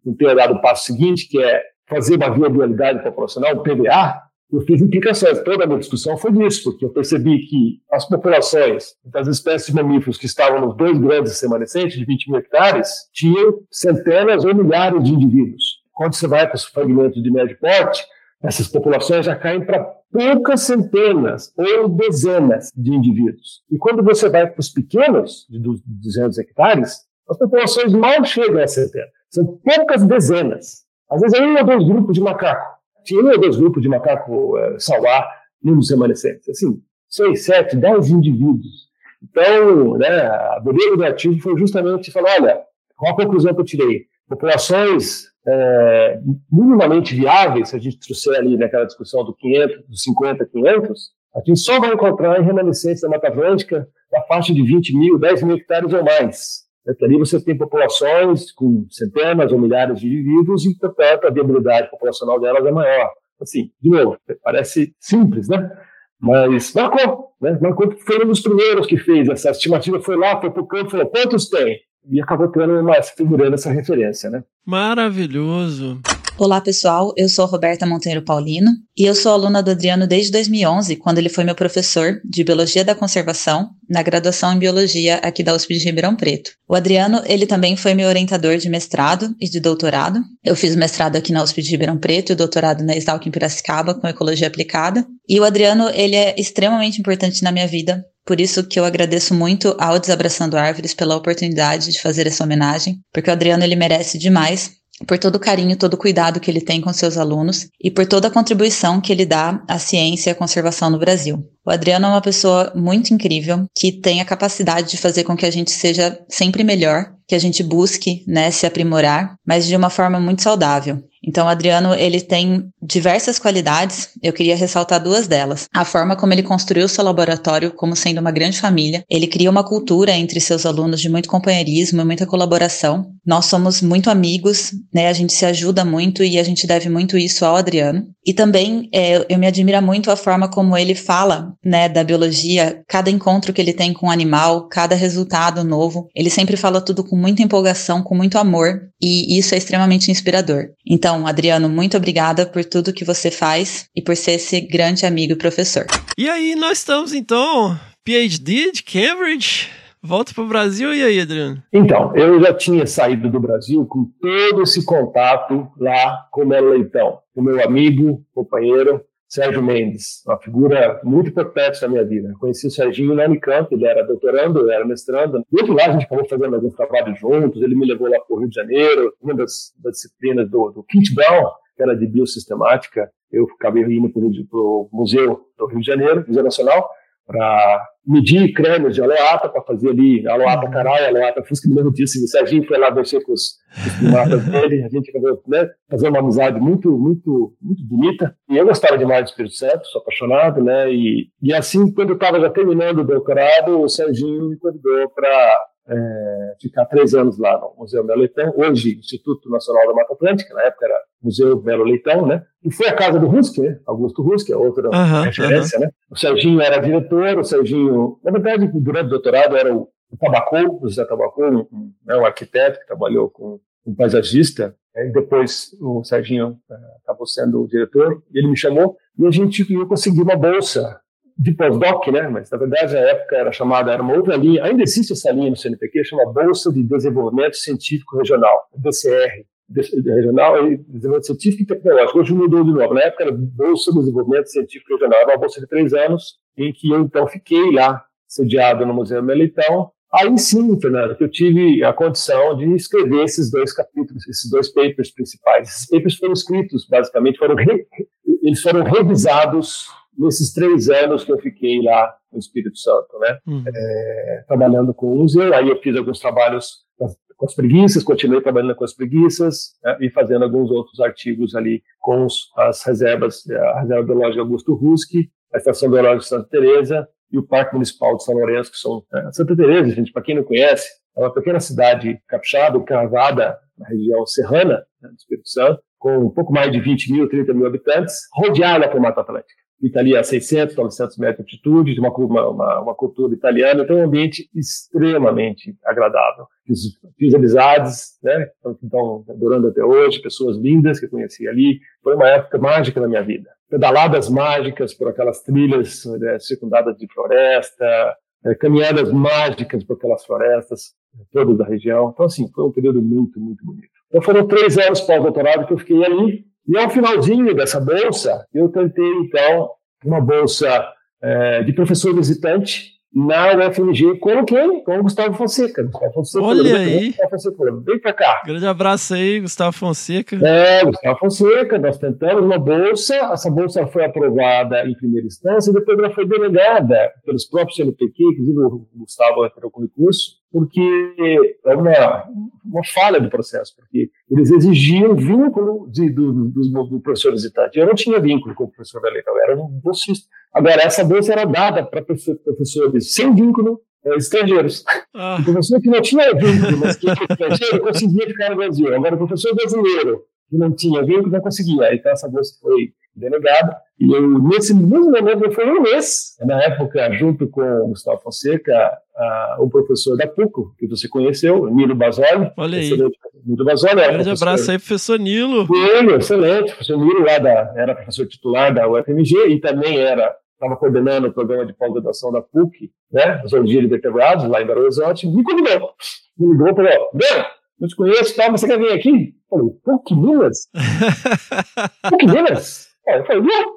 [0.05, 4.23] não tenha dado o passo seguinte, que é fazer uma viabilidade populacional, o PVA,
[4.53, 5.41] eu fiz implicações.
[5.43, 9.75] Toda a minha discussão foi nisso, porque eu percebi que as populações das espécies de
[9.75, 15.03] mamíferos que estavam nos dois grandes remanescentes, de 20 mil hectares, tinham centenas ou milhares
[15.03, 15.83] de indivíduos.
[15.93, 18.05] Quando você vai para os fragmentos de médio porte,
[18.43, 23.63] essas populações já caem para poucas centenas ou dezenas de indivíduos.
[23.71, 28.67] E quando você vai para os pequenos, de 200 hectares, as populações mal chegam a
[28.67, 29.07] centena.
[29.31, 30.83] São poucas dezenas.
[31.09, 32.72] Às vezes é um ou dois grupos de macaco.
[33.05, 35.29] Tinha dois grupos de macaco é, salvar
[35.63, 36.49] num dos remanescentes.
[36.49, 38.91] Assim, seis, sete, dez indivíduos.
[39.23, 42.61] Então, né, a beleza do artigo foi justamente falar, olha,
[42.97, 44.07] qual a conclusão que eu tirei?
[44.29, 46.21] Populações é,
[46.51, 51.41] minimamente viáveis, se a gente trouxer ali naquela discussão do 500, dos 50, 500, a
[51.41, 55.43] gente só vai encontrar em remanescentes da Mata Atlântica da faixa de 20 mil, 10
[55.43, 56.63] mil hectares ou mais.
[57.03, 62.41] Ali você tem populações com centenas ou milhares de indivíduos e, portanto, a viabilidade populacional
[62.41, 63.11] delas é maior.
[63.41, 65.71] Assim, de novo, parece simples, né?
[66.21, 67.59] Mas marcou, né?
[67.61, 70.91] Marcou foi um dos primeiros que fez essa estimativa, foi lá, foi para o campo,
[70.91, 71.79] falou, quantos tem?
[72.09, 74.43] E acabou tendo uma, figurando essa referência, né?
[74.65, 76.01] Maravilhoso.
[76.39, 77.13] Olá, pessoal.
[77.15, 81.29] Eu sou Roberta Monteiro Paulino e eu sou aluna do Adriano desde 2011, quando ele
[81.29, 85.85] foi meu professor de Biologia da Conservação na graduação em Biologia aqui da USP de
[85.85, 86.53] Ribeirão Preto.
[86.67, 90.21] O Adriano, ele também foi meu orientador de mestrado e de doutorado.
[90.43, 93.95] Eu fiz mestrado aqui na USP de Ribeirão Preto e doutorado na Exalc em Piracicaba
[93.95, 95.07] com Ecologia Aplicada.
[95.29, 99.35] E o Adriano, ele é extremamente importante na minha vida por isso que eu agradeço
[99.35, 104.17] muito ao Desabraçando Árvores pela oportunidade de fazer essa homenagem, porque o Adriano ele merece
[104.17, 104.71] demais
[105.07, 108.07] por todo o carinho, todo o cuidado que ele tem com seus alunos e por
[108.07, 111.52] toda a contribuição que ele dá à ciência e à conservação no Brasil.
[111.65, 115.47] O Adriano é uma pessoa muito incrível que tem a capacidade de fazer com que
[115.47, 119.89] a gente seja sempre melhor, que a gente busque, né, se aprimorar, mas de uma
[119.89, 121.03] forma muito saudável.
[121.25, 125.69] Então, o Adriano, ele tem diversas qualidades, eu queria ressaltar duas delas.
[125.73, 129.05] A forma como ele construiu seu laboratório como sendo uma grande família.
[129.09, 133.07] Ele cria uma cultura entre seus alunos de muito companheirismo e muita colaboração.
[133.25, 135.09] Nós somos muito amigos, né?
[135.09, 138.05] A gente se ajuda muito e a gente deve muito isso ao Adriano.
[138.27, 142.83] E também é, eu me admira muito a forma como ele fala, né, da biologia,
[142.89, 146.09] cada encontro que ele tem com o animal, cada resultado novo.
[146.15, 150.69] Ele sempre fala tudo com muita empolgação, com muito amor, e isso é extremamente inspirador.
[150.87, 155.33] Então, Adriano, muito obrigada por tudo que você faz e por ser esse grande amigo
[155.33, 155.87] e professor.
[156.17, 159.69] E aí, nós estamos então, PhD de Cambridge.
[160.05, 161.63] Volta para o Brasil e aí, Adriano?
[161.73, 166.71] Então, eu já tinha saído do Brasil com todo esse contato lá com o Melo
[166.71, 169.01] Leitão, o meu amigo, companheiro,
[169.33, 172.35] Sérgio Mendes, uma figura muito importante na minha vida.
[172.39, 175.43] Conheci o Serginho na Unicamp, ele era doutorando, eu era mestrando.
[175.51, 178.37] E outro lado, a gente acabou fazendo alguns trabalhos juntos, ele me levou lá para
[178.37, 182.07] o Rio de Janeiro, uma das, das disciplinas do, do Kit Brown, que era de
[182.07, 186.91] biosistemática, eu acabei indo para o Museu do Rio de Janeiro, Museu Nacional,
[187.27, 190.73] para medir crânios de aloata, para fazer ali aloata uhum.
[190.73, 193.59] caralho, aloata fusca, me lembro disso, o Serginho foi lá mexer com os
[193.99, 198.67] primatas dele, a gente acabou né, fazendo uma amizade muito, muito, muito bonita, e eu
[198.67, 202.51] gostava demais do Espírito Santo, sou apaixonado, né, e, e assim, quando eu estava já
[202.51, 208.05] terminando o doutorado, o Serginho me convidou para é, ficar três anos lá no Museu
[208.05, 212.43] Melo Leitão, hoje Instituto Nacional da Mata Atlântica, na época era Museu Melo Leitão, né?
[212.65, 213.79] E foi a casa do Rusk, né?
[213.87, 215.85] Augusto Rusk, é outra uhum, referência, uhum.
[215.85, 215.91] né?
[216.11, 219.89] O Serginho era diretor, o Serginho, na verdade, durante o doutorado era o,
[220.21, 225.09] Tabacou, o José Tabacou, um, né, um arquiteto que trabalhou com um paisagista, né?
[225.09, 229.31] e depois o Serginho uh, acabou sendo o diretor, e ele me chamou, e a
[229.31, 231.01] gente eu consegui uma bolsa
[231.39, 232.29] de pós-doc, né?
[232.29, 235.51] Mas na verdade na época era chamada, era uma outra linha, ainda existe essa linha
[235.51, 239.45] no CNPq, chama Bolsa de Desenvolvimento Científico Regional, BCR,
[239.75, 242.19] regional e desenvolvimento científico e tecnológico.
[242.19, 242.95] Hoje mudou de novo.
[242.95, 246.73] Na época era Bolsa de Desenvolvimento Científico Regional, era uma bolsa de três anos, em
[246.73, 249.91] que eu então fiquei lá, sediado no Museu Melitão.
[250.13, 254.69] Aí sim, Fernando, que eu tive a condição de escrever esses dois capítulos, esses dois
[254.69, 255.69] papers principais.
[255.69, 257.87] Esses papers foram escritos, basicamente, foram re...
[258.43, 259.87] eles foram revisados
[260.17, 263.39] nesses três anos que eu fiquei lá no Espírito Santo, né?
[263.47, 263.65] Uhum.
[263.67, 266.83] É, trabalhando com o museu, aí eu fiz alguns trabalhos
[267.43, 271.83] com as preguiças, continuei trabalhando com as preguiças né, e fazendo alguns outros artigos ali
[271.99, 277.39] com os, as reservas, a Reserva Biológica Augusto Ruski, a Estação Biológica Santa Teresa e
[277.39, 280.45] o Parque Municipal de São Lourenço, que são é, Santa Teresa, gente, para quem não
[280.45, 286.19] conhece, é uma pequena cidade capixaba, cravada na região serrana né, do Espírito Santo, com
[286.19, 290.17] um pouco mais de 20 mil, 30 mil habitantes, rodeada por Mata Atlântica fica ali
[290.17, 294.07] a 600, 900 metros de altitude, de uma, uma, uma, cultura italiana, então é um
[294.07, 296.47] ambiente extremamente agradável.
[296.65, 296.79] Fiz,
[297.19, 298.49] fiz amizades, né,
[298.81, 303.09] então, durando até hoje, pessoas lindas que eu conheci ali, foi uma época mágica na
[303.09, 303.51] minha vida.
[303.69, 310.95] Pedaladas mágicas por aquelas trilhas né, circundadas de floresta, é, caminhadas mágicas por aquelas florestas
[311.33, 312.11] todas da região.
[312.13, 313.89] Então, assim, foi um período muito, muito bonito.
[314.09, 318.69] Então, foram três anos pós-doutorado que eu fiquei ali, e ao finalzinho dessa bolsa, eu
[318.69, 319.71] tentei, então,
[320.05, 320.87] uma bolsa
[321.21, 324.83] é, de professor visitante na UFMG com quem?
[324.83, 325.83] Com o Gustavo Fonseca.
[325.83, 327.09] Gustavo Fonseca Olha aí.
[327.09, 328.43] Gustavo Fonseca vem pra cá.
[328.47, 330.37] Grande abraço aí, Gustavo Fonseca.
[330.37, 335.75] É, Gustavo Fonseca, nós tentamos uma bolsa, essa bolsa foi aprovada em primeira instância, e
[335.75, 340.81] depois ela foi delegada pelos próprios CNPq, inclusive o Gustavo entrou com recurso, porque
[341.67, 342.29] é uma,
[342.65, 347.79] uma falha do processo, porque eles exigiam vínculo de, do, do, do, professor visitante.
[347.79, 350.29] Eu não tinha vínculo com o professor Belecal, eu era um bolsista.
[350.53, 354.85] Agora, essa bolsa era dada para professores sem vínculo, é, estrangeiros.
[355.15, 355.39] Ah.
[355.41, 358.95] O professor que não tinha vínculo, mas que era estrangeiro, conseguia ficar no Brasil.
[358.95, 361.95] Agora, o professor brasileiro que não tinha vínculo não conseguia.
[361.95, 363.77] Então, essa bolsa foi delegada.
[363.99, 368.73] E eu, nesse mesmo momento, foi um mês, na época, junto com o Gustavo Fonseca,
[369.15, 372.51] a, o professor da PUCO, que você conheceu, Nilo Basoli.
[372.57, 372.91] Olha aí.
[373.45, 374.49] Nilo Basoli era Grande professor.
[374.49, 375.67] abraço aí, professor Nilo.
[375.69, 376.73] Nilo, excelente.
[376.73, 381.33] Professor Nilo lá da, era professor titular da UFMG e também era estava coordenando o
[381.33, 385.91] programa de pós-graduação da PUC, né, Zoologia de Vertebrados, lá em Belo Horizonte, me convidou.
[386.39, 387.45] Me ligou e falou, Breno,
[387.81, 389.35] eu te conheço, tá, mas você quer vir aqui?
[389.51, 390.69] Eu falei, PUC Minas?
[392.09, 392.89] PUC Minas?
[393.09, 393.73] É, eu falei, não.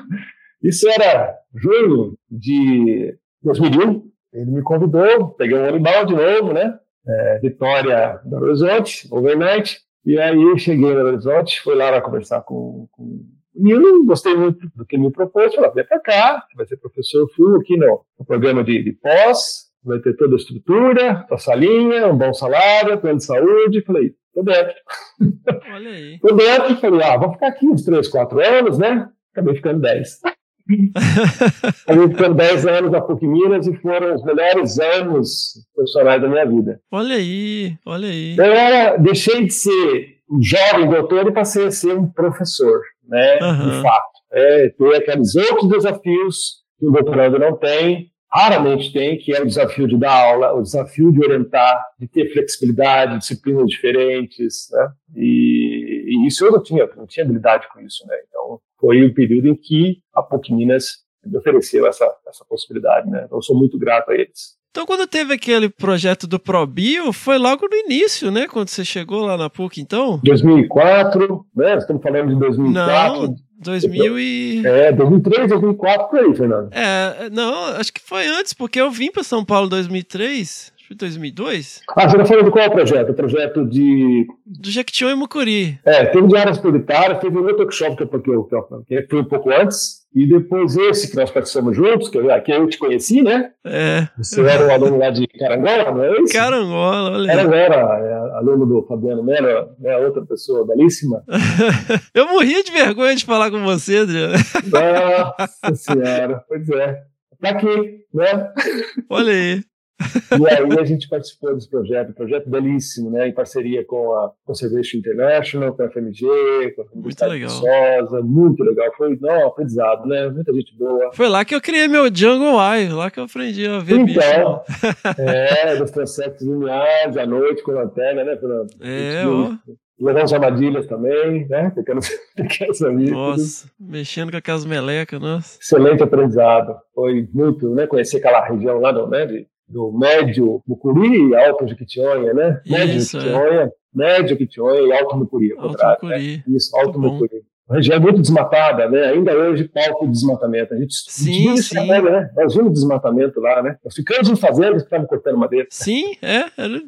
[0.64, 4.10] Isso era junho de 2001.
[4.32, 6.78] Ele me convidou, peguei um animal de novo, né?
[7.06, 9.78] É, Vitória, Belo Horizonte, overnight.
[10.06, 13.26] E aí eu cheguei em Belo Horizonte, fui lá, lá conversar com, com
[13.56, 15.54] e eu não gostei muito do que ele me propôs.
[15.54, 19.70] Falei, vem para cá, vai ser professor full aqui no, no programa de, de, pós,
[19.84, 23.84] vai ter toda a estrutura, a salinha, um bom salário, plano de saúde.
[23.84, 24.74] Falei, tô dentro.
[25.72, 26.18] Olha aí.
[26.22, 26.76] tô dentro.
[26.76, 29.08] Falei, ah, vou ficar aqui uns 3, 4 anos, né?
[29.32, 30.20] Acabei ficando 10.
[31.86, 36.46] Acabei ficando 10 anos na PUC Minas e foram os melhores anos profissionais da minha
[36.46, 36.80] vida.
[36.90, 38.36] Olha aí, olha aí.
[38.36, 43.38] Eu era, deixei de ser um jovem doutor e passei a ser um professor né,
[43.40, 43.70] Aham.
[43.70, 44.14] de fato.
[44.32, 49.46] É, ter aqueles outros desafios que o doutorando não tem, raramente tem, que é o
[49.46, 54.88] desafio de dar aula, o desafio de orientar, de ter flexibilidade, disciplinas diferentes, né?
[55.14, 58.16] E, e isso eu não tinha, não tinha habilidade com isso, né?
[58.28, 63.22] Então, foi o período em que a PUC Minas me ofereceu essa, essa possibilidade, né?
[63.24, 64.58] Então, eu sou muito grato a eles.
[64.74, 68.48] Então, quando teve aquele projeto do ProBio, foi logo no início, né?
[68.48, 70.18] Quando você chegou lá na PUC, então?
[70.24, 71.76] 2004, né?
[71.76, 73.22] Estamos falando de 2004.
[73.22, 74.66] Não, 2000 e...
[74.66, 76.72] É, 2003, 2004, por aí, Fernando.
[76.72, 80.73] É, não, acho que foi antes, porque eu vim para São Paulo em 2003, acho
[80.73, 81.82] que foi 2002.
[81.96, 83.10] Ah, você está falando de qual projeto?
[83.10, 84.26] O projeto de...
[84.46, 85.78] Do Jequitinhonha e Mucuri.
[85.84, 89.20] É, teve de áreas prioritárias, teve um outro workshop que eu, que, eu, que foi
[89.20, 92.78] um pouco antes, e depois esse que nós participamos juntos, que eu, que eu te
[92.78, 93.50] conheci, né?
[93.64, 94.06] É.
[94.16, 96.32] Você era um aluno lá de Carangola, não é isso?
[96.32, 99.96] Carangola, olha Era, era, é, aluno do Fabiano Melo, né?
[99.96, 101.24] Outra pessoa belíssima.
[102.14, 104.34] eu morria de vergonha de falar com você, Adriano.
[104.70, 107.02] Nossa senhora, pois é.
[107.40, 108.52] Tá aqui, né?
[109.10, 109.64] Olha aí.
[110.00, 113.28] E aí a gente participou desse projeto, um projeto belíssimo, né?
[113.28, 116.26] Em parceria com a Conservation International, com a FMG,
[116.74, 116.82] com
[117.22, 117.50] a legal.
[117.50, 118.92] Sosa, muito legal.
[118.96, 120.28] Foi não, aprendizado, né?
[120.28, 121.12] Muita gente boa.
[121.12, 124.62] Foi lá que eu criei meu Jungle Eye, lá que eu aprendi a ver então,
[124.66, 125.20] bicho.
[125.20, 128.68] é, dos transectos lineares, à noite com lanterna, né, Fernando?
[128.80, 129.54] É, ó.
[130.00, 131.70] Levamos armadilhas também, né?
[131.70, 133.12] Pequenos, pequenos amigos.
[133.12, 135.58] Nossa, mexendo com aquelas melecas, nossa.
[135.60, 136.76] Excelente aprendizado.
[136.92, 137.86] Foi muito, né?
[137.86, 139.24] Conhecer aquela região lá, do, né?
[139.24, 142.60] De, do médio Mucuri e alto Jequitinhonha, né?
[142.66, 143.70] Médio Isso, Jequitinhonha, é.
[143.94, 145.98] médio Jequitinhonha e alto Mucuri, ao Alto contrário.
[146.02, 146.36] Mucuri.
[146.36, 146.42] Né?
[146.56, 147.12] Isso, alto Muito bom.
[147.22, 147.42] Mucuri.
[147.66, 149.04] Uma região muito desmatada, né?
[149.06, 150.74] Ainda hoje, palco de desmatamento.
[150.74, 151.86] A gente, Sim, a gente vive esse sim.
[152.02, 152.30] né?
[152.36, 153.78] Nós vimos desmatamento lá, né?
[153.82, 155.66] Nós ficamos em fazendas que estavam cortando madeira.
[155.70, 156.44] Sim, é.
[156.58, 156.82] era-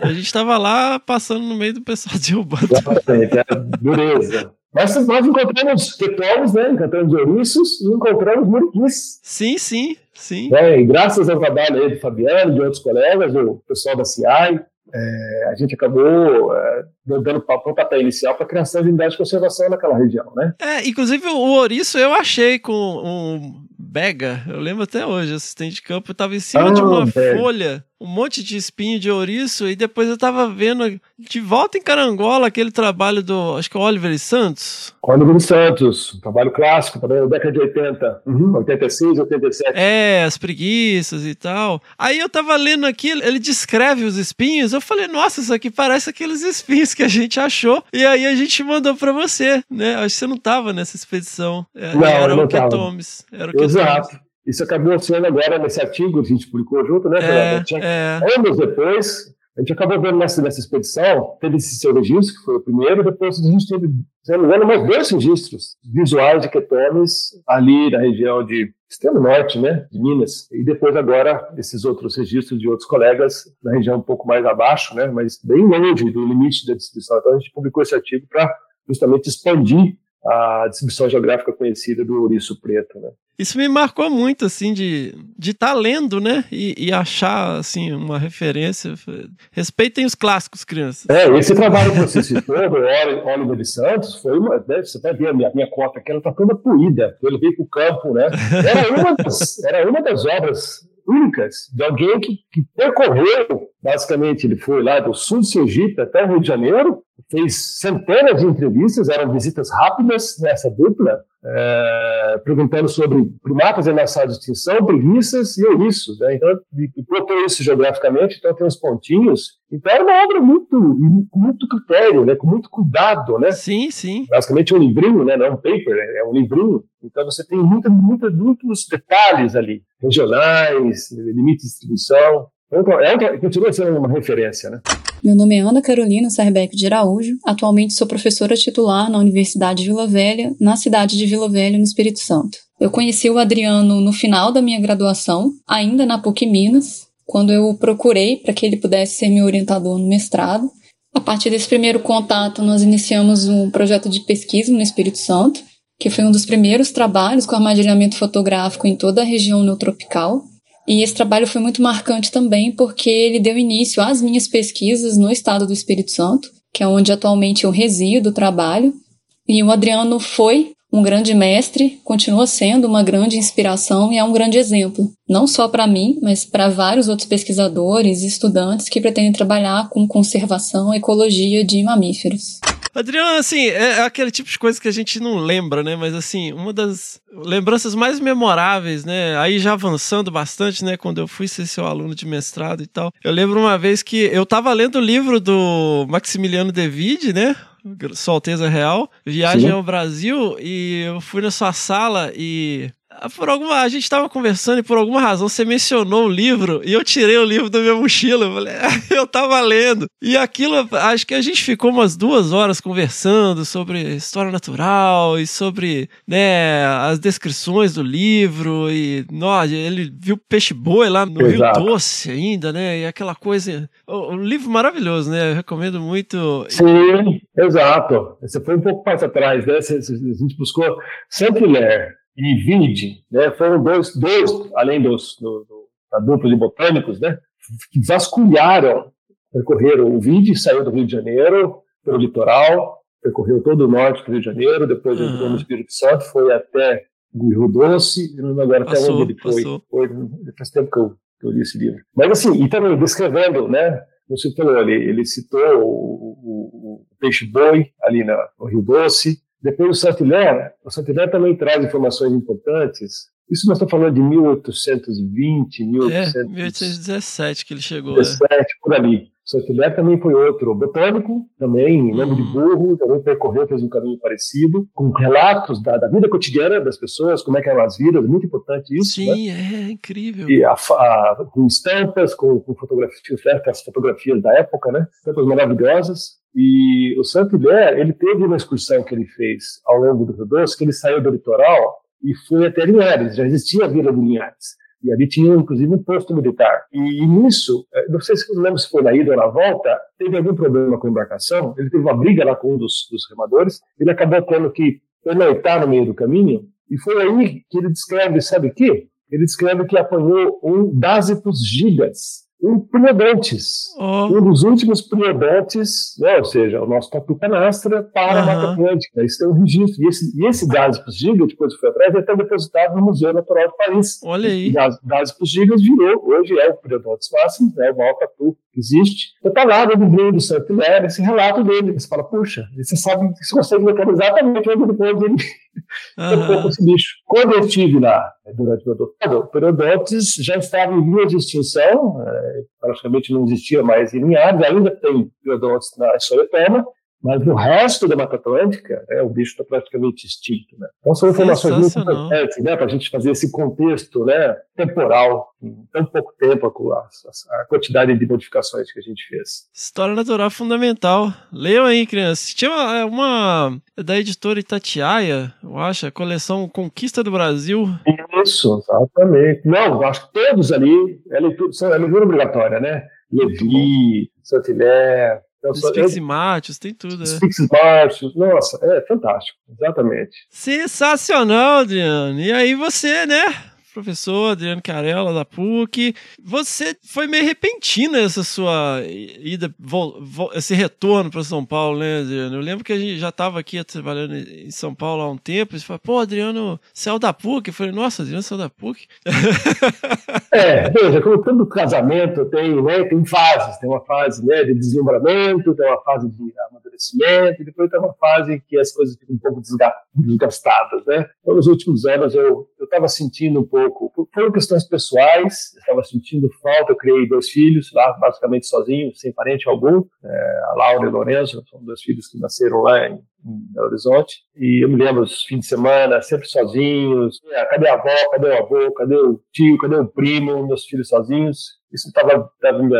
[0.00, 2.64] a gente tava lá passando no meio do pessoal derrubando.
[2.70, 4.52] Exatamente, era dureza.
[4.74, 6.70] Mas nós encontramos tetões, né?
[6.72, 9.20] Encontramos ouriços e encontramos muriquis.
[9.22, 10.50] Sim, sim, sim.
[10.50, 10.80] Né?
[10.80, 14.60] E graças ao trabalho aí do Fabiano, de outros colegas, do pessoal da CIAI,
[14.92, 19.18] é, a gente acabou é, dando pa- pontapé inicial para a criação de unidade de
[19.18, 20.54] conservação naquela região, né?
[20.60, 25.82] É, inclusive o ouriço eu achei com um bega, eu lembro até hoje, assistente de
[25.82, 27.38] campo, tava em cima Ah, de uma bega.
[27.38, 31.82] folha, um monte de espinho de ouriço, e depois eu tava vendo de volta em
[31.82, 34.92] Carangola aquele trabalho do, acho que é o Oliver Santos.
[35.02, 39.72] Dos Santos, um trabalho clássico, trabalho da década de 80, uhum, 86, 87.
[39.74, 41.80] É, as preguiças e tal.
[41.98, 44.74] Aí eu tava lendo aqui, ele descreve os espinhos.
[44.74, 47.82] Eu falei, nossa, isso aqui parece aqueles espinhos que a gente achou.
[47.92, 49.94] E aí a gente mandou pra você, né?
[49.94, 51.66] Acho que você não tava nessa expedição.
[51.74, 52.64] É, Não, era o não tava.
[52.64, 53.24] Ketomes.
[53.32, 53.64] Era o.
[53.64, 54.23] Exato.
[54.46, 57.18] Isso acabou sendo agora nesse artigo que a gente publicou junto, né?
[57.20, 57.62] É?
[57.64, 58.20] Tinha- é.
[58.36, 62.56] Anos depois, a gente acabou vendo nessa, nessa expedição, teve esse seu registro, que foi
[62.56, 63.88] o primeiro, depois a gente teve,
[64.22, 69.18] se não me engano, mais dois registros visuais de ketones ali na região de extremo
[69.20, 73.96] norte, né, de Minas, e depois agora esses outros registros de outros colegas na região
[73.98, 77.18] um pouco mais abaixo, né, mas bem longe do limite da distribuição.
[77.18, 78.52] Então a gente publicou esse artigo para
[78.88, 79.96] justamente expandir
[80.26, 83.10] a distribuição geográfica conhecida do ouriço preto, né.
[83.38, 86.44] Isso me marcou muito, assim, de de estar lendo, né?
[86.52, 88.94] E, e achar, assim, uma referência.
[89.50, 91.04] Respeitem os clássicos, crianças.
[91.10, 94.56] É, esse trabalho que você citou, do Oli- Oliver de Santos, foi uma.
[94.68, 97.16] né, você vai ver a minha, minha cota aqui, ela está toda poída.
[97.22, 98.26] Ele veio para o campo, né?
[98.66, 104.56] Era uma das, era uma das obras únicas de alguém que, que percorreu Basicamente, ele
[104.56, 109.10] foi lá do sul de Sergipe até o Rio de Janeiro, fez centenas de entrevistas,
[109.10, 116.18] eram visitas rápidas nessa dupla, é, perguntando sobre primatas ameaçados de extinção, preguiças e ouriços.
[116.18, 116.36] Né?
[116.36, 116.48] Então,
[117.06, 119.58] botou isso geograficamente, então tem uns pontinhos.
[119.70, 120.70] Então, era uma obra muito,
[121.30, 122.34] com muito critério, né?
[122.36, 123.38] com muito cuidado.
[123.38, 123.52] Né?
[123.52, 124.24] Sim, sim.
[124.30, 125.36] Basicamente um livrinho, né?
[125.36, 126.82] não é um paper, é um livrinho.
[127.02, 132.46] Então, você tem muita, muita, muitos detalhes ali, regionais, limites de distribuição.
[132.74, 134.80] É, continua sendo uma referência, né?
[135.22, 137.36] Meu nome é Ana Carolina Serbeck de Araújo.
[137.46, 141.84] Atualmente sou professora titular na Universidade de Vila Velha, na cidade de Vila Velha, no
[141.84, 142.58] Espírito Santo.
[142.80, 147.74] Eu conheci o Adriano no final da minha graduação, ainda na PUC Minas, quando eu
[147.74, 150.68] procurei para que ele pudesse ser meu orientador no mestrado.
[151.14, 155.60] A partir desse primeiro contato, nós iniciamos um projeto de pesquisa no Espírito Santo,
[155.98, 160.42] que foi um dos primeiros trabalhos com armadilhamento fotográfico em toda a região neotropical.
[160.86, 165.30] E esse trabalho foi muito marcante também porque ele deu início às minhas pesquisas no
[165.30, 168.92] estado do Espírito Santo, que é onde atualmente eu resido, trabalho.
[169.48, 174.32] E o Adriano foi um grande mestre, continua sendo uma grande inspiração e é um
[174.32, 179.32] grande exemplo, não só para mim, mas para vários outros pesquisadores e estudantes que pretendem
[179.32, 182.60] trabalhar com conservação e ecologia de mamíferos.
[182.94, 185.96] Adriano, assim, é aquele tipo de coisa que a gente não lembra, né?
[185.96, 189.36] Mas, assim, uma das lembranças mais memoráveis, né?
[189.38, 190.96] Aí já avançando bastante, né?
[190.96, 193.12] Quando eu fui ser seu aluno de mestrado e tal.
[193.22, 197.56] Eu lembro uma vez que eu tava lendo o livro do Maximiliano David, né?
[198.14, 199.74] Sua Alteza Real, Viagem Sim.
[199.74, 202.90] ao Brasil, e eu fui na sua sala e
[203.36, 206.92] por alguma, a gente estava conversando e por alguma razão você mencionou o livro e
[206.92, 208.46] eu tirei o livro da minha mochila.
[208.46, 208.74] Eu falei,
[209.10, 210.06] eu tava lendo.
[210.22, 215.46] E aquilo, acho que a gente ficou umas duas horas conversando sobre história natural e
[215.46, 218.90] sobre né, as descrições do livro.
[218.90, 219.24] E
[219.72, 221.80] ele viu peixe-boi lá no Exato.
[221.80, 223.00] Rio Doce ainda, né?
[223.00, 223.88] E aquela coisa.
[224.06, 225.50] O, livro maravilhoso, né?
[225.50, 226.66] Eu recomendo muito.
[226.68, 228.36] Sim, exato.
[228.40, 229.78] Você foi um pouco mais atrás, né?
[229.78, 230.96] A gente buscou
[231.28, 237.20] Saint-Hilaire e Vinde, né, foram dois, dois além dos, do, do, da dupla de botânicos,
[237.20, 237.38] né,
[237.90, 239.12] que vasculharam,
[239.52, 244.32] percorreram o Vinde, saiu do Rio de Janeiro, pelo litoral, percorreu todo o norte do
[244.32, 245.28] Rio de Janeiro, depois uhum.
[245.28, 249.62] entrou no Espírito Santo, foi até o Rio Doce, não agora até onde ele foi.
[249.88, 250.08] foi.
[250.56, 252.00] Faz tempo que eu, que eu li esse livro.
[252.14, 257.90] Mas assim, e também descrevendo, né, você falou, ele, ele citou o, o, o peixe-boi
[258.02, 263.32] ali na, no Rio Doce, depois o Saint-Hilaire, o Saint-Hilaire também traz informações importantes.
[263.50, 266.34] Isso nós estamos falando de 1820, 1800...
[266.34, 268.14] É, 1817 que ele chegou.
[268.14, 268.64] 17, é.
[268.82, 269.32] por ali.
[269.42, 272.52] Saint-Hilaire também foi outro botânico, também, nome de uhum.
[272.52, 277.42] burro, também percorreu, fez um caminho parecido, com relatos da, da, vida cotidiana das pessoas,
[277.42, 279.14] como é que eram as vidas, muito importante isso.
[279.14, 279.86] Sim, né?
[279.88, 280.48] é incrível.
[280.48, 285.06] E a, a, com estampas, com, com fotografias, as fotografias da época, né?
[285.18, 286.43] Estampas maravilhosas.
[286.54, 290.76] E o Saint-Hilaire, ele teve uma excursão que ele fez ao longo do Rio Doce,
[290.76, 294.76] que ele saiu do litoral e foi até Linhares, já existia a Vila de Linhares.
[295.02, 296.86] E ali tinha, inclusive, um posto militar.
[296.90, 300.34] E, nisso, eh, não sei se lembro se foi na ida ou na volta, teve
[300.34, 303.80] algum problema com a embarcação, ele teve uma briga lá com um dos, dos remadores,
[304.00, 308.40] ele acabou tendo que pernoitar no meio do caminho, e foi aí que ele descreve,
[308.40, 309.08] sabe o quê?
[309.30, 314.26] Ele descreve que apanhou um Dásipus gigas, um Priodontes, oh.
[314.26, 318.38] um dos últimos Priodontes, né, ou seja, o nosso tatu canastra para uhum.
[318.38, 319.24] a Mata Atlântica.
[319.24, 320.02] Isso tem um registro.
[320.02, 323.68] E esse, e esse Dasipus giga, depois que foi atrás, está depositado no Museu Natural
[323.68, 324.20] de Paris.
[324.24, 324.72] Olha aí.
[325.02, 329.34] Dasipus gigas virou, hoje é o Priodontes máximo, né, o maior tatu que existe.
[329.38, 330.74] Então está lá no livro do Santo
[331.04, 331.92] esse relato dele.
[331.92, 335.36] Você fala, puxa, você sabe, você consegue localizar exatamente onde ele
[336.18, 336.68] uhum.
[336.68, 337.14] esse bicho.
[337.24, 341.26] Quando eu estive lá, né, durante o meu doutorado, o Periodontes já estava em linha
[341.26, 346.84] de extinção, é, praticamente não existia mais em Linhares, ainda tem Periodontes na Soretama,
[347.24, 350.78] mas no resto da Mata Atlântica, né, o bicho está praticamente extinto.
[350.78, 350.86] Né?
[351.00, 355.74] Então são informações muito importantes né, para a gente fazer esse contexto né, temporal, em
[355.90, 359.70] tão pouco tempo, a, a, a, quantidade de modificações que a gente fez.
[359.72, 361.32] História natural fundamental.
[361.50, 362.52] Leiam aí, crianças.
[362.52, 367.88] Tinha uma, é uma da editora Itatiaia, eu acho, a coleção Conquista do Brasil.
[368.42, 369.66] Isso, exatamente.
[369.66, 373.02] Não, acho que todos ali é leitura, é leitura obrigatória, né?
[373.32, 375.40] Levi, Saint-Hilaire,
[375.70, 377.22] os Spixmátios, tem tudo.
[377.22, 380.36] Os Spixmátios, nossa, é fantástico, exatamente.
[380.50, 382.40] Sensacional, Adriano.
[382.40, 383.73] E aí você, né?
[383.94, 386.14] Professor Adriano Carella, da PUC.
[386.42, 389.72] Você foi meio repentina essa sua ida,
[390.52, 392.56] esse retorno para São Paulo, né, Adriano?
[392.56, 395.76] Eu lembro que a gente já estava aqui trabalhando em São Paulo há um tempo,
[395.76, 397.68] e você falou, pô, Adriano, saiu da PUC?
[397.68, 399.06] Eu falei, nossa, Adriano saiu da PUC.
[400.52, 405.74] É, veja, como todo casamento tem, né, tem fases, tem uma fase né, de deslumbramento,
[405.74, 409.38] tem uma fase de amadurecimento, e depois tem uma fase que as coisas ficam um
[409.38, 409.60] pouco
[410.14, 411.26] desgastadas, né?
[411.42, 413.83] Então, nos últimos anos eu estava sentindo um pouco,
[414.32, 419.68] foram questões pessoais, estava sentindo falta, eu criei dois filhos lá, basicamente sozinho, sem parente
[419.68, 423.72] algum, é, a Laura e o Lourenço, são dois filhos que nasceram lá em, em
[423.72, 427.94] Belo Horizonte, e eu me lembro os fins de semana, sempre sozinhos, é, cadê a
[427.94, 432.50] avó, cadê o avô, cadê o tio, cadê o primo, meus filhos sozinhos, isso estava
[432.82, 432.96] me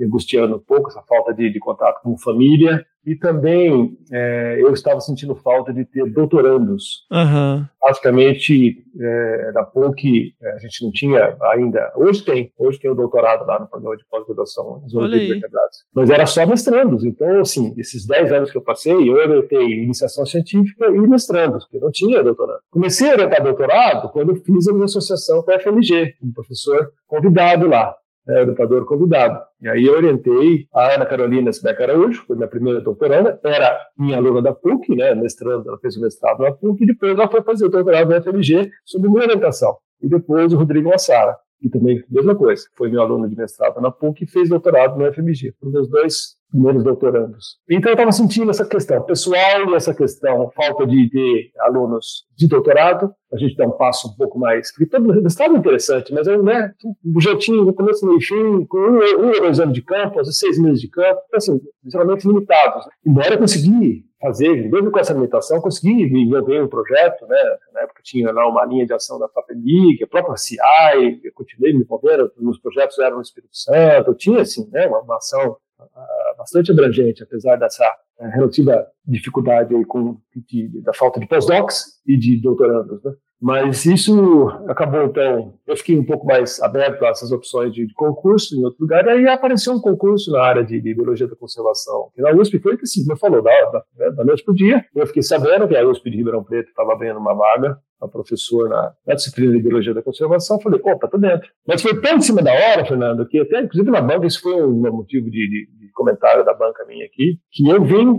[0.00, 5.00] angustiando um pouco, essa falta de, de contato com família, e também é, eu estava
[5.00, 7.06] sentindo falta de ter doutorandos.
[7.12, 7.64] Uhum.
[7.80, 11.92] Basicamente, é, da PUC, é, a gente não tinha ainda.
[11.94, 15.84] Hoje tem, hoje tem o doutorado lá no programa de pós-graduação em zoologia de vertebrados.
[15.94, 17.04] Mas era só mestrandos.
[17.04, 21.78] Então, assim, esses 10 anos que eu passei, eu orientei iniciação científica e mestrandos, porque
[21.78, 22.58] não tinha doutorado.
[22.72, 26.90] Comecei a orientar doutorado quando eu fiz a minha associação com a FMG, um professor
[27.06, 27.94] convidado lá
[28.26, 29.40] né, educador convidado.
[29.60, 34.16] E aí eu orientei a Ana Carolina Sbeck Araújo, foi minha primeira doutoranda, era minha
[34.16, 37.42] aluna da PUC, né, mestrando, ela fez o mestrado na PUC, e depois ela foi
[37.42, 39.76] fazer o doutorado na FMG sob minha orientação.
[40.02, 43.90] E depois o Rodrigo Massara, que também, mesma coisa, foi meu aluno de mestrado na
[43.90, 45.54] PUC e fez doutorado na FMG.
[45.58, 47.58] Foram meus dois primeiros doutorandos.
[47.68, 53.12] Então eu estava sentindo essa questão pessoal e essa questão, falta de alunos de doutorado,
[53.32, 56.36] a gente dá um passo um pouco mais, porque todo mestrado é interessante, mas é
[56.38, 56.72] né,
[57.04, 60.38] um projetinho no começo, meio fim, com um, um dois anos de campo, às vezes
[60.38, 62.84] seis meses de campo, então, assim, geralmente limitados.
[63.04, 68.00] Embora eu consegui fazer, mesmo com essa limitação, consegui envolver um projeto, né, na época
[68.02, 70.56] tinha lá uma linha de ação da FAPEMIG, a própria CI,
[71.22, 75.00] eu continuei me envolvendo, os projetos eram no Espírito Santo, eu tinha, assim, né, uma,
[75.00, 75.56] uma ação
[76.36, 77.84] bastante abrangente, apesar dessa
[78.18, 83.02] eh, relativa dificuldade aí com, de, da falta de pós-docs e de doutorandos.
[83.02, 83.12] Né?
[83.40, 87.94] Mas isso acabou, então, eu fiquei um pouco mais aberto a essas opções de, de
[87.94, 91.36] concurso em outro lugar, e aí apareceu um concurso na área de, de biologia da
[91.36, 92.10] conservação.
[92.16, 93.52] E na USP foi que, assim, como falou, da,
[93.96, 96.68] da, da noite para o dia, eu fiquei sabendo que a USP de Ribeirão Preto
[96.68, 101.08] estava abrindo uma vaga a professor na, na, disciplina de biologia da conservação, falei, opa,
[101.08, 101.48] tô dentro.
[101.66, 104.54] Mas foi tão em cima da hora, Fernando, que até, inclusive na banca, isso foi
[104.62, 108.18] um motivo de, de, de comentário da banca minha aqui, que eu vim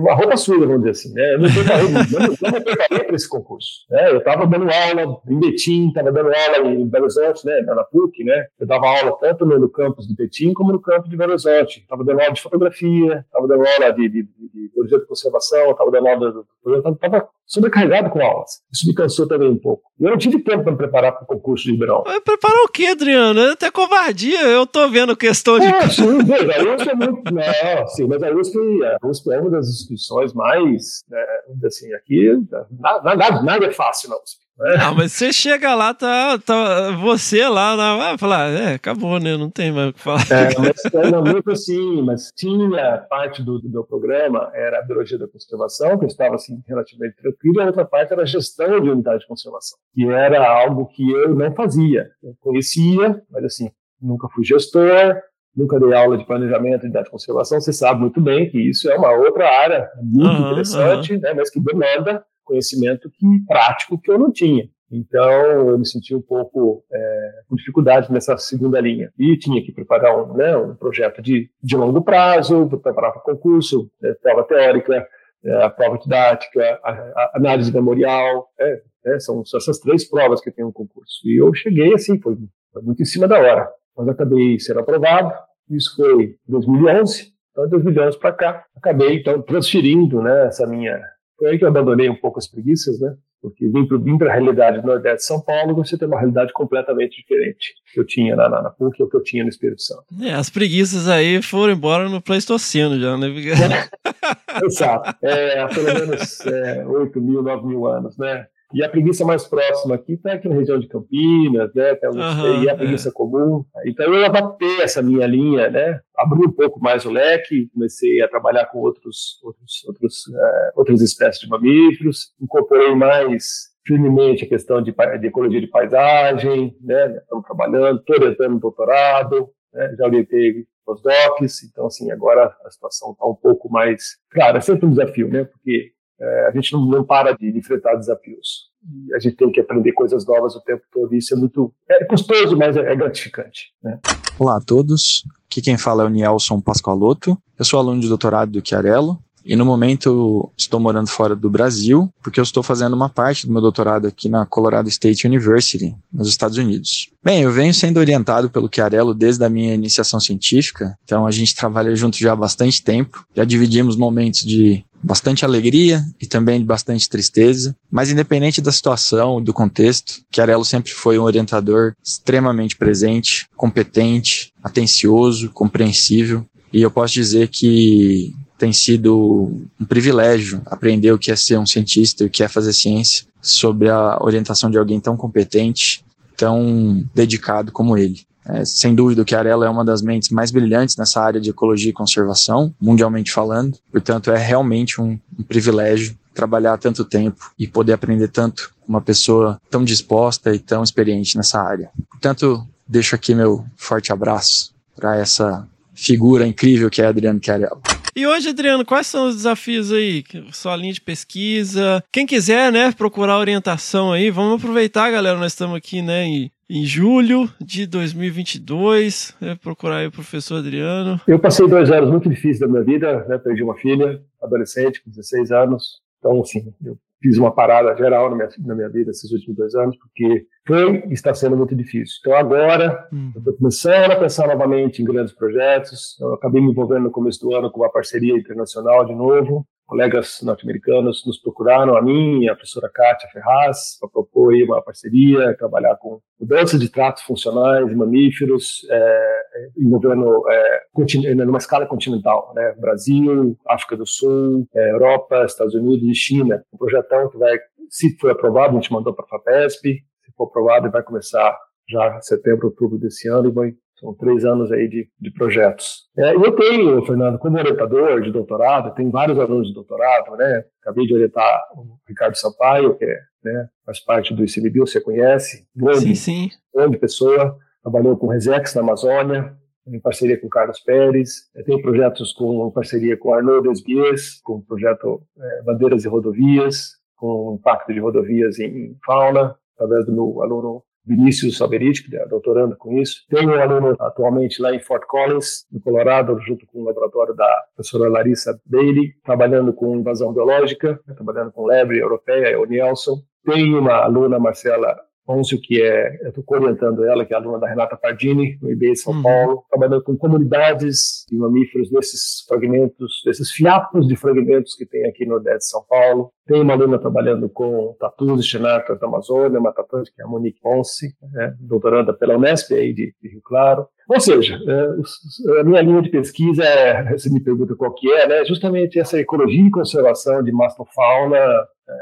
[0.00, 1.34] uma roupa suja, vamos dizer assim, né?
[1.34, 3.86] Eu não preparei, não, me preparei para esse concurso.
[3.90, 4.10] Né?
[4.10, 7.60] Eu estava dando aula em Betim, estava dando aula em Belo Horizonte, né?
[7.62, 8.46] na PUC, né?
[8.58, 11.80] Eu dava aula tanto no, campus de Betim como no campus de Belo Horizonte.
[11.80, 15.90] Estava dando aula de fotografia, estava dando aula de, de, de, de, de conservação, estava
[15.90, 16.76] dando aula de...
[16.76, 18.50] Estava sobrecarregado com aulas.
[18.72, 19.82] Isso me cansou também um pouco.
[19.98, 22.02] Eu não tive tempo para me preparar para o concurso de Ribeirão.
[22.04, 23.40] Mas preparar o quê, Adriano?
[23.40, 24.42] É até covardia.
[24.42, 25.66] Eu tô vendo questão de.
[25.66, 27.32] É, sim, veja, a USP é muito.
[27.32, 28.58] Não, sim, mas a USP,
[29.02, 31.02] a USP é uma das instituições mais.
[31.08, 31.24] Né,
[31.64, 32.32] assim, aqui,
[32.78, 34.45] nada, nada, nada é fácil na USP.
[34.58, 34.78] É.
[34.78, 39.36] Não, mas você chega lá, tá, tá você lá, na, vai falar, é, acabou, né?
[39.36, 40.22] Não tem mais o que falar.
[40.30, 45.18] É, mas não, muito assim, mas tinha parte do, do, meu programa, era a biologia
[45.18, 48.80] da conservação, que eu estava assim, relativamente tranquilo, e a outra parte era a gestão
[48.80, 52.08] de unidade de conservação, que era algo que eu não fazia.
[52.22, 53.70] Eu conhecia, mas assim,
[54.00, 55.20] nunca fui gestor,
[55.54, 58.90] nunca dei aula de planejamento de unidade de conservação, você sabe muito bem que isso
[58.90, 61.20] é uma outra área muito uhum, interessante, uhum.
[61.20, 64.68] Né, mas que demanda conhecimento que, prático que eu não tinha.
[64.90, 69.12] Então, eu me senti um pouco é, com dificuldade nessa segunda linha.
[69.18, 73.90] E tinha que preparar um, né, um projeto de, de longo prazo, preparar para concurso,
[74.00, 75.06] né, prova teórica,
[75.44, 78.48] é, a prova didática, a, a análise memorial.
[78.58, 81.20] É, é, são, são, essas três provas que tem um concurso.
[81.24, 82.36] E eu cheguei assim, foi,
[82.72, 83.68] foi muito em cima da hora.
[83.96, 85.32] Mas acabei sendo aprovado.
[85.68, 87.32] Isso foi em 2011.
[87.50, 91.00] Então, de 2011 para cá, acabei então transferindo né, essa minha
[91.38, 93.14] foi aí que eu abandonei um pouco as preguiças, né?
[93.40, 97.20] Porque vim para a realidade do Nordeste de São Paulo, você tem uma realidade completamente
[97.20, 100.04] diferente que eu tinha na, na, na PUC ou que eu tinha no Espírito Santo.
[100.20, 103.28] É, as preguiças aí foram embora no Pleistoceno já, né?
[104.64, 105.14] Exato.
[105.22, 108.46] É, pelo menos é, 8 mil, 9 mil anos, né?
[108.74, 111.94] E a preguiça mais próxima aqui está aqui na região de Campinas, né?
[111.94, 113.12] Tem uhum, e a preguiça é.
[113.12, 113.64] comum.
[113.84, 116.00] Então eu adaptei essa minha linha, né?
[116.16, 121.00] Abri um pouco mais o leque, comecei a trabalhar com outros, outros, outros, uh, outras
[121.00, 127.18] espécies de mamíferos, incorporei mais firmemente a questão de, de ecologia de paisagem, né?
[127.18, 129.94] Estamos trabalhando, estou orientando um doutorado, né?
[129.96, 134.60] já orientei os docs, então assim agora a situação está um pouco mais, claro, é
[134.60, 135.44] sempre um desafio, né?
[135.44, 138.70] Porque É, a gente não, não para de enfrentar desafios.
[139.14, 141.14] A gente tem que aprender coisas novas o tempo todo.
[141.14, 143.72] E isso é muito é custoso, mas é, é gratificante.
[143.82, 143.98] Né?
[144.38, 145.24] Olá a todos.
[145.50, 147.36] Aqui quem fala é o Nielson Pascoaloto.
[147.58, 152.12] Eu sou aluno de doutorado do Chiarello e no momento estou morando fora do Brasil,
[152.20, 156.28] porque eu estou fazendo uma parte do meu doutorado aqui na Colorado State University, nos
[156.28, 157.10] Estados Unidos.
[157.22, 161.54] Bem, eu venho sendo orientado pelo Chiarello desde a minha iniciação científica, então a gente
[161.54, 163.24] trabalha junto já há bastante tempo.
[163.36, 169.54] Já dividimos momentos de bastante alegria e também bastante tristeza, mas independente da situação, do
[169.54, 177.46] contexto, Chiarello sempre foi um orientador extremamente presente, competente, atencioso, compreensível, e eu posso dizer
[177.48, 182.42] que tem sido um privilégio aprender o que é ser um cientista e o que
[182.42, 186.04] é fazer ciência sob a orientação de alguém tão competente,
[186.36, 188.26] tão dedicado como ele.
[188.48, 191.90] É, sem dúvida, o Chiarello é uma das mentes mais brilhantes nessa área de ecologia
[191.90, 193.78] e conservação, mundialmente falando.
[193.90, 199.00] Portanto, é realmente um, um privilégio trabalhar tanto tempo e poder aprender tanto com uma
[199.00, 201.90] pessoa tão disposta e tão experiente nessa área.
[202.10, 207.80] Portanto, deixo aqui meu forte abraço para essa figura incrível que é Adriano Chiarello.
[208.14, 210.24] E hoje, Adriano, quais são os desafios aí?
[210.50, 212.02] Sua linha de pesquisa.
[212.10, 215.38] Quem quiser, né, procurar orientação aí, vamos aproveitar, galera.
[215.38, 219.36] Nós estamos aqui, né, em, em julho de 2022.
[219.40, 221.20] Né, procurar aí o professor Adriano.
[221.26, 223.38] Eu passei dois anos muito difíceis da minha vida, né?
[223.38, 226.00] Perdi uma filha, adolescente, com 16 anos.
[226.18, 229.74] Então, assim, eu fiz uma parada geral na minha, na minha vida esses últimos dois
[229.74, 232.16] anos, porque foi e está sendo muito difícil.
[232.20, 233.32] Então agora hum.
[233.34, 236.18] eu estou começando a pensar novamente em grandes projetos.
[236.20, 240.40] Eu acabei me envolvendo no começo do ano com uma parceria internacional de novo, colegas
[240.42, 246.20] norte-americanos nos procuraram, a mim a professora Kátia Ferraz, para propor uma parceria, trabalhar com
[246.40, 252.74] mudança de tratos funcionais, mamíferos, é, é envolvendo é, numa escala continental, né?
[252.78, 256.62] Brasil, África do Sul, é, Europa, Estados Unidos e China.
[256.72, 257.56] Um projetão que vai,
[257.88, 261.56] se for aprovado, a gente mandou para a FAPESP, se for aprovado, vai começar
[261.88, 266.08] já em setembro, outubro desse ano e vai são três anos aí de, de projetos.
[266.16, 270.64] É, eu tenho, Fernando, como orientador de doutorado, tenho vários alunos de doutorado, né?
[270.82, 275.66] Acabei de orientar o Ricardo Sampaio, que é, né, faz parte do ICBio, você conhece.
[275.74, 276.48] Grande, sim, sim.
[276.74, 279.56] Grande pessoa, trabalhou com Resex na Amazônia,
[279.86, 281.48] em parceria com Carlos Pérez.
[281.54, 286.96] Eu tenho projetos com parceria com Arnaud Desbies, com o projeto é, Bandeiras e Rodovias,
[287.16, 292.76] com impacto de rodovias em fauna, através do meu aluno Vinícius Saberiti, que é doutorando
[292.76, 293.24] com isso.
[293.28, 297.64] Tenho um aluno atualmente lá em Fort Collins, no Colorado, junto com o laboratório da
[297.74, 303.16] professora Larissa Bailey, trabalhando com invasão biológica, né, trabalhando com lebre europeia, o Nielsen.
[303.44, 304.96] Tenho uma aluna, Marcela
[305.26, 308.92] Pôncio, que é, eu estou orientando ela, que é aluna da Renata Pardini, no IB
[308.92, 309.22] de São uhum.
[309.22, 315.24] Paulo, trabalhando com comunidades de mamíferos nesses fragmentos, desses fiapos de fragmentos que tem aqui
[315.24, 316.30] no Nordeste de São Paulo.
[316.46, 320.28] Tem uma aluna trabalhando com tatus e xenartas da Amazônia, uma tatuante que é a
[320.28, 323.88] Monique Ponce, né, doutoranda pela Unesp aí de, de Rio Claro.
[324.08, 328.28] Ou seja, é, a minha linha de pesquisa, é, você me pergunta qual que é,
[328.28, 331.92] né, justamente essa ecologia e conservação de mastofauna, é,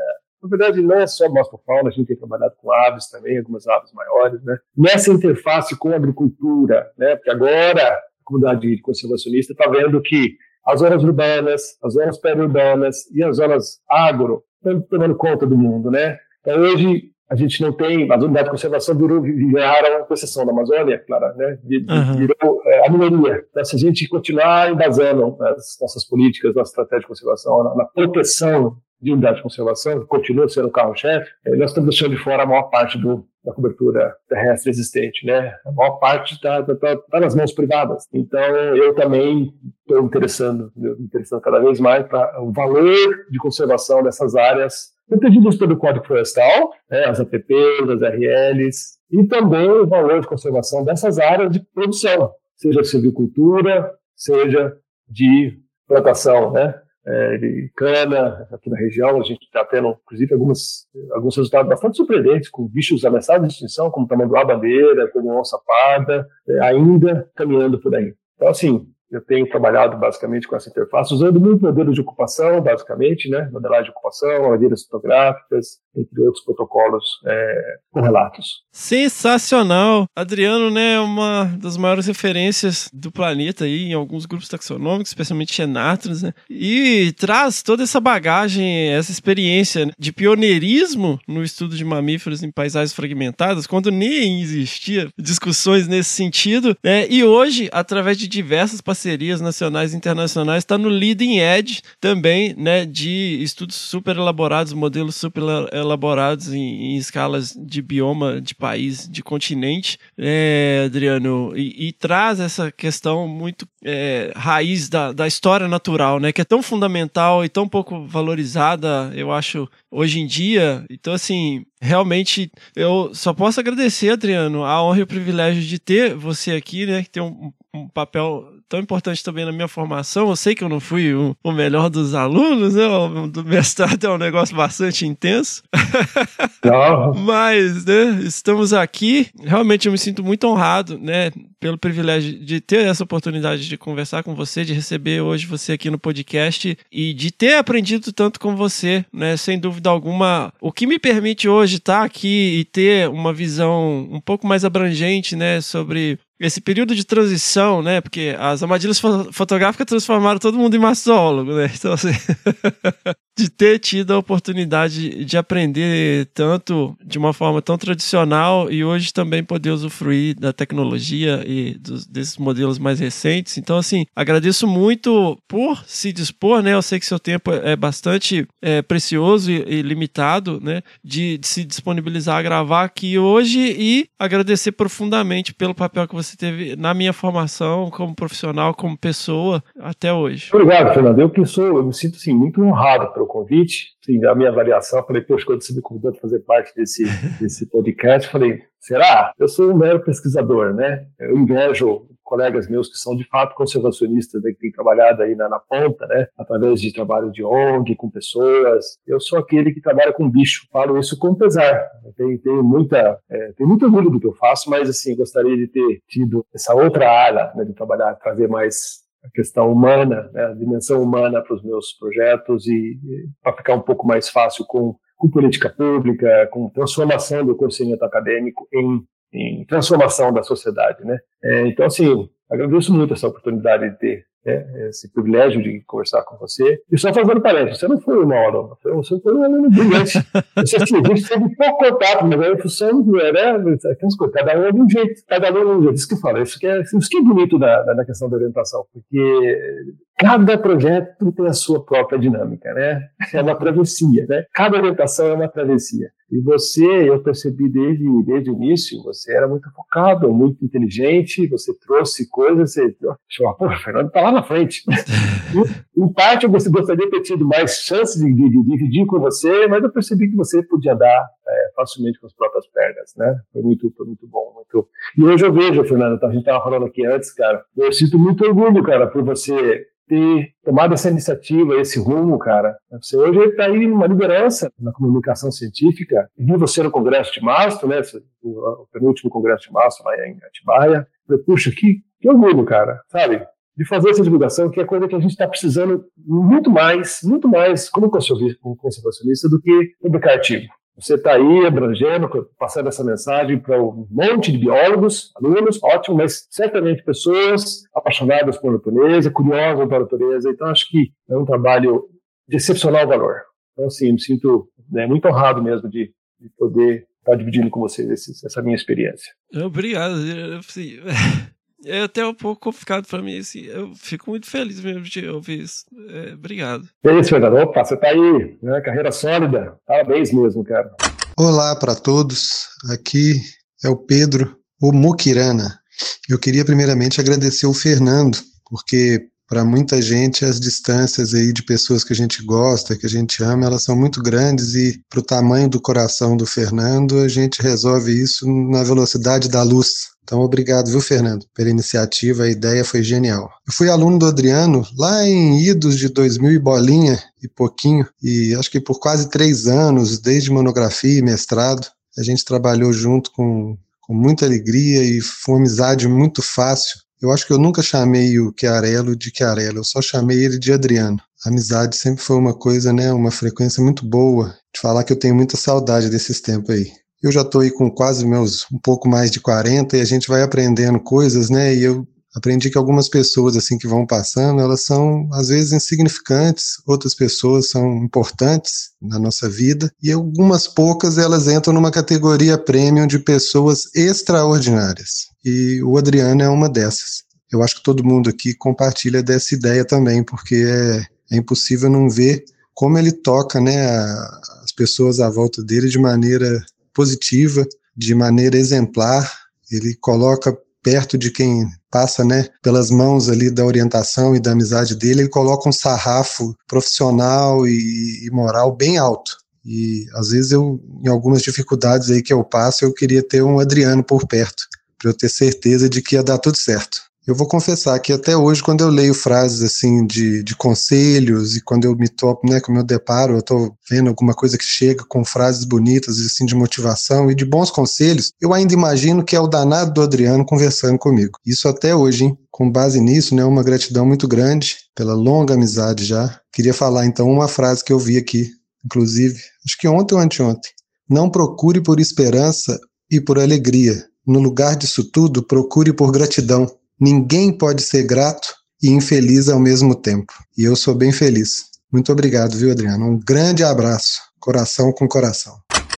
[0.44, 3.92] na verdade, não é só mascofauna, a gente tem trabalhado com aves também, algumas aves
[3.94, 4.58] maiores, né?
[4.76, 7.16] Nessa interface com a agricultura, né?
[7.16, 13.22] Porque agora a comunidade conservacionista está vendo que as zonas urbanas, as zonas periurbanas e
[13.22, 16.18] as zonas agro estão tomando conta do mundo, né?
[16.40, 20.52] Então, hoje, a gente não tem, as unidades de conservação virou, viraram, com exceção da
[20.52, 21.58] Amazônia, claro, né?
[21.64, 23.44] Virou é, a minoria.
[23.50, 27.84] Então, se a gente continuar embasando as nossas políticas, nossa estratégia de conservação, na, na
[27.86, 32.42] proteção de unidade de conservação, continua sendo o carro-chefe, eh, nós estamos deixando de fora
[32.42, 35.54] a maior parte do, da cobertura terrestre existente, né?
[35.66, 38.08] A maior parte está tá, tá, tá nas mãos privadas.
[38.14, 44.02] Então, eu também estou interessando, me interessando cada vez mais para o valor de conservação
[44.02, 50.22] dessas áreas, protegidas pelo Código Florestal, né, as APPs, as RLs, e também o valor
[50.22, 54.74] de conservação dessas áreas de produção, seja silvicultura, seja
[55.06, 56.74] de plantação, né?
[57.06, 59.20] É, de cana aqui na região.
[59.20, 63.90] A gente está tendo, inclusive, algumas, alguns resultados bastante surpreendentes, com bichos ameaçados de extinção,
[63.90, 68.14] como tamanduá bandeira, como onça parda, é, ainda caminhando por aí.
[68.36, 73.28] Então, assim, eu tenho trabalhado basicamente com essa interface, usando muito modelo de ocupação, basicamente,
[73.28, 73.48] né?
[73.52, 78.64] modelagem de ocupação, medidas fotográficas, entre outros protocolos é, correlatos.
[78.72, 80.06] Sensacional!
[80.16, 85.54] Adriano, né, é uma das maiores referências do planeta aí, em alguns grupos taxonômicos, especialmente
[85.54, 86.32] xenatros, né?
[86.50, 92.92] E traz toda essa bagagem, essa experiência de pioneirismo no estudo de mamíferos em paisagens
[92.92, 97.06] fragmentadas, quando nem existia discussões nesse sentido, né?
[97.08, 102.54] E hoje, através de diversas parcerias parcerias nacionais e internacionais, está no leading edge também,
[102.56, 109.06] né, de estudos super elaborados, modelos super elaborados em, em escalas de bioma, de país,
[109.06, 115.68] de continente, é, Adriano, e, e, traz essa questão muito é, raiz da, da história
[115.68, 120.84] natural, né, que é tão fundamental e tão pouco valorizada, eu acho, hoje em dia.
[120.88, 126.14] Então, assim, realmente eu só posso agradecer, Adriano, a honra e o privilégio de ter
[126.14, 127.02] você aqui, né?
[127.02, 130.28] Que tem um, um papel tão importante também na minha formação.
[130.28, 132.86] Eu sei que eu não fui o, o melhor dos alunos, né?
[132.86, 135.62] O, do mestrado é um negócio bastante intenso.
[136.64, 137.14] Não.
[137.14, 139.28] Mas, né, estamos aqui.
[139.42, 141.30] Realmente eu me sinto muito honrado, né?
[141.60, 145.90] Pelo privilégio de ter essa oportunidade de conversar com você, de receber hoje você aqui
[145.90, 149.36] no podcast e de ter aprendido tanto com você, né?
[149.36, 150.52] Sem dúvida alguma.
[150.60, 155.36] O que me permite hoje estar aqui e ter uma visão um pouco mais abrangente,
[155.36, 155.60] né?
[155.60, 158.00] Sobre esse período de transição, né?
[158.00, 159.00] Porque as armadilhas
[159.32, 161.70] fotográficas transformaram todo mundo em mastrólogo, né?
[161.74, 162.08] Então, assim,
[163.36, 169.12] de ter tido a oportunidade de aprender tanto de uma forma tão tradicional e hoje
[169.12, 173.58] também poder usufruir da tecnologia e dos, desses modelos mais recentes.
[173.58, 176.74] Então, assim, agradeço muito por se dispor, né?
[176.74, 180.82] Eu sei que seu tempo é bastante é, precioso e, e, limitado, né?
[181.02, 186.33] De, de se disponibilizar a gravar aqui hoje e agradecer profundamente pelo papel que você
[186.36, 190.50] teve na minha formação como profissional, como pessoa, até hoje.
[190.52, 191.18] Obrigado, Fernando.
[191.20, 193.94] Eu que sou, eu me sinto assim, muito honrado pelo convite.
[194.04, 197.04] Sim, a minha avaliação, falei, poxa, quando você me convidou para fazer parte desse,
[197.40, 199.32] desse podcast, falei, será?
[199.38, 201.06] Eu sou um mero pesquisador, né?
[201.18, 205.48] Eu invejo colegas meus que são de fato conservacionistas, né, que têm trabalhado aí na,
[205.48, 208.98] na, ponta, né, através de trabalho de ONG, com pessoas.
[209.06, 211.86] Eu sou aquele que trabalha com bicho, falo isso com pesar.
[212.16, 215.68] Tenho, tenho muita, é, tenho muito orgulho do que eu faço, mas assim gostaria de
[215.68, 220.54] ter tido essa outra área né, de trabalhar, trazer mais a questão humana, né, a
[220.54, 224.96] dimensão humana para os meus projetos e, e para ficar um pouco mais fácil com,
[225.16, 229.02] com política pública, com transformação do conhecimento acadêmico em,
[229.34, 231.18] em transformação da sociedade, né?
[231.42, 236.36] É, então, assim, agradeço muito essa oportunidade de ter né, esse privilégio de conversar com
[236.36, 236.78] você.
[236.90, 240.18] E só fazendo parênteses, você não foi um aluno, você foi um aluno brilhante.
[240.56, 242.88] Você, assim, a gente teve pouco contato, mas a função
[243.18, 243.76] é, né,
[244.32, 245.94] cada um é de um jeito, cada aluno é de um jeito.
[245.96, 248.84] Isso que fala, isso que é, isso que é bonito da, da questão da orientação,
[248.92, 249.84] porque
[250.18, 253.08] cada projeto tem a sua própria dinâmica, né?
[253.32, 254.44] É uma travessia, né?
[254.52, 256.10] Cada orientação é uma travessia.
[256.34, 261.72] E você, eu percebi desde, desde o início, você era muito focado, muito inteligente, você
[261.78, 262.92] trouxe coisas, você
[263.30, 264.82] achou, pô, o Fernando está lá na frente.
[265.96, 269.68] em parte, eu gostaria de ter tido mais chances de, de, de, dividir com você,
[269.68, 273.36] mas eu percebi que você podia dar é, facilmente com as próprias pernas, né?
[273.52, 274.54] Foi muito, foi muito bom.
[274.56, 274.88] Muito...
[275.16, 278.44] E hoje eu vejo, Fernando, a gente estava falando aqui antes, cara, eu sinto muito
[278.44, 282.76] orgulho, cara, por você ter tomado essa iniciativa, esse rumo, cara.
[282.92, 286.28] Você hoje está aí numa liderança na comunicação científica.
[286.36, 288.00] Vi você no Congresso de Mastro, né?
[288.42, 291.06] O, penúltimo Congresso de Mastro lá em Atibaia.
[291.26, 293.46] Falei, puxa, que, que orgulho, cara, sabe?
[293.76, 297.48] De fazer essa divulgação, que é coisa que a gente está precisando muito mais, muito
[297.48, 300.66] mais como conservacionista do que publicar artigo.
[300.96, 306.46] Você está aí abrangendo, passando essa mensagem para um monte de biólogos, alunos, ótimo, mas
[306.50, 310.50] certamente pessoas apaixonadas por natureza, curiosas pela natureza.
[310.50, 312.08] Então, acho que é um trabalho
[312.48, 313.42] de excepcional valor.
[313.72, 318.08] Então, assim, me sinto né, muito honrado mesmo de, de poder estar dividindo com vocês
[318.08, 319.32] esse, essa minha experiência.
[319.54, 320.14] Obrigado.
[321.84, 323.38] É até um pouco complicado para mim.
[323.38, 325.84] Assim, eu fico muito feliz mesmo de ouvir isso.
[326.08, 326.88] É, obrigado.
[327.04, 327.56] É isso, Fernando.
[327.56, 328.80] Opa, você tá aí, né?
[328.80, 329.76] Carreira sólida.
[329.86, 330.90] Parabéns mesmo, cara.
[331.36, 332.68] Olá para todos.
[332.90, 333.40] Aqui
[333.84, 335.78] é o Pedro, o Mukirana.
[336.28, 338.38] Eu queria primeiramente agradecer o Fernando,
[338.68, 343.08] porque para muita gente as distâncias aí de pessoas que a gente gosta, que a
[343.08, 347.28] gente ama, elas são muito grandes e para o tamanho do coração do Fernando, a
[347.28, 350.13] gente resolve isso na velocidade da luz.
[350.24, 353.50] Então, obrigado, viu, Fernando, pela iniciativa, a ideia foi genial.
[353.66, 358.54] Eu fui aluno do Adriano lá em idos de 2000 e bolinha e pouquinho, e
[358.54, 361.86] acho que por quase três anos, desde monografia e mestrado,
[362.16, 366.98] a gente trabalhou junto com, com muita alegria e foi uma amizade muito fácil.
[367.20, 370.72] Eu acho que eu nunca chamei o Chiarello de Chiarello, eu só chamei ele de
[370.72, 371.20] Adriano.
[371.44, 375.18] A amizade sempre foi uma coisa, né, uma frequência muito boa, de falar que eu
[375.18, 376.90] tenho muita saudade desses tempos aí.
[377.24, 380.28] Eu já estou aí com quase meus um pouco mais de 40 e a gente
[380.28, 381.74] vai aprendendo coisas, né?
[381.74, 382.06] E eu
[382.36, 387.70] aprendi que algumas pessoas assim que vão passando, elas são às vezes insignificantes, outras pessoas
[387.70, 393.84] são importantes na nossa vida e algumas poucas elas entram numa categoria premium de pessoas
[393.94, 395.28] extraordinárias.
[395.42, 397.22] E o Adriano é uma dessas.
[397.50, 402.10] eu acho que todo mundo aqui compartilha dessa ideia também, porque é, é impossível não
[402.10, 402.44] ver
[402.74, 406.62] como ele toca né, a, as pessoas à volta dele de maneira
[406.94, 407.66] positiva,
[407.96, 409.30] de maneira exemplar.
[409.70, 414.94] Ele coloca perto de quem passa né, pelas mãos ali da orientação e da amizade
[414.94, 419.38] dele, ele coloca um sarrafo profissional e, e moral bem alto.
[419.64, 423.58] E às vezes eu, em algumas dificuldades aí que eu passo, eu queria ter um
[423.58, 424.64] Adriano por perto,
[424.98, 427.00] para eu ter certeza de que ia dar tudo certo.
[427.26, 431.62] Eu vou confessar que até hoje, quando eu leio frases assim de, de conselhos e
[431.62, 435.02] quando eu me topo, né, como eu deparo, eu estou vendo alguma coisa que chega
[435.08, 439.40] com frases bonitas assim de motivação e de bons conselhos, eu ainda imagino que é
[439.40, 441.38] o danado do Adriano conversando comigo.
[441.46, 442.38] Isso até hoje, hein?
[442.50, 446.38] Com base nisso, né, uma gratidão muito grande pela longa amizade já.
[446.52, 448.50] Queria falar então uma frase que eu vi aqui,
[448.84, 450.70] inclusive, acho que ontem ou anteontem.
[451.08, 452.78] Não procure por esperança
[453.10, 454.04] e por alegria.
[454.26, 456.70] No lugar disso tudo, procure por gratidão.
[457.00, 458.48] Ninguém pode ser grato
[458.82, 460.32] e infeliz ao mesmo tempo.
[460.56, 461.70] E eu sou bem feliz.
[461.92, 463.06] Muito obrigado, viu, Adriano?
[463.06, 465.54] Um grande abraço, coração com coração.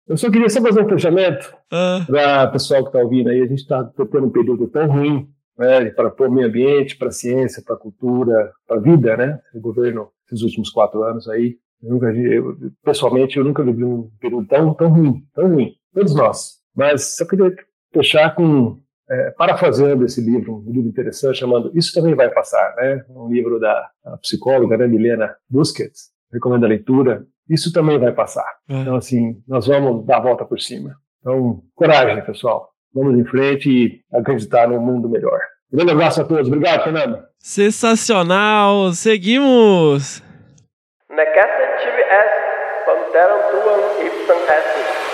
[0.09, 3.40] Eu só queria só fazer um fechamento para o pessoal que está ouvindo aí.
[3.40, 5.28] A gente está tendo um período tão ruim
[5.59, 9.40] né, para o meio ambiente, para a ciência, para a cultura, para a vida, né?
[9.55, 11.56] O governo, esses últimos quatro anos aí.
[11.82, 15.73] Eu nunca, eu, pessoalmente, eu nunca vivi um período tão, tão ruim, tão ruim.
[15.93, 16.56] Todos nós.
[16.74, 17.55] Mas só queria
[17.93, 18.78] fechar com
[19.09, 23.05] é, parafraseando esse livro, um livro interessante chamado Isso Também Vai Passar, né?
[23.09, 23.89] um livro da
[24.20, 27.24] psicóloga né, Milena Busquets, recomendo a leitura.
[27.49, 28.47] Isso também vai passar.
[28.69, 28.74] É.
[28.74, 30.97] Então, assim, nós vamos dar a volta por cima.
[31.20, 32.70] Então, coragem, pessoal.
[32.93, 35.39] Vamos em frente e acreditar num mundo melhor.
[35.73, 36.49] Um grande abraço a todos.
[36.49, 37.23] Obrigado, Fernando.
[37.39, 38.93] Sensacional.
[38.93, 40.23] Seguimos.
[42.85, 45.06] Panteram.